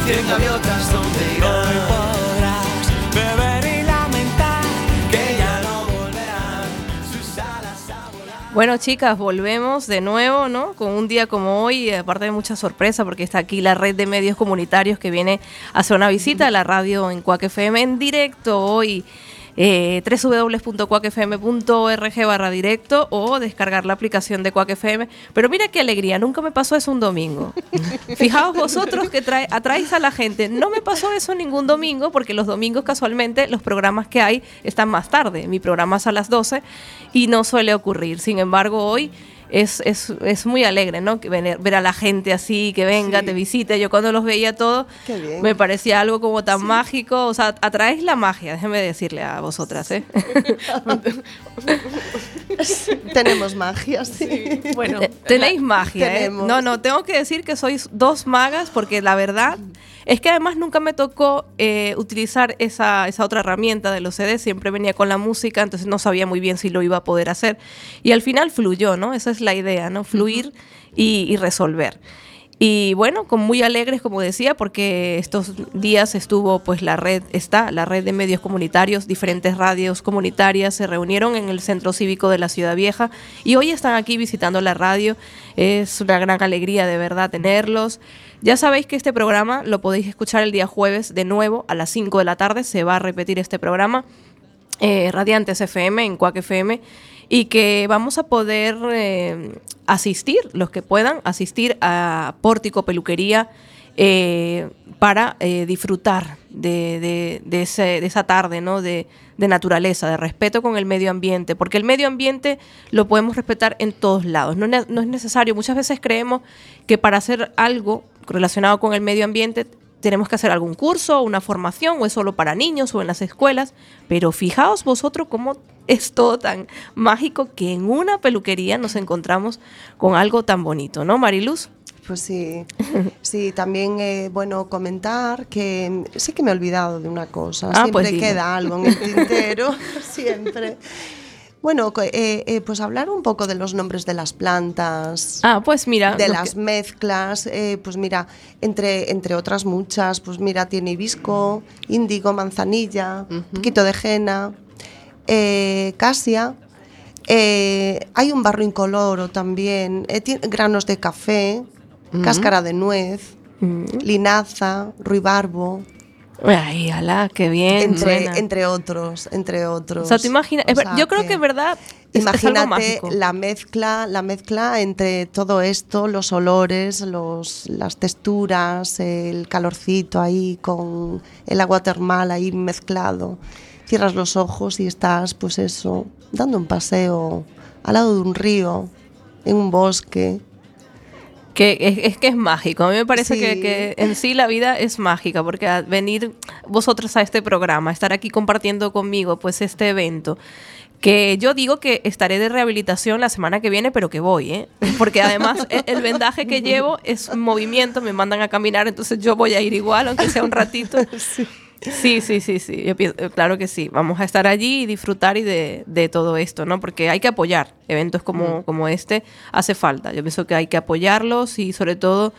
Cien 0.06 0.28
gaviotas 0.28 0.92
donde 0.92 1.38
irán. 1.38 1.68
Hoy 1.68 1.76
podrás 1.88 2.86
beber 3.16 3.80
y 3.80 3.84
lamentar 3.84 4.64
que 5.10 5.38
ya 5.38 5.62
no 5.62 5.86
volverán 5.86 6.68
sus 7.12 7.38
alas 7.40 7.90
a 7.90 8.12
volar. 8.12 8.54
Bueno, 8.54 8.78
chicas, 8.78 9.18
volvemos 9.18 9.88
de 9.88 10.02
nuevo, 10.02 10.50
¿no? 10.50 10.74
Con 10.74 10.92
un 10.92 11.08
día 11.08 11.28
como 11.28 11.64
hoy, 11.64 11.92
aparte 11.92 12.26
de 12.26 12.32
mucha 12.32 12.56
sorpresa, 12.56 13.04
porque 13.06 13.24
está 13.24 13.40
aquí 13.40 13.62
la 13.62 13.76
red 13.76 13.96
de 13.96 14.06
medios 14.06 14.38
comunitarios 14.38 15.00
que 15.00 15.10
viene 15.10 15.40
a 15.74 15.80
hacer 15.80 15.96
una 15.96 16.10
visita 16.10 16.48
a 16.48 16.52
la 16.52 16.64
radio 16.64 17.10
en 17.12 17.22
Cuac 17.22 17.44
FM 17.44 17.82
en 17.82 18.00
directo 18.00 18.60
hoy. 18.60 19.06
Eh, 19.58 20.04
www.cuacfm.org 20.06 22.28
barra 22.28 22.50
directo 22.50 23.08
o 23.10 23.40
descargar 23.40 23.86
la 23.86 23.94
aplicación 23.94 24.44
de 24.44 24.52
Cuac 24.52 24.72
FM. 24.72 25.08
Pero 25.34 25.50
mira 25.50 25.70
qué 25.70 25.80
alegría, 25.80 26.20
nunca 26.20 26.42
me 26.42 26.52
pasó 26.52 26.76
eso 26.76 26.92
un 26.92 27.00
domingo. 27.00 27.54
Fijaos 28.18 28.54
vosotros 28.56 29.10
que 29.10 29.22
trae, 29.22 29.48
atraéis 29.52 29.94
a 29.94 30.00
la 30.00 30.12
gente. 30.12 30.50
No 30.50 30.70
me 30.70 30.82
pasó 30.82 31.14
eso 31.14 31.34
ningún 31.36 31.68
domingo 31.68 32.12
porque 32.12 32.34
los 32.34 32.48
domingos 32.48 32.84
casualmente 32.84 33.48
los 33.48 33.62
programas 33.62 34.08
que 34.08 34.22
hay 34.22 34.44
están 34.64 34.90
más 34.90 35.10
tarde. 35.10 35.48
Mi 35.48 35.60
programa 35.60 35.98
es 35.98 36.08
a 36.08 36.12
las 36.12 36.30
12 36.30 36.62
y 37.14 37.28
no 37.28 37.44
suele 37.44 37.74
ocurrir. 37.74 38.20
Sin 38.20 38.40
embargo, 38.40 38.86
hoy 38.86 39.12
es, 39.50 39.82
es, 39.86 40.14
es 40.24 40.46
muy 40.46 40.64
alegre, 40.64 41.02
¿no? 41.02 41.20
Que 41.20 41.30
ver, 41.30 41.58
ver 41.60 41.76
a 41.76 41.82
la 41.82 41.94
gente 41.94 42.34
así, 42.34 42.74
que 42.76 42.86
venga, 42.86 43.20
Sí. 43.20 43.26
te 43.28 43.34
visite. 43.34 43.80
Yo 43.80 43.90
cuando 43.90 44.12
los 44.12 44.24
veía 44.24 44.56
todos, 44.56 44.86
me 45.42 45.56
parecía 45.56 46.00
algo 46.02 46.20
como 46.22 46.44
tan 46.44 46.64
mágico. 46.64 47.26
O 47.28 47.34
sea, 47.34 47.56
atraéis 47.62 48.04
la 48.04 48.16
magia, 48.16 48.54
déjeme 48.54 48.82
decirle 48.82 49.24
a 49.24 49.42
vosotras, 49.42 49.90
¿eh? 49.92 50.04
Tenemos 53.14 53.56
magia, 53.56 54.06
sí. 54.06 54.62
Bueno, 54.76 55.00
Te- 55.00 55.10
Tenéis 55.10 55.62
magia, 55.62 56.14
¿eh? 56.14 56.18
Tenemos. 56.26 56.48
No, 56.48 56.62
no, 56.62 56.80
tengo 56.82 57.04
que 57.04 57.18
decir 57.18 57.44
que 57.44 57.56
sois 57.56 57.90
dos 57.92 58.28
magas 58.28 58.70
porque 58.70 59.02
la 59.02 59.16
verdad 59.16 59.58
es 60.06 60.22
que 60.22 60.30
además 60.30 60.56
nunca 60.56 60.80
me 60.80 60.94
tocó 60.94 61.46
eh, 61.58 61.96
utilizar 61.98 62.56
esa, 62.60 63.08
esa 63.08 63.26
otra 63.26 63.40
herramienta 63.40 63.92
de 63.92 64.02
los 64.02 64.16
CDs, 64.16 64.42
siempre 64.42 64.72
venía 64.72 64.94
con 64.94 65.10
la 65.10 65.18
música, 65.18 65.62
entonces 65.62 65.88
no 65.88 66.00
sabía 66.00 66.26
muy 66.26 66.40
bien 66.40 66.58
si 66.58 66.70
lo 66.70 66.82
iba 66.84 66.98
a 66.98 67.04
poder 67.04 67.30
hacer. 67.30 67.58
Y 68.04 68.12
al 68.12 68.22
final 68.22 68.52
fluyó, 68.52 68.98
¿no? 68.98 69.14
Esa 69.14 69.32
es 69.32 69.42
la 69.42 69.56
idea, 69.56 69.90
¿no? 69.90 70.04
Fluir 70.04 70.54
y, 70.96 71.26
y 71.28 71.38
resolver. 71.38 72.00
Y 72.58 72.94
bueno, 72.94 73.26
con 73.26 73.42
muy 73.42 73.64
alegres, 73.64 74.02
como 74.02 74.22
decía, 74.22 74.56
porque 74.56 75.18
estos 75.18 75.54
días 75.74 76.16
estuvo, 76.16 76.60
pues 76.60 76.82
la 76.82 76.96
red, 76.96 77.22
está 77.34 77.70
la 77.70 77.84
red 77.84 78.04
de 78.06 78.14
medios 78.14 78.40
comunitarios, 78.40 79.08
diferentes 79.08 79.58
radios 79.58 80.02
comunitarias 80.02 80.74
se 80.74 80.88
reunieron 80.88 81.36
en 81.36 81.50
el 81.50 81.60
Centro 81.60 81.92
Cívico 81.92 82.30
de 82.30 82.38
la 82.38 82.48
Ciudad 82.48 82.76
Vieja 82.78 83.12
y 83.44 83.58
hoy 83.58 83.72
están 83.72 83.96
aquí 83.96 84.16
visitando 84.16 84.62
la 84.62 84.74
radio. 84.74 85.18
Es 85.58 86.00
una 86.00 86.18
gran 86.18 86.42
alegría 86.42 86.88
de 86.88 86.98
verdad 86.98 87.30
tenerlos. 87.30 88.00
Ya 88.42 88.56
sabéis 88.56 88.86
que 88.86 88.96
este 88.96 89.12
programa 89.12 89.64
lo 89.66 89.82
podéis 89.82 90.08
escuchar 90.08 90.44
el 90.44 90.54
día 90.54 90.66
jueves 90.66 91.14
de 91.14 91.26
nuevo 91.26 91.66
a 91.68 91.76
las 91.76 91.90
5 91.90 92.20
de 92.20 92.26
la 92.26 92.38
tarde. 92.38 92.64
Se 92.64 92.86
va 92.86 92.98
a 92.98 93.00
repetir 93.00 93.38
este 93.38 93.60
programa 93.60 94.06
eh, 94.80 95.10
Radiantes 95.12 95.60
FM, 95.60 96.06
en 96.06 96.16
Cuac 96.16 96.38
FM, 96.38 96.80
y 97.28 97.46
que 97.46 97.86
vamos 97.90 98.18
a 98.18 98.24
poder 98.24 98.78
eh, 98.92 99.58
asistir, 99.88 100.40
los 100.54 100.70
que 100.70 100.82
puedan, 100.82 101.22
asistir 101.24 101.78
a 101.82 102.36
Pórtico 102.42 102.84
Peluquería 102.84 103.50
eh, 103.98 104.70
para 105.00 105.38
eh, 105.40 105.66
disfrutar 105.66 106.38
de, 106.50 107.42
de- 107.46 107.62
ese- 107.62 108.02
de 108.02 108.06
esa 108.06 108.24
tarde 108.24 108.60
¿no? 108.62 108.82
de, 108.82 109.08
naturaleza, 109.38 110.10
de 110.10 110.18
respeto 110.18 110.62
con 110.62 110.78
el 110.78 110.86
medio 110.86 111.12
ambiente, 111.12 111.56
porque 111.56 111.78
el 111.78 111.84
medio 111.84 112.08
ambiente 112.08 112.60
lo 112.92 113.08
podemos 113.08 113.36
respetar 113.36 113.76
en 113.80 113.92
todos 113.94 114.26
lados. 114.26 114.58
No, 114.58 114.68
no 114.68 115.02
es 115.02 115.08
necesario, 115.08 115.56
muchas 115.56 115.76
veces 115.76 116.00
creemos 116.02 116.42
que 116.88 116.98
para 116.98 117.18
hacer 117.18 117.52
algo 117.56 118.04
relacionado 118.28 118.80
con 118.80 118.94
el 118.94 119.02
medio 119.02 119.24
ambiente 119.26 119.66
tenemos 120.02 120.28
que 120.30 120.36
hacer 120.36 120.52
algún 120.52 120.74
curso, 120.76 121.22
una 121.22 121.42
formación, 121.42 121.98
o 122.00 122.06
es 122.06 122.14
solo 122.14 122.36
para 122.36 122.56
niños 122.56 122.94
o 122.96 123.02
en 123.02 123.08
las 123.08 123.22
escuelas, 123.22 123.74
pero 124.08 124.32
fijaos 124.32 124.84
vosotros 124.84 125.28
cómo 125.30 125.58
es 125.88 126.12
todo 126.14 126.38
tan 126.40 126.68
mágico 126.96 127.50
que 127.56 127.74
en 127.74 127.90
una 127.90 128.20
peluquería 128.20 128.78
nos 128.78 128.96
encontramos 128.96 129.60
con 129.98 130.16
algo 130.16 130.44
tan 130.44 130.64
bonito, 130.64 131.06
¿no, 131.06 131.18
Mariluz? 131.18 131.70
Pues 132.08 132.20
sí, 132.22 132.66
sí, 133.22 133.52
también, 133.52 134.00
eh, 134.00 134.30
bueno, 134.32 134.70
comentar 134.70 135.48
que 135.48 135.90
mm, 135.92 136.18
sí 136.20 136.34
que 136.34 136.44
me 136.44 136.52
he 136.52 136.54
olvidado 136.54 137.00
de 137.00 137.10
una 137.10 137.26
cosa, 137.28 137.70
Ah, 137.72 137.74
siempre 137.74 137.92
pues 137.92 138.10
dilo. 138.12 138.22
queda 138.22 138.56
algo 138.56 138.78
en 138.78 138.86
el 138.86 139.00
tintero, 139.16 139.76
siempre. 140.04 140.78
Bueno, 141.66 141.92
eh, 142.00 142.44
eh, 142.46 142.62
pues 142.62 142.80
hablar 142.80 143.10
un 143.10 143.24
poco 143.24 143.48
de 143.48 143.56
los 143.56 143.74
nombres 143.74 144.06
de 144.06 144.14
las 144.14 144.34
plantas, 144.34 145.40
Ah, 145.42 145.64
pues 145.66 145.88
mira, 145.88 146.16
de 146.16 146.28
las 146.28 146.54
que- 146.54 146.60
mezclas, 146.60 147.48
eh, 147.48 147.80
pues 147.84 147.98
mira, 147.98 148.28
entre, 148.62 149.10
entre 149.10 149.34
otras 149.34 149.66
muchas, 149.66 150.20
pues 150.20 150.38
mira, 150.40 150.68
tiene 150.68 150.92
hibisco, 150.92 151.64
índigo, 151.88 152.34
manzanilla, 152.34 153.26
un 153.32 153.42
poquito 153.46 153.84
de 153.84 153.96
henna, 154.04 154.54
eh, 155.26 155.96
casia, 155.98 156.54
eh, 157.28 158.10
hay 158.14 158.32
un 158.32 158.44
barro 158.44 158.62
incoloro 158.62 159.30
también, 159.30 160.06
tiene 160.24 160.42
granos 160.48 160.86
de 160.86 160.98
café, 161.00 161.64
cáscara 162.24 162.62
de 162.62 162.74
nuez, 162.74 163.38
Mm. 163.60 163.86
linaza, 164.04 164.92
ruibarbo, 165.00 165.82
Ay, 166.44 166.90
alá, 166.92 167.30
qué 167.34 167.50
bien. 167.50 167.96
entre, 168.36 168.66
otros, 168.66 169.30
entre 169.32 169.68
otros. 169.68 170.06
o 170.06 170.08
sea, 170.08 170.20
tú 170.20 170.28
imaginas, 170.28 170.66
O 170.70 170.76
sea 170.76 170.96
yo 170.98 171.08
creo 171.08 171.26
que, 171.26 171.34
en 171.34 171.42
verdad 171.42 171.78
es, 172.14 172.22
es 172.22 172.28
algo 172.28 172.60
Imagínate 172.60 173.02
la 173.12 173.34
mezcla, 173.34 174.08
la 174.08 174.22
mezcla 174.22 174.82
entre 174.82 175.26
todo 175.26 175.62
esto, 175.62 176.08
los 176.08 176.32
olores, 176.34 177.02
los, 177.02 177.70
las 177.70 177.98
texturas, 177.98 179.00
el 179.00 179.48
calorcito 179.48 180.22
ahí 180.22 180.58
con 180.62 181.22
el 181.48 181.62
agua 181.62 181.82
termal 181.84 182.32
ahí 182.32 182.52
mezclado. 182.52 183.38
Cierras 183.86 184.16
los 184.16 184.36
ojos 184.36 184.80
y 184.80 184.88
estás, 184.88 185.34
pues 185.34 185.60
eso, 185.60 186.08
dando 186.32 186.58
un 186.58 186.66
paseo 186.66 187.46
al 187.84 187.94
lado 187.94 188.16
de 188.16 188.22
un 188.22 188.36
río, 188.36 188.90
en 189.46 189.56
un 189.56 189.72
bosque. 189.72 190.42
Que 191.56 191.78
es, 191.80 191.98
es 192.14 192.18
que 192.20 192.28
es 192.28 192.36
mágico. 192.36 192.84
A 192.84 192.90
mí 192.92 192.96
me 192.98 193.06
parece 193.08 193.34
Sí. 193.36 193.40
que, 193.40 193.60
que 193.62 193.94
en 193.98 194.14
sí 194.16 194.34
la 194.36 194.46
vida 194.46 194.78
es 194.78 195.00
mágica, 195.00 195.44
porque 195.44 195.68
a 195.68 195.82
venir 195.82 196.34
vosotros 196.68 197.16
a 197.18 197.22
este 197.22 197.42
programa, 197.42 197.92
estar 197.92 198.14
aquí 198.14 198.30
compartiendo 198.30 198.92
conmigo 198.94 199.40
pues 199.40 199.62
este 199.62 199.90
evento, 199.90 200.38
que 201.02 201.38
yo 201.40 201.54
digo 201.54 201.80
que 201.80 202.02
estaré 202.04 202.40
de 202.40 202.50
rehabilitación 202.50 203.22
la 203.22 203.30
semana 203.30 203.62
que 203.62 203.70
viene, 203.70 203.92
pero 203.92 204.10
que 204.10 204.20
voy, 204.20 204.52
¿eh? 204.52 204.68
Porque 204.98 205.22
además 205.22 205.66
e- 205.70 205.84
el 205.88 206.02
vendaje 206.02 206.46
que 206.46 206.62
llevo 206.62 207.00
es 207.04 207.30
un 207.30 207.40
movimiento, 207.40 208.02
me 208.02 208.12
mandan 208.14 208.42
a 208.42 208.48
caminar, 208.48 208.88
entonces 208.88 209.20
yo 209.20 209.36
voy 209.36 209.54
a 209.54 209.62
ir 209.62 209.74
igual, 209.74 210.08
aunque 210.10 210.30
sea 210.30 210.44
un 210.44 210.52
ratito. 210.52 210.98
Sí, 211.18 211.48
sí, 212.22 212.40
sí, 212.42 212.60
sí. 212.60 212.84
Yo 212.84 212.96
pienso- 212.96 213.16
eh, 213.18 213.30
claro 213.30 213.58
que 213.58 213.68
sí. 213.68 213.90
Vamos 213.92 214.20
a 214.20 214.24
estar 214.24 214.48
allí 214.48 214.84
y 214.84 214.86
disfrutar 214.86 215.38
y 215.38 215.42
de, 215.44 215.84
de 215.88 216.10
todo 216.10 216.38
esto, 216.38 216.66
¿no? 216.66 216.80
Porque 216.80 217.10
hay 217.10 217.20
que 217.20 217.28
apoyar 217.28 217.74
eventos 217.88 218.24
como, 218.24 218.64
como 218.64 218.88
este. 218.88 219.24
Hace 219.52 219.76
falta. 219.76 220.14
Yo 220.14 220.24
pienso 220.24 220.46
que 220.48 220.56
hay 220.56 220.68
que 220.68 220.78
apoyarlos 220.78 221.60
y 221.60 221.74
sobre 221.74 221.96
todo 221.96 222.34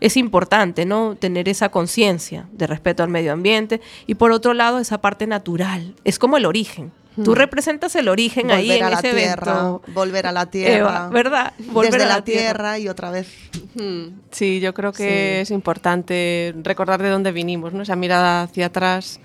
es 0.00 0.16
importante, 0.16 0.84
¿no? 0.84 1.14
Tener 1.16 1.48
esa 1.48 1.68
conciencia 1.68 2.48
de 2.52 2.66
respeto 2.66 3.02
al 3.02 3.08
medio 3.08 3.32
ambiente 3.32 3.80
y 4.06 4.16
por 4.16 4.32
otro 4.32 4.52
lado 4.54 4.78
esa 4.80 5.00
parte 5.00 5.26
natural. 5.26 5.94
Es 6.04 6.18
como 6.18 6.36
el 6.36 6.46
origen. 6.46 6.90
Tú 7.22 7.34
representas 7.34 7.94
el 7.96 8.08
origen 8.08 8.50
ahí 8.50 8.68
volver 8.68 8.78
en 8.78 8.84
a 8.84 8.90
la 8.90 8.98
ese 9.00 9.12
tierra, 9.14 9.52
evento. 9.52 9.82
volver 9.88 10.26
a 10.26 10.32
la 10.32 10.46
tierra. 10.46 10.76
Eva, 10.76 11.08
¿verdad? 11.10 11.52
Volver 11.70 11.92
Desde 11.92 12.04
a 12.04 12.08
la, 12.08 12.14
la 12.16 12.24
tierra. 12.24 12.42
tierra. 12.44 12.78
y 12.78 12.88
otra 12.88 13.10
vez. 13.10 13.28
Sí, 14.30 14.60
yo 14.60 14.72
creo 14.74 14.92
que 14.92 15.02
Sí. 15.38 15.40
es 15.42 15.50
importante 15.50 16.54
recordar 16.62 17.02
de 17.02 17.08
dónde 17.10 17.32
vinimos, 17.32 17.72
¿no? 17.72 17.82
Esa 17.82 17.96
mirada 17.96 18.42
hacia 18.42 18.66
atrás 18.66 19.20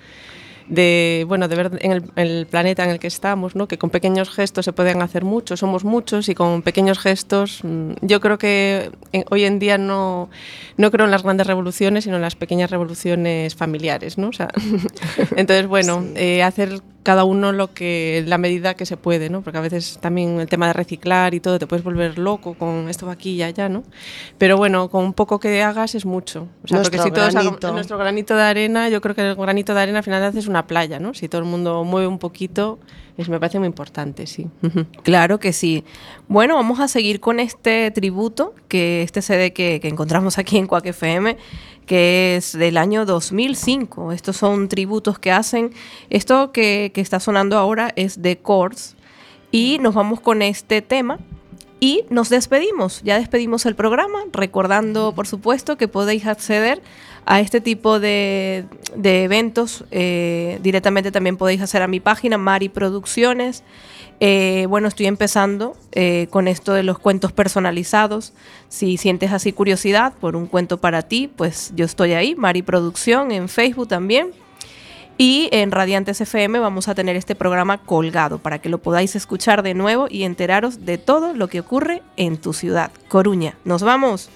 de, 0.70 1.26
bueno, 1.28 1.48
de 1.48 1.56
ver 1.56 1.72
en 1.82 1.92
el, 1.92 2.04
el 2.16 2.46
planeta 2.48 2.84
en 2.84 2.90
el 2.90 3.00
que 3.00 3.08
estamos, 3.08 3.56
¿no? 3.56 3.68
Que 3.68 3.78
con 3.78 3.90
pequeños 3.90 4.30
gestos 4.30 4.66
se 4.66 4.74
pueden 4.74 5.02
hacer 5.02 5.24
mucho, 5.24 5.56
somos 5.58 5.84
muchos 5.84 6.28
y 6.30 6.36
con 6.36 6.62
pequeños 6.62 7.00
gestos, 7.00 7.62
mm, 7.64 7.92
yo 8.02 8.20
creo 8.20 8.38
que 8.38 8.92
en- 9.12 9.26
hoy 9.30 9.46
en 9.46 9.60
día 9.60 9.78
no, 9.78 10.30
no 10.78 10.92
creo 10.92 11.06
en 11.06 11.12
las 11.12 11.24
grandes 11.24 11.48
revoluciones, 11.48 12.04
sino 12.04 12.18
en 12.18 12.22
las 12.22 12.36
pequeñas 12.36 12.70
revoluciones 12.72 13.56
familiares, 13.56 14.18
¿no? 14.18 14.30
O 14.30 14.34
sea, 14.34 14.50
entonces, 15.36 15.68
bueno, 15.68 16.04
eh, 16.16 16.44
hacer 16.44 16.82
cada 17.04 17.24
uno 17.24 17.54
lo 17.54 17.74
que 17.74 18.22
la 18.28 18.38
medida 18.38 18.74
que 18.74 18.86
se 18.86 18.98
puede, 18.98 19.30
¿no? 19.30 19.42
Porque 19.42 19.58
a 19.58 19.62
veces 19.62 19.98
también 20.02 20.42
el 20.42 20.48
tema 20.50 20.68
de 20.68 20.74
reciclar 20.74 21.34
y 21.34 21.40
todo 21.40 21.58
te 21.58 21.66
puedes 21.66 21.86
volver 21.86 22.20
loco 22.20 22.56
con 22.56 22.90
esto 22.90 23.10
aquí 23.10 23.32
y 23.36 23.44
allá, 23.44 23.70
¿no? 23.70 23.84
Pero 24.38 24.58
bueno, 24.58 24.90
con 24.90 25.06
un 25.06 25.14
poco 25.14 25.40
que 25.40 25.64
hagas 25.64 25.96
es 25.96 26.06
mucho. 26.06 26.50
O 26.66 26.68
sea, 26.68 26.82
porque 26.82 26.98
Nuestro 26.98 27.04
si 27.04 27.12
todos 27.12 27.34
granito. 27.34 27.72
nuestro 27.72 27.98
granito 27.98 28.36
de 28.36 28.44
arena, 28.44 28.90
yo 28.90 29.00
creo 29.00 29.16
que 29.16 29.22
el 29.22 29.36
granito 29.36 29.74
de 29.74 29.82
arena 29.84 30.00
al 30.00 30.04
final 30.04 30.22
haces 30.22 30.48
una 30.48 30.57
playa, 30.66 31.00
¿no? 31.00 31.14
Si 31.14 31.28
todo 31.28 31.42
el 31.42 31.48
mundo 31.48 31.84
mueve 31.84 32.08
un 32.08 32.18
poquito, 32.18 32.80
es, 33.18 33.30
me 33.30 33.40
parece 33.40 33.60
muy 33.60 33.68
importante, 33.68 34.26
sí. 34.26 34.48
Claro 35.04 35.40
que 35.40 35.54
sí. 35.54 35.84
Bueno, 36.28 36.56
vamos 36.56 36.80
a 36.80 36.88
seguir 36.88 37.20
con 37.20 37.40
este 37.40 37.92
tributo, 37.92 38.56
que 38.68 39.04
este 39.04 39.22
CD 39.22 39.54
que, 39.54 39.80
que 39.80 39.88
encontramos 39.88 40.38
aquí 40.38 40.58
en 40.58 40.68
Quack 40.68 40.88
FM, 40.88 41.38
que 41.86 42.36
es 42.36 42.54
del 42.54 42.78
año 42.78 43.06
2005. 43.06 44.12
Estos 44.12 44.38
son 44.38 44.70
tributos 44.70 45.20
que 45.20 45.32
hacen. 45.32 45.72
Esto 46.10 46.52
que, 46.52 46.92
que 46.94 47.02
está 47.02 47.20
sonando 47.20 47.58
ahora 47.58 47.92
es 47.96 48.22
The 48.22 48.40
Chords. 48.42 48.96
Y 49.52 49.80
nos 49.80 49.96
vamos 49.96 50.20
con 50.20 50.42
este 50.42 50.82
tema. 50.82 51.20
Y 51.80 52.06
nos 52.10 52.30
despedimos, 52.30 53.04
ya 53.04 53.20
despedimos 53.20 53.68
el 53.68 53.76
programa, 53.76 54.20
recordando 54.34 55.14
por 55.14 55.28
supuesto 55.28 55.78
que 55.78 55.88
podéis 55.88 56.26
acceder 56.26 56.82
a 57.28 57.42
este 57.42 57.62
tipo 57.62 58.00
de, 58.00 58.66
de 58.96 59.24
eventos. 59.26 59.84
eh, 59.92 60.60
directamente 60.64 61.12
también 61.12 61.38
podéis 61.38 61.62
hacer 61.62 61.82
a 61.82 61.88
mi 61.88 62.00
página, 62.00 62.38
Mari 62.38 62.70
Producciones. 62.70 63.64
Eh, 64.20 64.66
bueno, 64.70 64.88
estoy 64.88 65.06
empezando 65.06 65.76
eh, 65.92 66.28
con 66.32 66.48
esto 66.48 66.74
de 66.74 66.84
los 66.84 66.98
cuentos 66.98 67.34
personalizados. 67.34 68.34
Si 68.70 68.98
sientes 68.98 69.34
así 69.34 69.52
curiosidad 69.52 70.14
por 70.20 70.36
un 70.38 70.48
cuento 70.48 70.80
para 70.80 71.02
ti, 71.04 71.28
pues 71.28 71.74
yo 71.76 71.86
estoy 71.86 72.14
ahí, 72.14 72.34
Mari 72.34 72.62
Producción, 72.62 73.32
en 73.32 73.50
Facebook 73.50 73.90
también. 73.90 74.32
Y 75.20 75.50
en 75.52 75.72
Radiantes 75.72 76.22
FM 76.22 76.60
vamos 76.60 76.88
a 76.88 76.96
tener 76.96 77.16
este 77.16 77.36
programa 77.36 77.80
colgado 77.80 78.38
para 78.38 78.60
que 78.60 78.70
lo 78.70 78.78
podáis 78.78 79.16
escuchar 79.16 79.64
de 79.64 79.74
nuevo 79.74 80.08
y 80.10 80.24
enteraros 80.24 80.86
de 80.86 80.98
todo 80.98 81.34
lo 81.34 81.50
que 81.50 81.60
ocurre 81.60 82.04
en 82.16 82.38
tu 82.38 82.54
ciudad, 82.54 82.92
Coruña. 83.10 83.58
Nos 83.66 83.84
vamos. 83.84 84.30